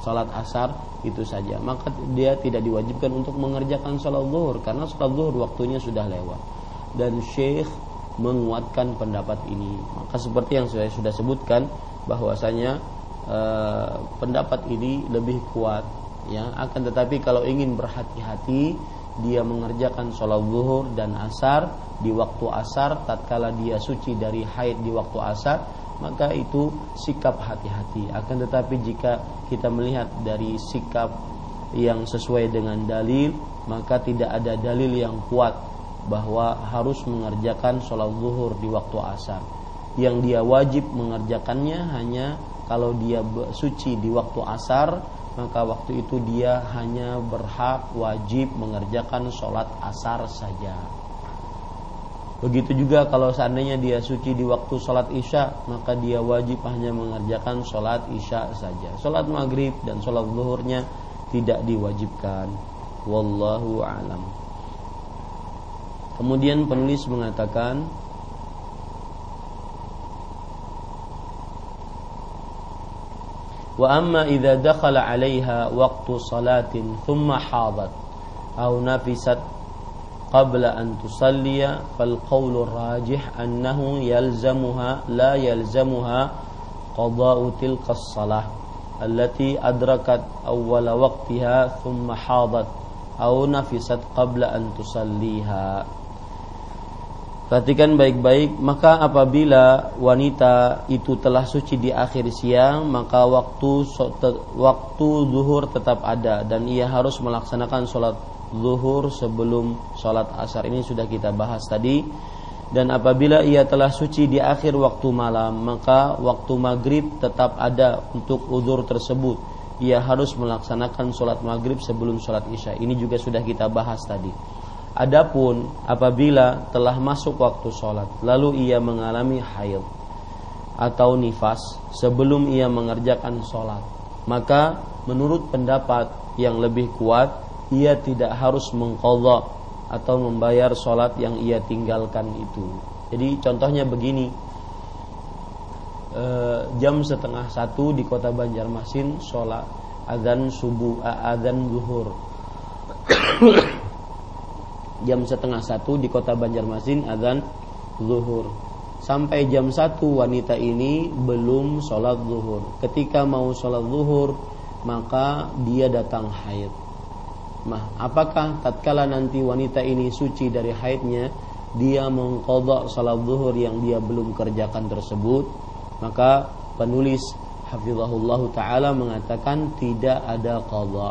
Sholat 0.00 0.32
asar 0.32 0.72
itu 1.04 1.20
saja. 1.20 1.60
Maka 1.60 1.92
dia 2.16 2.40
tidak 2.40 2.64
diwajibkan 2.64 3.12
untuk 3.12 3.36
mengerjakan 3.36 4.00
sholat 4.00 4.24
zuhur 4.32 4.56
karena 4.64 4.88
sholat 4.88 5.12
zuhur 5.12 5.34
waktunya 5.44 5.76
sudah 5.76 6.08
lewat. 6.08 6.40
Dan 6.96 7.20
syekh 7.20 7.68
menguatkan 8.18 8.98
pendapat 8.98 9.38
ini. 9.48 9.78
Maka 9.94 10.18
seperti 10.18 10.58
yang 10.58 10.66
saya 10.66 10.90
sudah 10.90 11.14
sebutkan 11.14 11.70
bahwasanya 12.04 12.78
eh, 13.30 13.94
pendapat 14.18 14.66
ini 14.68 15.06
lebih 15.08 15.38
kuat 15.54 15.84
ya 16.28 16.52
akan 16.52 16.92
tetapi 16.92 17.24
kalau 17.24 17.42
ingin 17.46 17.74
berhati-hati 17.78 18.76
dia 19.24 19.42
mengerjakan 19.42 20.14
sholat 20.14 20.38
zuhur 20.44 20.92
dan 20.94 21.16
asar 21.18 21.72
di 21.98 22.14
waktu 22.14 22.46
asar 22.52 23.02
tatkala 23.08 23.50
dia 23.50 23.80
suci 23.80 24.14
dari 24.14 24.46
haid 24.46 24.78
di 24.84 24.92
waktu 24.94 25.18
asar 25.18 25.58
maka 25.98 26.30
itu 26.30 26.70
sikap 26.94 27.42
hati-hati 27.42 28.06
akan 28.14 28.46
tetapi 28.46 28.74
jika 28.86 29.18
kita 29.50 29.66
melihat 29.66 30.06
dari 30.22 30.54
sikap 30.70 31.10
yang 31.74 32.06
sesuai 32.06 32.54
dengan 32.54 32.78
dalil 32.86 33.34
maka 33.66 33.98
tidak 33.98 34.30
ada 34.30 34.54
dalil 34.54 34.94
yang 34.94 35.18
kuat 35.26 35.52
bahwa 36.08 36.56
harus 36.72 37.04
mengerjakan 37.04 37.84
sholat 37.84 38.08
zuhur 38.16 38.56
di 38.56 38.66
waktu 38.66 38.98
asar 38.98 39.42
yang 40.00 40.24
dia 40.24 40.40
wajib 40.40 40.88
mengerjakannya 40.90 41.78
hanya 41.92 42.40
kalau 42.70 42.96
dia 42.96 43.20
suci 43.52 44.00
di 44.00 44.08
waktu 44.08 44.40
asar 44.42 45.04
maka 45.38 45.62
waktu 45.62 46.02
itu 46.02 46.18
dia 46.26 46.66
hanya 46.74 47.22
berhak 47.22 47.94
wajib 47.94 48.50
mengerjakan 48.58 49.30
sholat 49.30 49.70
asar 49.86 50.26
saja. 50.26 50.74
Begitu 52.42 52.74
juga 52.86 53.06
kalau 53.06 53.30
seandainya 53.30 53.78
dia 53.78 53.98
suci 54.02 54.34
di 54.34 54.42
waktu 54.42 54.78
sholat 54.78 55.10
isya, 55.14 55.66
maka 55.70 55.94
dia 55.94 56.18
wajib 56.18 56.62
hanya 56.66 56.90
mengerjakan 56.90 57.62
sholat 57.62 58.06
isya 58.14 58.50
saja. 58.54 58.94
Sholat 58.98 59.30
maghrib 59.30 59.74
dan 59.86 60.02
sholat 60.02 60.26
zuhurnya 60.26 60.82
tidak 61.30 61.62
diwajibkan. 61.66 62.50
Wallahu 63.06 63.82
alam. 63.82 64.47
Kemudian 66.18 66.66
penulis 66.66 67.06
mengatakan 67.06 67.86
Wa 73.78 74.02
amma 74.02 74.26
idza 74.26 74.58
dakhala 74.58 75.06
alayha 75.06 75.70
waqtu 75.70 76.18
salatin 76.18 76.98
thumma 77.06 77.38
hadat 77.38 77.94
aw 78.58 78.74
nafisat 78.82 79.38
qabla 80.34 80.74
an 80.74 80.98
tusalliya 80.98 81.86
fal 81.94 82.18
qawlu 82.26 82.66
rajih 82.66 83.22
annahu 83.38 84.02
yalzamuha 84.02 85.06
la 85.06 85.38
yalzamuha 85.38 86.26
qada'u 86.98 87.54
tilka 87.62 87.94
as-salah 87.94 88.50
allati 88.98 89.54
adrakat 89.54 90.26
awwala 90.42 90.98
waqtiha 90.98 91.78
thumma 91.78 92.18
hadat 92.18 92.66
aw 93.14 93.46
nafisat 93.46 94.02
qabla 94.10 94.58
an 94.58 94.74
tusalliha. 94.74 95.97
Perhatikan 97.48 97.96
baik-baik, 97.96 98.60
maka 98.60 99.00
apabila 99.00 99.96
wanita 99.96 100.84
itu 100.92 101.16
telah 101.16 101.48
suci 101.48 101.80
di 101.80 101.88
akhir 101.88 102.28
siang, 102.28 102.92
maka 102.92 103.24
waktu 103.24 103.88
waktu 104.52 105.08
zuhur 105.32 105.64
tetap 105.72 106.04
ada 106.04 106.44
dan 106.44 106.68
ia 106.68 106.84
harus 106.84 107.16
melaksanakan 107.24 107.88
sholat 107.88 108.20
zuhur 108.52 109.08
sebelum 109.08 109.80
sholat 109.96 110.28
asar. 110.44 110.68
Ini 110.68 110.84
sudah 110.84 111.08
kita 111.08 111.32
bahas 111.32 111.64
tadi. 111.64 112.04
Dan 112.68 112.92
apabila 112.92 113.40
ia 113.40 113.64
telah 113.64 113.88
suci 113.88 114.28
di 114.28 114.36
akhir 114.36 114.76
waktu 114.76 115.08
malam, 115.08 115.64
maka 115.64 116.20
waktu 116.20 116.52
maghrib 116.60 117.16
tetap 117.16 117.56
ada 117.56 118.12
untuk 118.12 118.44
uzur 118.44 118.84
tersebut. 118.84 119.40
Ia 119.80 120.04
harus 120.04 120.36
melaksanakan 120.36 121.16
sholat 121.16 121.40
maghrib 121.40 121.80
sebelum 121.80 122.20
sholat 122.20 122.44
isya. 122.52 122.76
Ini 122.76 122.92
juga 122.92 123.16
sudah 123.16 123.40
kita 123.40 123.72
bahas 123.72 124.04
tadi. 124.04 124.57
Adapun 124.96 125.68
apabila 125.84 126.68
telah 126.72 126.96
masuk 126.96 127.38
waktu 127.38 127.68
sholat 127.70 128.08
lalu 128.24 128.68
ia 128.68 128.80
mengalami 128.80 129.38
haid 129.38 129.84
atau 130.78 131.18
nifas 131.18 131.58
sebelum 131.92 132.48
ia 132.48 132.70
mengerjakan 132.70 133.42
sholat 133.44 133.82
maka 134.28 134.84
menurut 135.08 135.48
pendapat 135.48 136.12
yang 136.36 136.60
lebih 136.60 136.92
kuat 136.94 137.32
ia 137.72 137.96
tidak 138.00 138.32
harus 138.36 138.72
mengkodok 138.72 139.58
atau 139.88 140.20
membayar 140.20 140.72
sholat 140.76 141.16
yang 141.16 141.40
ia 141.40 141.64
tinggalkan 141.64 142.28
itu. 142.36 142.64
Jadi 143.08 143.40
contohnya 143.40 143.88
begini 143.88 144.28
e, 146.12 146.24
jam 146.76 147.00
setengah 147.00 147.48
satu 147.48 147.96
di 147.96 148.04
kota 148.04 148.28
Banjarmasin 148.28 149.16
sholat 149.24 149.64
adzan 150.08 150.52
subuh 150.52 151.00
adzan 151.04 151.72
zuhur 151.72 152.12
jam 155.06 155.22
setengah 155.22 155.62
satu 155.62 156.00
di 156.00 156.10
kota 156.10 156.34
Banjarmasin 156.34 157.06
azan 157.06 157.42
zuhur. 158.02 158.50
Sampai 158.98 159.46
jam 159.46 159.70
satu 159.70 160.22
wanita 160.22 160.58
ini 160.58 161.06
belum 161.10 161.78
sholat 161.82 162.18
zuhur. 162.26 162.82
Ketika 162.82 163.22
mau 163.22 163.54
sholat 163.54 163.86
zuhur 163.86 164.34
maka 164.82 165.50
dia 165.66 165.90
datang 165.90 166.30
haid. 166.30 166.70
Nah, 167.66 167.90
apakah 167.98 168.62
tatkala 168.62 169.06
nanti 169.06 169.42
wanita 169.42 169.82
ini 169.82 170.10
suci 170.14 170.48
dari 170.48 170.70
haidnya 170.70 171.30
dia 171.74 172.06
mengkodok 172.08 172.90
sholat 172.90 173.18
zuhur 173.22 173.54
yang 173.54 173.82
dia 173.82 173.98
belum 174.02 174.34
kerjakan 174.34 174.90
tersebut? 174.90 175.44
Maka 175.98 176.50
penulis 176.78 177.20
hafizahullah 177.68 178.40
taala 178.54 178.94
mengatakan 178.96 179.76
tidak 179.76 180.22
ada 180.24 180.62
qada 180.64 181.10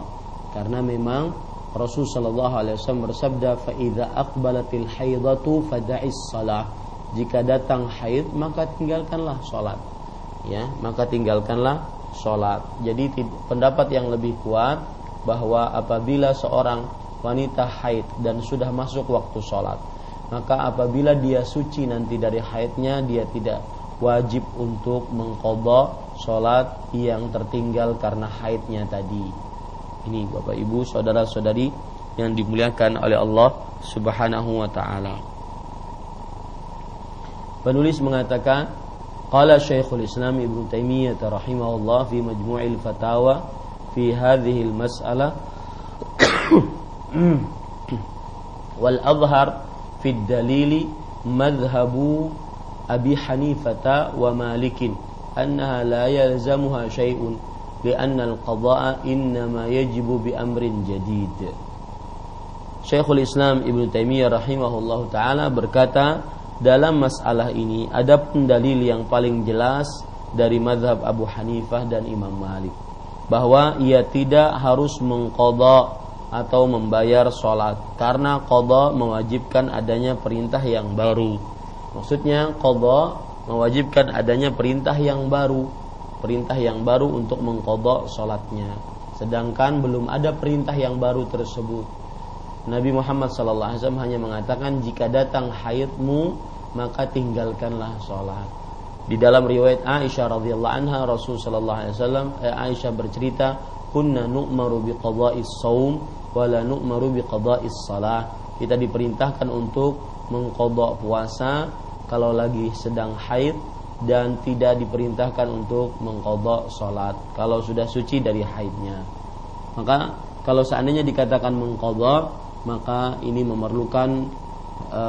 karena 0.56 0.80
memang 0.82 1.47
Rasul 1.78 2.10
sallallahu 2.10 2.54
alaihi 2.58 2.76
wasallam 2.76 3.08
bersabda 3.08 3.62
fa 3.62 3.72
idza 3.72 4.10
aqbalatil 4.12 4.90
haidatu 4.90 5.64
fada'is 5.70 6.18
salah 6.34 6.68
jika 7.16 7.46
datang 7.46 7.88
haid 7.88 8.34
maka 8.36 8.68
tinggalkanlah 8.76 9.40
salat 9.48 9.80
ya 10.44 10.68
maka 10.84 11.08
tinggalkanlah 11.08 11.88
salat 12.12 12.60
jadi 12.84 13.14
pendapat 13.48 13.88
yang 13.94 14.12
lebih 14.12 14.36
kuat 14.44 14.84
bahwa 15.24 15.72
apabila 15.72 16.36
seorang 16.36 16.88
wanita 17.24 17.64
haid 17.64 18.04
dan 18.20 18.44
sudah 18.44 18.72
masuk 18.76 19.08
waktu 19.08 19.40
salat 19.40 19.80
maka 20.28 20.68
apabila 20.68 21.16
dia 21.16 21.48
suci 21.48 21.88
nanti 21.88 22.20
dari 22.20 22.44
haidnya 22.44 23.00
dia 23.00 23.24
tidak 23.24 23.64
wajib 24.04 24.44
untuk 24.60 25.10
mengqadha 25.10 25.82
salat 26.20 26.68
yang 26.92 27.32
tertinggal 27.32 27.96
karena 27.98 28.28
haidnya 28.28 28.84
tadi 28.86 29.47
ini 30.08 30.24
Bapak 30.26 30.56
Ibu, 30.56 30.88
saudara-saudari 30.88 31.68
yang 32.16 32.32
dimuliakan 32.34 32.98
oleh 32.98 33.20
Allah 33.20 33.52
Subhanahu 33.84 34.64
wa 34.64 34.70
taala. 34.72 35.20
Penulis 37.62 38.00
mengatakan, 38.00 38.72
qala 39.28 39.60
Syekhul 39.60 40.08
Islam 40.08 40.40
Ibnu 40.40 40.72
Taimiyah 40.72 41.20
rahimahullah 41.20 42.08
fi 42.08 42.24
Majmu'il 42.24 42.80
Fatawa 42.80 43.52
fi 43.92 44.16
hadhihi 44.16 44.72
al-mas'alah 44.72 45.36
wal 48.82 49.00
adhhar 49.04 49.68
fi 50.00 50.16
dalili 50.16 50.88
madhhabu 51.28 52.32
Abi 52.88 53.20
Hanifah 53.20 54.16
wa 54.16 54.32
Malikin 54.32 54.96
annaha 55.36 55.84
la 55.84 56.08
yalzamuha 56.08 56.88
syai'un 56.88 57.57
لأن 57.87 58.15
القضاء 58.15 59.03
إنما 59.03 59.67
يجب 59.67 60.07
بأمر 60.07 60.63
جديد 60.87 61.41
Syekhul 62.83 63.23
Islam 63.23 63.63
Ibn 63.63 63.95
Taimiyah 63.95 64.43
rahimahullah 64.43 65.07
taala 65.07 65.47
berkata 65.55 66.19
dalam 66.59 66.99
masalah 66.99 67.55
ini 67.55 67.87
ada 67.87 68.19
pendalil 68.19 68.83
yang 68.83 69.07
paling 69.07 69.47
jelas 69.47 69.87
dari 70.35 70.59
madhab 70.59 71.07
Abu 71.07 71.23
Hanifah 71.23 71.87
dan 71.87 72.03
Imam 72.11 72.35
Malik 72.35 72.75
bahwa 73.31 73.79
ia 73.79 74.03
tidak 74.03 74.59
harus 74.59 74.99
mengkodok 74.99 76.03
atau 76.35 76.67
membayar 76.67 77.31
sholat 77.31 77.79
karena 78.03 78.43
kodok 78.51 78.99
mewajibkan 78.99 79.71
adanya 79.71 80.19
perintah 80.19 80.61
yang 80.67 80.99
baru 80.99 81.39
maksudnya 81.95 82.51
kodok 82.59 83.23
mewajibkan 83.47 84.11
adanya 84.11 84.51
perintah 84.51 84.99
yang 84.99 85.31
baru 85.31 85.71
perintah 86.22 86.58
yang 86.58 86.82
baru 86.82 87.10
untuk 87.10 87.42
mengkodok 87.42 88.10
sholatnya. 88.10 88.74
Sedangkan 89.18 89.82
belum 89.82 90.10
ada 90.10 90.34
perintah 90.34 90.74
yang 90.78 91.02
baru 91.02 91.26
tersebut. 91.30 91.86
Nabi 92.68 92.92
Muhammad 92.92 93.32
SAW 93.32 93.98
hanya 93.98 94.20
mengatakan 94.20 94.84
jika 94.84 95.08
datang 95.08 95.50
haidmu 95.50 96.36
maka 96.76 97.08
tinggalkanlah 97.10 97.96
sholat. 98.04 98.46
Di 99.08 99.16
dalam 99.16 99.48
riwayat 99.48 99.88
Aisyah 99.88 100.36
radhiyallahu 100.36 100.74
anha 100.84 101.08
Rasul 101.08 101.40
sallallahu 101.40 101.80
alaihi 101.80 101.94
wasallam 101.96 102.28
eh, 102.44 102.52
Aisyah 102.52 102.92
bercerita 102.92 103.48
kunna 103.96 104.28
nu'maru 104.28 104.84
bi 104.84 104.94
qada'is 105.00 105.48
saum 105.64 106.04
wa 106.36 106.44
la 106.44 106.60
nu'maru 106.60 107.16
bi 107.16 107.24
qada'is 107.24 107.88
salah 107.88 108.28
kita 108.60 108.76
diperintahkan 108.76 109.48
untuk 109.48 109.96
mengkodok 110.28 111.00
puasa 111.00 111.72
kalau 112.12 112.36
lagi 112.36 112.68
sedang 112.76 113.16
haid 113.16 113.56
dan 114.06 114.38
tidak 114.46 114.78
diperintahkan 114.78 115.48
untuk 115.50 115.98
mengkodok 115.98 116.70
sholat 116.70 117.18
kalau 117.34 117.64
sudah 117.66 117.90
suci 117.90 118.22
dari 118.22 118.46
haidnya. 118.46 119.02
Maka 119.74 120.14
kalau 120.46 120.62
seandainya 120.62 121.02
dikatakan 121.02 121.54
mengkodok 121.54 122.46
maka 122.70 123.18
ini 123.26 123.42
memerlukan 123.42 124.10
e, 124.92 125.04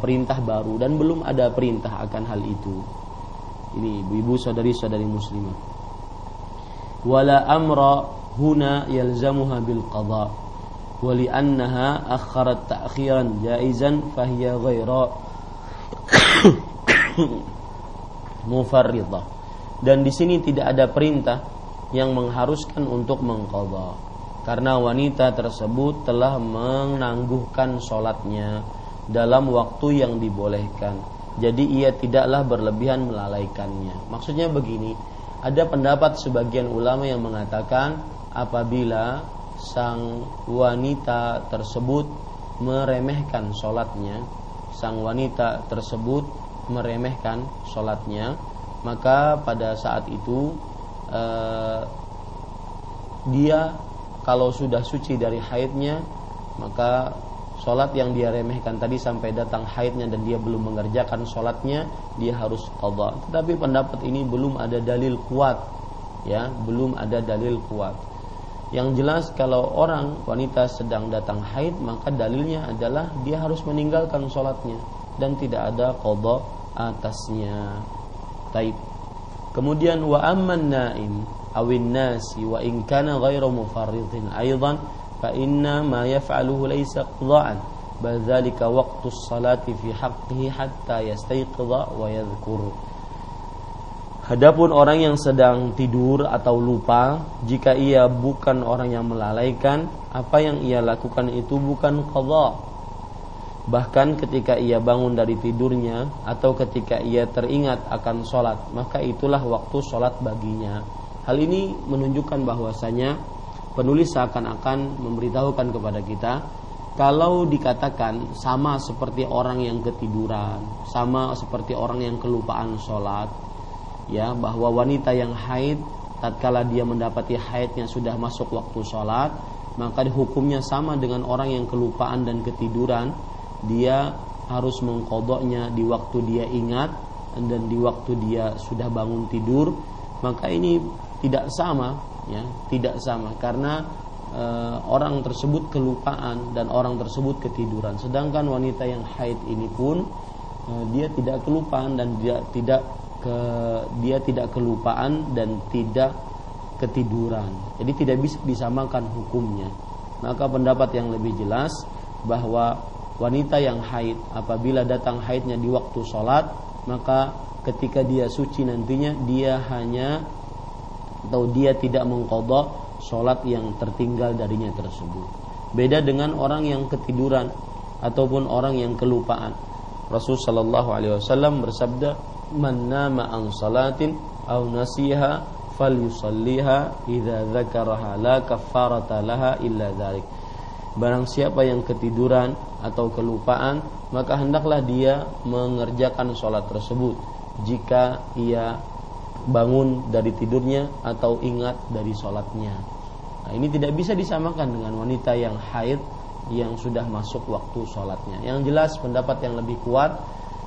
perintah 0.00 0.40
baru 0.40 0.80
dan 0.80 0.96
belum 0.96 1.26
ada 1.26 1.52
perintah 1.52 2.00
akan 2.08 2.22
hal 2.24 2.40
itu. 2.40 2.76
Ini 3.76 4.00
ibu-ibu 4.06 4.40
saudari-saudari 4.40 5.04
muslimah 5.04 5.78
wala 7.06 7.46
amra 7.46 8.10
huna 8.38 8.86
yalzamuha 8.90 9.62
bil 9.62 9.82
qada. 9.90 10.30
Wali 10.98 11.30
annaha 11.30 12.02
akharat 12.10 12.66
ta'khiran 12.66 13.38
jaizan 13.38 14.02
fahiya 14.18 14.58
ghaira 14.58 15.14
mufarridah 18.48 19.38
dan 19.78 20.02
di 20.02 20.10
sini 20.10 20.42
tidak 20.42 20.74
ada 20.74 20.90
perintah 20.90 21.38
yang 21.94 22.10
mengharuskan 22.12 22.82
untuk 22.84 23.22
mengqadha. 23.22 23.94
Karena 24.42 24.80
wanita 24.80 25.36
tersebut 25.36 26.08
telah 26.08 26.40
menangguhkan 26.40 27.78
sholatnya 27.78 28.64
dalam 29.06 29.52
waktu 29.52 30.02
yang 30.02 30.16
dibolehkan. 30.18 30.98
Jadi 31.38 31.64
ia 31.78 31.94
tidaklah 31.94 32.42
berlebihan 32.42 33.06
melalaikannya. 33.06 34.10
Maksudnya 34.10 34.50
begini 34.50 34.96
ada 35.38 35.62
pendapat 35.68 36.18
sebagian 36.18 36.66
ulama 36.66 37.06
yang 37.06 37.22
mengatakan 37.22 38.02
apabila 38.34 39.22
sang 39.60 40.26
wanita 40.50 41.46
tersebut 41.46 42.08
meremehkan 42.58 43.54
sholatnya, 43.54 44.26
sang 44.74 44.98
wanita 44.98 45.70
tersebut 45.70 46.26
meremehkan 46.70 47.44
sholatnya, 47.68 48.36
maka 48.86 49.40
pada 49.42 49.74
saat 49.74 50.06
itu 50.08 50.54
eh, 51.10 51.82
dia 53.28 53.74
kalau 54.24 54.52
sudah 54.52 54.84
suci 54.84 55.16
dari 55.16 55.40
haidnya, 55.40 56.04
maka 56.60 57.16
sholat 57.64 57.90
yang 57.96 58.14
dia 58.14 58.30
remehkan 58.30 58.78
tadi 58.78 59.00
sampai 59.00 59.34
datang 59.34 59.66
haidnya 59.66 60.06
dan 60.06 60.22
dia 60.22 60.38
belum 60.38 60.72
mengerjakan 60.72 61.26
sholatnya 61.26 61.90
dia 62.20 62.36
harus 62.36 62.62
qadha. 62.78 63.18
Tetapi 63.28 63.52
pendapat 63.58 64.04
ini 64.06 64.22
belum 64.22 64.60
ada 64.60 64.78
dalil 64.78 65.18
kuat 65.26 65.78
ya 66.26 66.50
belum 66.50 66.98
ada 66.98 67.22
dalil 67.22 67.60
kuat. 67.66 67.94
Yang 68.68 68.88
jelas 69.00 69.24
kalau 69.32 69.64
orang 69.64 70.28
wanita 70.28 70.68
sedang 70.68 71.08
datang 71.08 71.40
haid 71.40 71.80
maka 71.80 72.12
dalilnya 72.12 72.68
adalah 72.68 73.08
dia 73.24 73.40
harus 73.40 73.64
meninggalkan 73.64 74.28
sholatnya 74.28 74.76
dan 75.16 75.40
tidak 75.40 75.72
ada 75.72 75.96
qadha 75.96 76.44
atasnya. 76.78 77.82
Taib. 78.54 78.78
Kemudian 79.50 79.98
wa 80.06 80.22
amman 80.22 80.70
naim 80.70 81.26
awin 81.50 81.90
nasi 81.90 82.46
wa 82.46 82.62
in 82.62 82.86
kana 82.86 83.18
ghairu 83.18 83.50
mufarridin 83.50 84.30
aidan 84.30 84.78
fa 85.18 85.34
inna 85.34 85.82
ma 85.82 86.06
yaf'aluhu 86.06 86.70
laysa 86.70 87.02
qada'an. 87.18 87.58
Bal 87.98 88.22
dzalika 88.22 88.70
waqtu 88.70 89.10
salati 89.10 89.74
fi 89.74 89.90
haqqihi 89.90 90.54
hatta 90.54 91.02
yastayqidha 91.02 91.98
wa 91.98 92.06
yadhkur. 92.06 92.70
Hadapun 94.28 94.70
orang 94.76 95.00
yang 95.00 95.16
sedang 95.16 95.72
tidur 95.72 96.28
atau 96.28 96.60
lupa, 96.60 97.16
jika 97.48 97.72
ia 97.72 98.06
bukan 98.06 98.60
orang 98.60 98.92
yang 98.92 99.08
melalaikan, 99.08 99.88
apa 100.12 100.36
yang 100.44 100.60
ia 100.60 100.84
lakukan 100.84 101.32
itu 101.32 101.56
bukan 101.56 102.04
qadha. 102.12 102.67
Bahkan 103.68 104.16
ketika 104.16 104.56
ia 104.56 104.80
bangun 104.80 105.12
dari 105.12 105.36
tidurnya 105.36 106.24
atau 106.24 106.56
ketika 106.56 106.96
ia 107.04 107.28
teringat 107.28 107.84
akan 107.92 108.24
sholat, 108.24 108.72
maka 108.72 108.96
itulah 109.04 109.44
waktu 109.44 109.84
sholat 109.84 110.16
baginya. 110.24 110.80
Hal 111.28 111.36
ini 111.36 111.76
menunjukkan 111.76 112.48
bahwasanya 112.48 113.20
penulis 113.76 114.08
seakan-akan 114.16 114.96
memberitahukan 115.04 115.68
kepada 115.68 116.00
kita 116.00 116.32
kalau 116.96 117.44
dikatakan 117.44 118.32
sama 118.34 118.80
seperti 118.80 119.28
orang 119.28 119.60
yang 119.60 119.84
ketiduran, 119.84 120.64
sama 120.88 121.36
seperti 121.36 121.76
orang 121.76 122.00
yang 122.02 122.16
kelupaan 122.16 122.80
sholat, 122.80 123.28
ya 124.08 124.32
bahwa 124.32 124.72
wanita 124.72 125.12
yang 125.12 125.30
haid 125.36 125.78
tatkala 126.18 126.66
dia 126.66 126.82
mendapati 126.82 127.38
haidnya 127.38 127.86
sudah 127.86 128.18
masuk 128.18 128.50
waktu 128.50 128.80
sholat, 128.82 129.30
maka 129.78 130.02
hukumnya 130.10 130.58
sama 130.58 130.98
dengan 130.98 131.22
orang 131.22 131.54
yang 131.54 131.64
kelupaan 131.70 132.26
dan 132.26 132.42
ketiduran, 132.42 133.14
dia 133.66 134.14
harus 134.48 134.80
mengkodoknya 134.80 135.74
di 135.74 135.84
waktu 135.84 136.18
dia 136.24 136.44
ingat 136.48 136.90
dan 137.36 137.68
di 137.68 137.76
waktu 137.78 138.16
dia 138.24 138.56
sudah 138.56 138.88
bangun 138.88 139.28
tidur, 139.28 139.76
maka 140.24 140.48
ini 140.50 140.80
tidak 141.22 141.50
sama 141.52 141.98
ya 142.28 142.42
tidak 142.72 143.00
sama. 143.02 143.34
Karena 143.36 143.84
e, 144.32 144.44
orang 144.88 145.20
tersebut 145.24 145.72
kelupaan 145.72 146.56
dan 146.56 146.72
orang 146.72 146.96
tersebut 147.00 147.40
ketiduran. 147.44 148.00
Sedangkan 148.00 148.48
wanita 148.48 148.84
yang 148.88 149.04
haid 149.16 149.38
ini 149.48 149.68
pun 149.72 150.08
e, 150.68 150.72
dia 150.96 151.06
tidak 151.12 151.44
kelupaan 151.44 151.96
dan 152.00 152.16
dia 152.20 152.40
tidak 152.52 152.82
ke 153.18 153.38
dia 154.00 154.16
tidak 154.22 154.54
kelupaan 154.54 155.34
dan 155.34 155.58
tidak 155.74 156.14
ketiduran. 156.78 157.50
Jadi 157.82 158.06
tidak 158.06 158.16
bisa 158.22 158.38
disamakan 158.46 159.10
hukumnya. 159.10 159.66
Maka 160.22 160.46
pendapat 160.46 160.94
yang 160.94 161.10
lebih 161.10 161.34
jelas 161.38 161.70
bahwa 162.26 162.78
wanita 163.18 163.58
yang 163.58 163.82
haid 163.82 164.18
apabila 164.30 164.86
datang 164.86 165.18
haidnya 165.18 165.58
di 165.58 165.66
waktu 165.66 166.00
sholat 166.06 166.54
maka 166.86 167.34
ketika 167.66 168.00
dia 168.06 168.30
suci 168.30 168.64
nantinya 168.64 169.12
dia 169.26 169.60
hanya 169.68 170.22
atau 171.28 171.50
dia 171.50 171.74
tidak 171.74 172.06
mengkodok 172.06 172.98
sholat 173.02 173.42
yang 173.44 173.74
tertinggal 173.76 174.32
darinya 174.32 174.70
tersebut. 174.72 175.26
Beda 175.74 176.00
dengan 176.00 176.32
orang 176.32 176.64
yang 176.64 176.88
ketiduran 176.88 177.52
ataupun 178.00 178.48
orang 178.48 178.78
yang 178.78 178.96
kelupaan. 178.96 179.52
Rasul 180.08 180.40
Shallallahu 180.40 180.88
Alaihi 180.88 181.12
Wasallam 181.20 181.60
bersabda, 181.60 182.16
"Man 182.56 182.88
nama 182.88 183.28
an 183.28 183.52
salatin 183.52 184.16
aw 184.48 184.64
nasiha 184.64 185.44
falyusalliha 185.76 187.04
idza 187.04 187.44
dzakaraha 187.52 188.16
la 188.16 188.40
kaffarata 188.40 189.20
laha 189.20 189.60
illa 189.60 189.92
dzalik." 189.92 190.24
Barang 190.98 191.30
siapa 191.30 191.62
yang 191.62 191.86
ketiduran 191.86 192.58
atau 192.82 193.06
kelupaan, 193.14 193.86
maka 194.10 194.34
hendaklah 194.34 194.82
dia 194.82 195.30
mengerjakan 195.46 196.34
sholat 196.34 196.66
tersebut 196.66 197.14
jika 197.62 198.18
ia 198.34 198.82
bangun 199.46 200.10
dari 200.10 200.34
tidurnya 200.34 200.90
atau 201.06 201.38
ingat 201.38 201.78
dari 201.94 202.10
sholatnya. 202.10 202.74
Nah, 203.46 203.52
ini 203.54 203.70
tidak 203.70 203.94
bisa 203.94 204.18
disamakan 204.18 204.74
dengan 204.74 204.98
wanita 204.98 205.38
yang 205.38 205.54
haid 205.54 206.02
yang 206.50 206.74
sudah 206.74 207.06
masuk 207.06 207.46
waktu 207.46 207.86
sholatnya. 207.86 208.42
Yang 208.42 208.58
jelas 208.72 208.90
pendapat 208.98 209.38
yang 209.46 209.54
lebih 209.54 209.78
kuat 209.86 210.18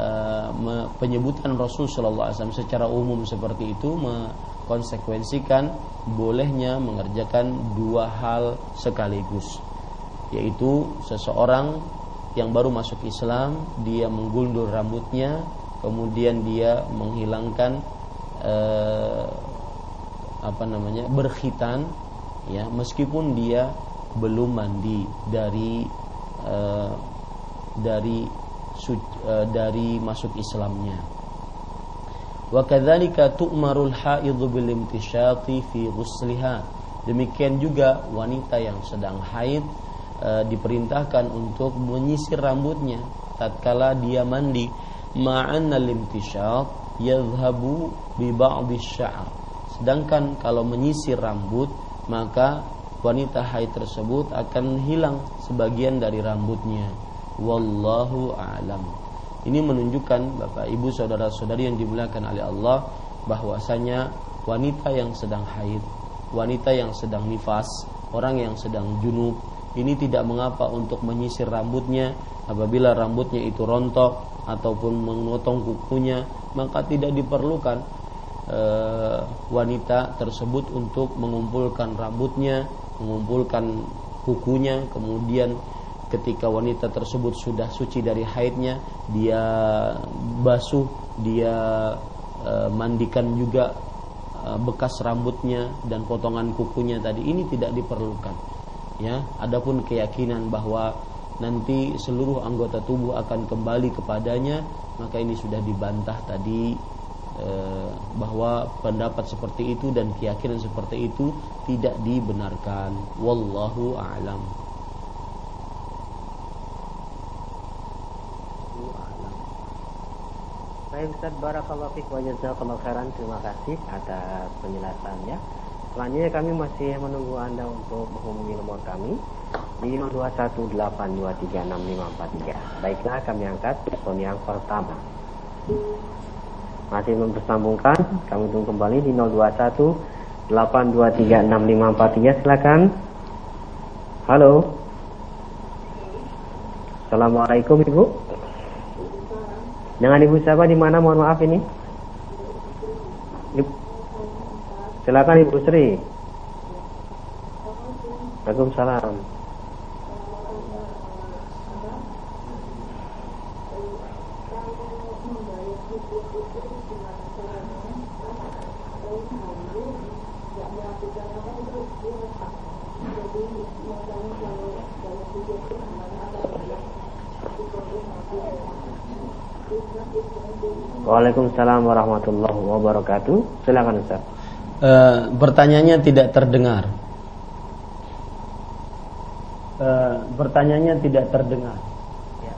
uh, 0.00 0.88
penyebutan 0.96 1.54
Rasul 1.60 1.86
sallallahu 1.86 2.32
alaihi 2.32 2.36
wasallam 2.40 2.56
secara 2.56 2.86
umum 2.88 3.28
seperti 3.28 3.76
itu 3.76 3.92
mengkonsekuensikan 3.94 5.76
bolehnya 6.16 6.80
mengerjakan 6.80 7.76
dua 7.76 8.08
hal 8.08 8.56
sekaligus 8.80 9.60
yaitu 10.32 10.88
seseorang 11.04 11.80
yang 12.36 12.52
baru 12.52 12.68
masuk 12.68 13.00
Islam 13.06 13.64
dia 13.86 14.10
mengguldur 14.10 14.68
rambutnya 14.68 15.40
kemudian 15.80 16.42
dia 16.42 16.84
menghilangkan 16.90 17.80
uh, 18.42 19.26
apa 20.42 20.64
namanya 20.66 21.06
berkhitan 21.10 21.88
ya 22.50 22.66
meskipun 22.70 23.34
dia 23.34 23.70
belum 24.18 24.56
mandi 24.56 25.04
dari 25.28 25.84
uh, 26.46 26.92
dari 27.78 28.24
uh, 28.24 29.44
dari 29.50 30.00
masuk 30.00 30.32
Islamnya. 30.38 30.98
Wa 32.48 32.64
kadzalika 32.64 33.36
tu'marul 33.36 33.92
haidhu 33.92 34.48
bil 34.48 34.72
fi 34.88 35.80
ghusliha. 35.92 36.56
Demikian 37.04 37.60
juga 37.60 38.04
wanita 38.08 38.56
yang 38.60 38.80
sedang 38.84 39.20
haid 39.20 39.64
uh, 40.22 40.42
diperintahkan 40.46 41.30
untuk 41.30 41.74
menyisir 41.78 42.38
rambutnya 42.38 43.00
tatkala 43.38 43.94
dia 43.98 44.26
mandi 44.26 44.66
ma'anna 45.18 45.78
limtisyat 45.78 46.98
yadhhabu 46.98 47.90
bi 48.18 48.34
ba'd 48.34 48.70
syar 48.82 49.38
Sedangkan 49.78 50.34
kalau 50.42 50.66
menyisir 50.66 51.14
rambut 51.14 51.70
maka 52.10 52.66
wanita 53.06 53.46
haid 53.46 53.70
tersebut 53.70 54.34
akan 54.34 54.82
hilang 54.82 55.22
sebagian 55.46 56.02
dari 56.02 56.18
rambutnya. 56.18 56.90
Wallahu 57.38 58.34
a'lam. 58.34 58.82
Ini 59.46 59.62
menunjukkan 59.62 60.42
Bapak 60.42 60.66
Ibu 60.66 60.90
saudara-saudari 60.90 61.70
yang 61.70 61.78
dimuliakan 61.78 62.26
oleh 62.26 62.42
Allah 62.42 62.90
bahwasanya 63.30 64.10
wanita 64.50 64.90
yang 64.90 65.14
sedang 65.14 65.46
haid, 65.46 65.78
wanita 66.34 66.74
yang 66.74 66.90
sedang 66.90 67.30
nifas, 67.30 67.70
orang 68.10 68.42
yang 68.42 68.58
sedang 68.58 68.98
junub 68.98 69.38
ini 69.76 69.92
tidak 70.00 70.24
mengapa 70.24 70.64
untuk 70.72 71.04
menyisir 71.04 71.44
rambutnya. 71.50 72.16
Apabila 72.48 72.96
rambutnya 72.96 73.44
itu 73.44 73.68
rontok 73.68 74.40
ataupun 74.48 75.04
memotong 75.04 75.60
kukunya 75.60 76.24
maka 76.56 76.80
tidak 76.88 77.12
diperlukan 77.12 77.84
e, 78.48 78.60
wanita 79.52 80.16
tersebut 80.16 80.72
untuk 80.72 81.12
mengumpulkan 81.20 81.92
rambutnya 81.92 82.64
mengumpulkan 82.96 83.84
kukunya. 84.24 84.88
Kemudian 84.88 85.60
ketika 86.08 86.48
wanita 86.48 86.88
tersebut 86.88 87.36
sudah 87.36 87.68
suci 87.68 88.00
dari 88.00 88.24
haidnya 88.24 88.80
dia 89.12 89.44
basuh 90.40 90.88
dia 91.20 91.92
e, 92.40 92.52
mandikan 92.72 93.36
juga 93.36 93.76
e, 94.40 94.56
bekas 94.56 95.04
rambutnya 95.04 95.68
dan 95.84 96.08
potongan 96.08 96.56
kukunya 96.56 96.96
tadi. 96.96 97.28
Ini 97.28 97.44
tidak 97.52 97.76
diperlukan 97.76 98.57
ya. 98.98 99.22
Adapun 99.38 99.82
keyakinan 99.86 100.50
bahwa 100.52 100.94
nanti 101.38 101.94
seluruh 101.98 102.42
anggota 102.42 102.82
tubuh 102.82 103.14
akan 103.18 103.46
kembali 103.46 103.94
kepadanya 103.94 104.66
maka 104.98 105.22
ini 105.22 105.38
sudah 105.38 105.62
dibantah 105.62 106.18
tadi 106.26 106.74
Eh, 107.38 107.90
bahwa 108.18 108.66
pendapat 108.82 109.30
seperti 109.30 109.78
itu 109.78 109.94
dan 109.94 110.10
keyakinan 110.18 110.58
seperti 110.58 111.06
itu 111.06 111.30
tidak 111.70 111.94
dibenarkan. 112.02 112.90
Wallahu 113.22 113.94
a'lam. 113.94 114.42
Baik 120.90 121.14
Ustaz. 121.14 121.30
Barakallahu 121.38 121.94
Fik 121.94 122.10
wa 122.10 122.18
Jazakallahu 122.26 122.82
Terima 123.14 123.38
kasih 123.38 123.76
atas 123.86 124.50
penjelasannya 124.58 125.38
Selanjutnya 125.98 126.30
kami 126.30 126.54
masih 126.54 126.94
menunggu 127.02 127.34
Anda 127.42 127.66
untuk 127.66 128.06
menghubungi 128.14 128.54
nomor 128.54 128.78
kami 128.86 129.18
di 129.82 129.98
0218236543. 129.98 132.54
Baiklah 132.78 133.18
kami 133.26 133.50
angkat 133.50 133.82
telepon 133.82 134.22
yang 134.22 134.38
pertama. 134.46 134.94
Masih 136.94 137.18
bersambungkan 137.18 137.98
kami 138.30 138.46
tunggu 138.46 138.70
kembali 138.70 139.02
di 139.02 139.10
021 139.10 139.98
8236543 140.46 142.46
silakan. 142.46 142.94
Halo. 144.30 144.78
Assalamualaikum 147.10 147.82
Ibu. 147.82 148.04
Dengan 149.98 150.22
Ibu 150.22 150.46
siapa 150.46 150.62
di 150.70 150.78
mana? 150.78 151.02
Mohon 151.02 151.26
maaf 151.26 151.42
ini 151.42 151.58
Ibu. 153.58 153.88
Silakan 155.08 155.40
Ibu 155.40 155.56
Sri 155.64 155.96
Waalaikumsalam 158.44 159.16
Waalaikumsalam 181.08 181.88
warahmatullahi 181.88 182.60
wabarakatuh. 182.60 183.64
Silakan 183.64 184.04
Ustaz. 184.04 184.37
E, 184.78 184.92
pertanyaannya 185.34 185.96
tidak 186.06 186.30
terdengar. 186.30 186.84
E, 189.82 189.88
pertanyaannya 190.38 190.94
tidak 191.02 191.24
terdengar. 191.34 191.78
Ya. 192.42 192.54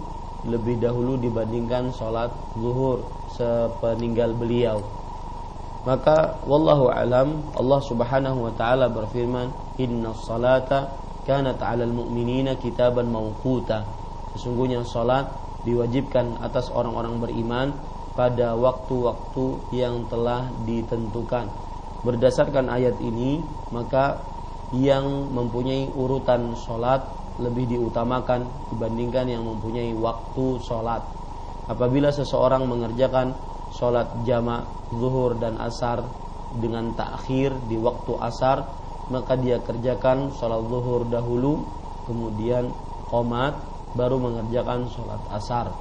lebih 0.48 0.81
dahulu 0.81 1.20
dibandingkan 1.20 1.93
sholat 1.93 2.32
zuhur 2.57 3.05
sepeninggal 3.36 4.32
beliau. 4.36 4.81
Maka 5.81 6.36
wallahu 6.44 6.93
alam 6.93 7.40
Allah 7.57 7.81
Subhanahu 7.81 8.48
wa 8.48 8.52
taala 8.52 8.93
berfirman, 8.93 9.48
"Inna 9.81 10.12
salata 10.12 10.93
kanat 11.24 11.57
'alal 11.61 11.93
mu'minina 11.93 12.61
kitaban 12.61 13.09
mawquta." 13.09 13.85
Sesungguhnya 14.36 14.85
salat 14.85 15.27
diwajibkan 15.65 16.40
atas 16.44 16.69
orang-orang 16.73 17.20
beriman 17.20 17.69
pada 18.12 18.52
waktu-waktu 18.57 19.73
yang 19.73 20.05
telah 20.12 20.52
ditentukan. 20.69 21.48
Berdasarkan 22.05 22.69
ayat 22.73 22.97
ini, 23.01 23.40
maka 23.73 24.20
yang 24.73 25.32
mempunyai 25.35 25.90
urutan 25.97 26.55
salat 26.55 27.02
lebih 27.40 27.66
diutamakan 27.66 28.44
dibandingkan 28.70 29.26
yang 29.26 29.42
mempunyai 29.42 29.90
waktu 29.96 30.60
sholat. 30.60 31.02
Apabila 31.66 32.12
seseorang 32.12 32.68
mengerjakan 32.68 33.32
sholat 33.72 34.22
jamak 34.28 34.68
zuhur 34.92 35.38
dan 35.40 35.56
asar 35.56 36.04
dengan 36.60 36.92
takhir 36.92 37.56
di 37.70 37.80
waktu 37.80 38.12
asar, 38.20 38.66
maka 39.08 39.34
dia 39.38 39.58
kerjakan 39.62 40.34
sholat 40.36 40.62
zuhur 40.68 41.08
dahulu, 41.08 41.64
kemudian 42.04 42.70
komat, 43.08 43.56
baru 43.94 44.20
mengerjakan 44.20 44.86
sholat 44.92 45.22
asar. 45.34 45.72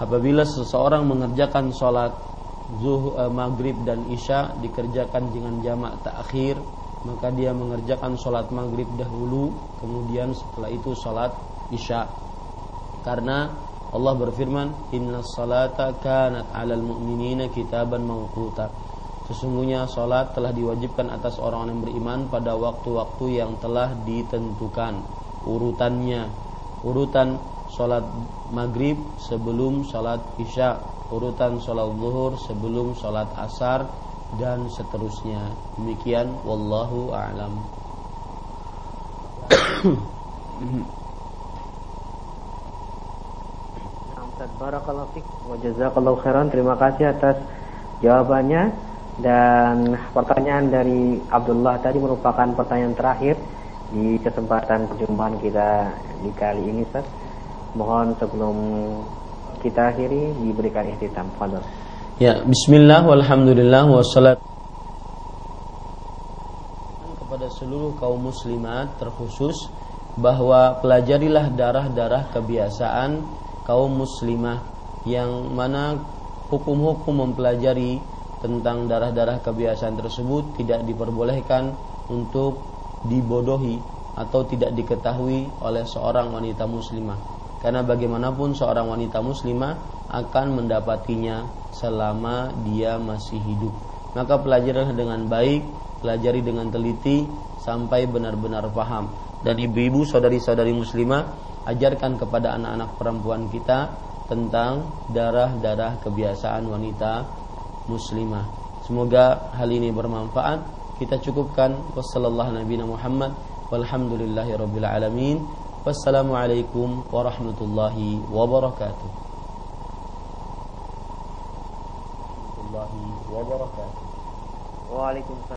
Apabila 0.00 0.48
seseorang 0.48 1.04
mengerjakan 1.04 1.76
sholat 1.76 2.12
zuhur, 2.80 3.20
eh, 3.20 3.32
maghrib 3.32 3.76
dan 3.84 4.06
isya 4.08 4.56
dikerjakan 4.62 5.28
dengan 5.34 5.60
jamak 5.60 6.00
takhir 6.06 6.56
maka 7.08 7.32
dia 7.32 7.56
mengerjakan 7.56 8.16
sholat 8.20 8.52
maghrib 8.52 8.86
dahulu 9.00 9.52
kemudian 9.80 10.36
setelah 10.36 10.68
itu 10.68 10.92
sholat 10.92 11.32
isya. 11.72 12.04
Karena 13.00 13.48
Allah 13.90 14.14
berfirman 14.14 14.92
inna 14.92 15.24
salata 15.24 15.96
kanat 15.98 16.52
alal 16.52 16.84
mu'minina 16.84 17.48
kitaban 17.48 18.04
mawquta. 18.04 18.68
Sesungguhnya 19.30 19.86
sholat 19.86 20.34
telah 20.34 20.50
diwajibkan 20.50 21.08
atas 21.08 21.38
orang 21.38 21.70
yang 21.70 21.80
beriman 21.86 22.20
pada 22.28 22.58
waktu-waktu 22.58 23.40
yang 23.40 23.56
telah 23.62 23.94
ditentukan 24.04 25.00
urutannya. 25.46 26.28
Urutan 26.82 27.38
sholat 27.70 28.02
maghrib 28.50 28.98
sebelum 29.22 29.86
sholat 29.86 30.20
isya 30.42 30.82
urutan 31.10 31.58
sholat 31.58 31.90
zuhur 31.98 32.32
sebelum 32.38 32.94
sholat 32.94 33.30
asar 33.38 33.86
dan 34.38 34.68
seterusnya. 34.70 35.40
Demikian 35.80 36.30
wallahu 36.46 37.10
a'lam. 37.10 37.58
Barakallahu 44.60 46.20
khairan. 46.20 46.52
Terima 46.52 46.76
kasih 46.76 47.16
atas 47.16 47.40
jawabannya 48.04 48.72
dan 49.24 49.96
pertanyaan 50.12 50.68
dari 50.68 51.20
Abdullah 51.28 51.80
tadi 51.80 51.96
merupakan 52.00 52.48
pertanyaan 52.56 52.96
terakhir 52.96 53.36
di 53.92 54.20
kesempatan 54.20 54.88
perjumpaan 54.88 55.40
kita 55.40 55.92
di 56.24 56.30
kali 56.36 56.62
ini 56.72 56.84
Ustaz. 56.84 57.04
Mohon 57.72 58.16
sebelum 58.20 58.56
kita 59.64 59.92
akhiri 59.96 60.36
diberikan 60.40 60.88
ihtitam. 60.92 61.28
Fadhil. 61.36 61.64
Ya, 62.20 62.36
bismillah 62.44 63.00
walhamdulillah 63.08 63.88
wassalat. 63.88 64.44
Kepada 67.16 67.48
seluruh 67.48 67.96
kaum 67.96 68.28
muslimat 68.28 68.92
terkhusus 69.00 69.56
bahwa 70.20 70.76
pelajarilah 70.84 71.48
darah-darah 71.48 72.28
kebiasaan 72.28 73.24
kaum 73.64 74.04
muslimah 74.04 74.60
yang 75.08 75.48
mana 75.56 75.96
hukum-hukum 76.52 77.24
mempelajari 77.24 78.04
tentang 78.44 78.84
darah-darah 78.84 79.40
kebiasaan 79.40 79.96
tersebut 79.96 80.60
tidak 80.60 80.84
diperbolehkan 80.84 81.72
untuk 82.12 82.60
dibodohi 83.08 83.80
atau 84.20 84.44
tidak 84.44 84.76
diketahui 84.76 85.48
oleh 85.64 85.88
seorang 85.88 86.28
wanita 86.36 86.68
muslimah. 86.68 87.16
Karena 87.64 87.80
bagaimanapun 87.80 88.52
seorang 88.52 88.92
wanita 88.92 89.24
muslimah 89.24 89.99
akan 90.10 90.62
mendapatinya 90.62 91.46
selama 91.70 92.50
dia 92.66 92.98
masih 92.98 93.38
hidup. 93.38 93.72
Maka 94.12 94.42
pelajarilah 94.42 94.90
dengan 94.90 95.30
baik, 95.30 95.62
pelajari 96.02 96.42
dengan 96.42 96.66
teliti 96.68 97.24
sampai 97.62 98.10
benar-benar 98.10 98.66
paham. 98.74 99.06
Dan 99.40 99.56
ibu-ibu, 99.56 100.04
saudari-saudari 100.04 100.74
muslimah, 100.74 101.30
ajarkan 101.70 102.18
kepada 102.18 102.58
anak-anak 102.58 102.90
perempuan 102.98 103.48
kita 103.48 103.94
tentang 104.26 104.86
darah-darah 105.10 106.02
kebiasaan 106.02 106.66
wanita 106.66 107.24
muslimah. 107.86 108.46
Semoga 108.84 109.54
hal 109.54 109.70
ini 109.70 109.94
bermanfaat. 109.94 110.78
Kita 110.98 111.16
cukupkan 111.16 111.96
wassalamualaikum 111.96 112.84
Wassalamualaikum 115.80 117.08
warahmatullahi 117.08 118.20
wabarakatuh. 118.28 119.19
Wabarakatuh. 123.32 124.04
Waalaikumsalam. 124.90 125.48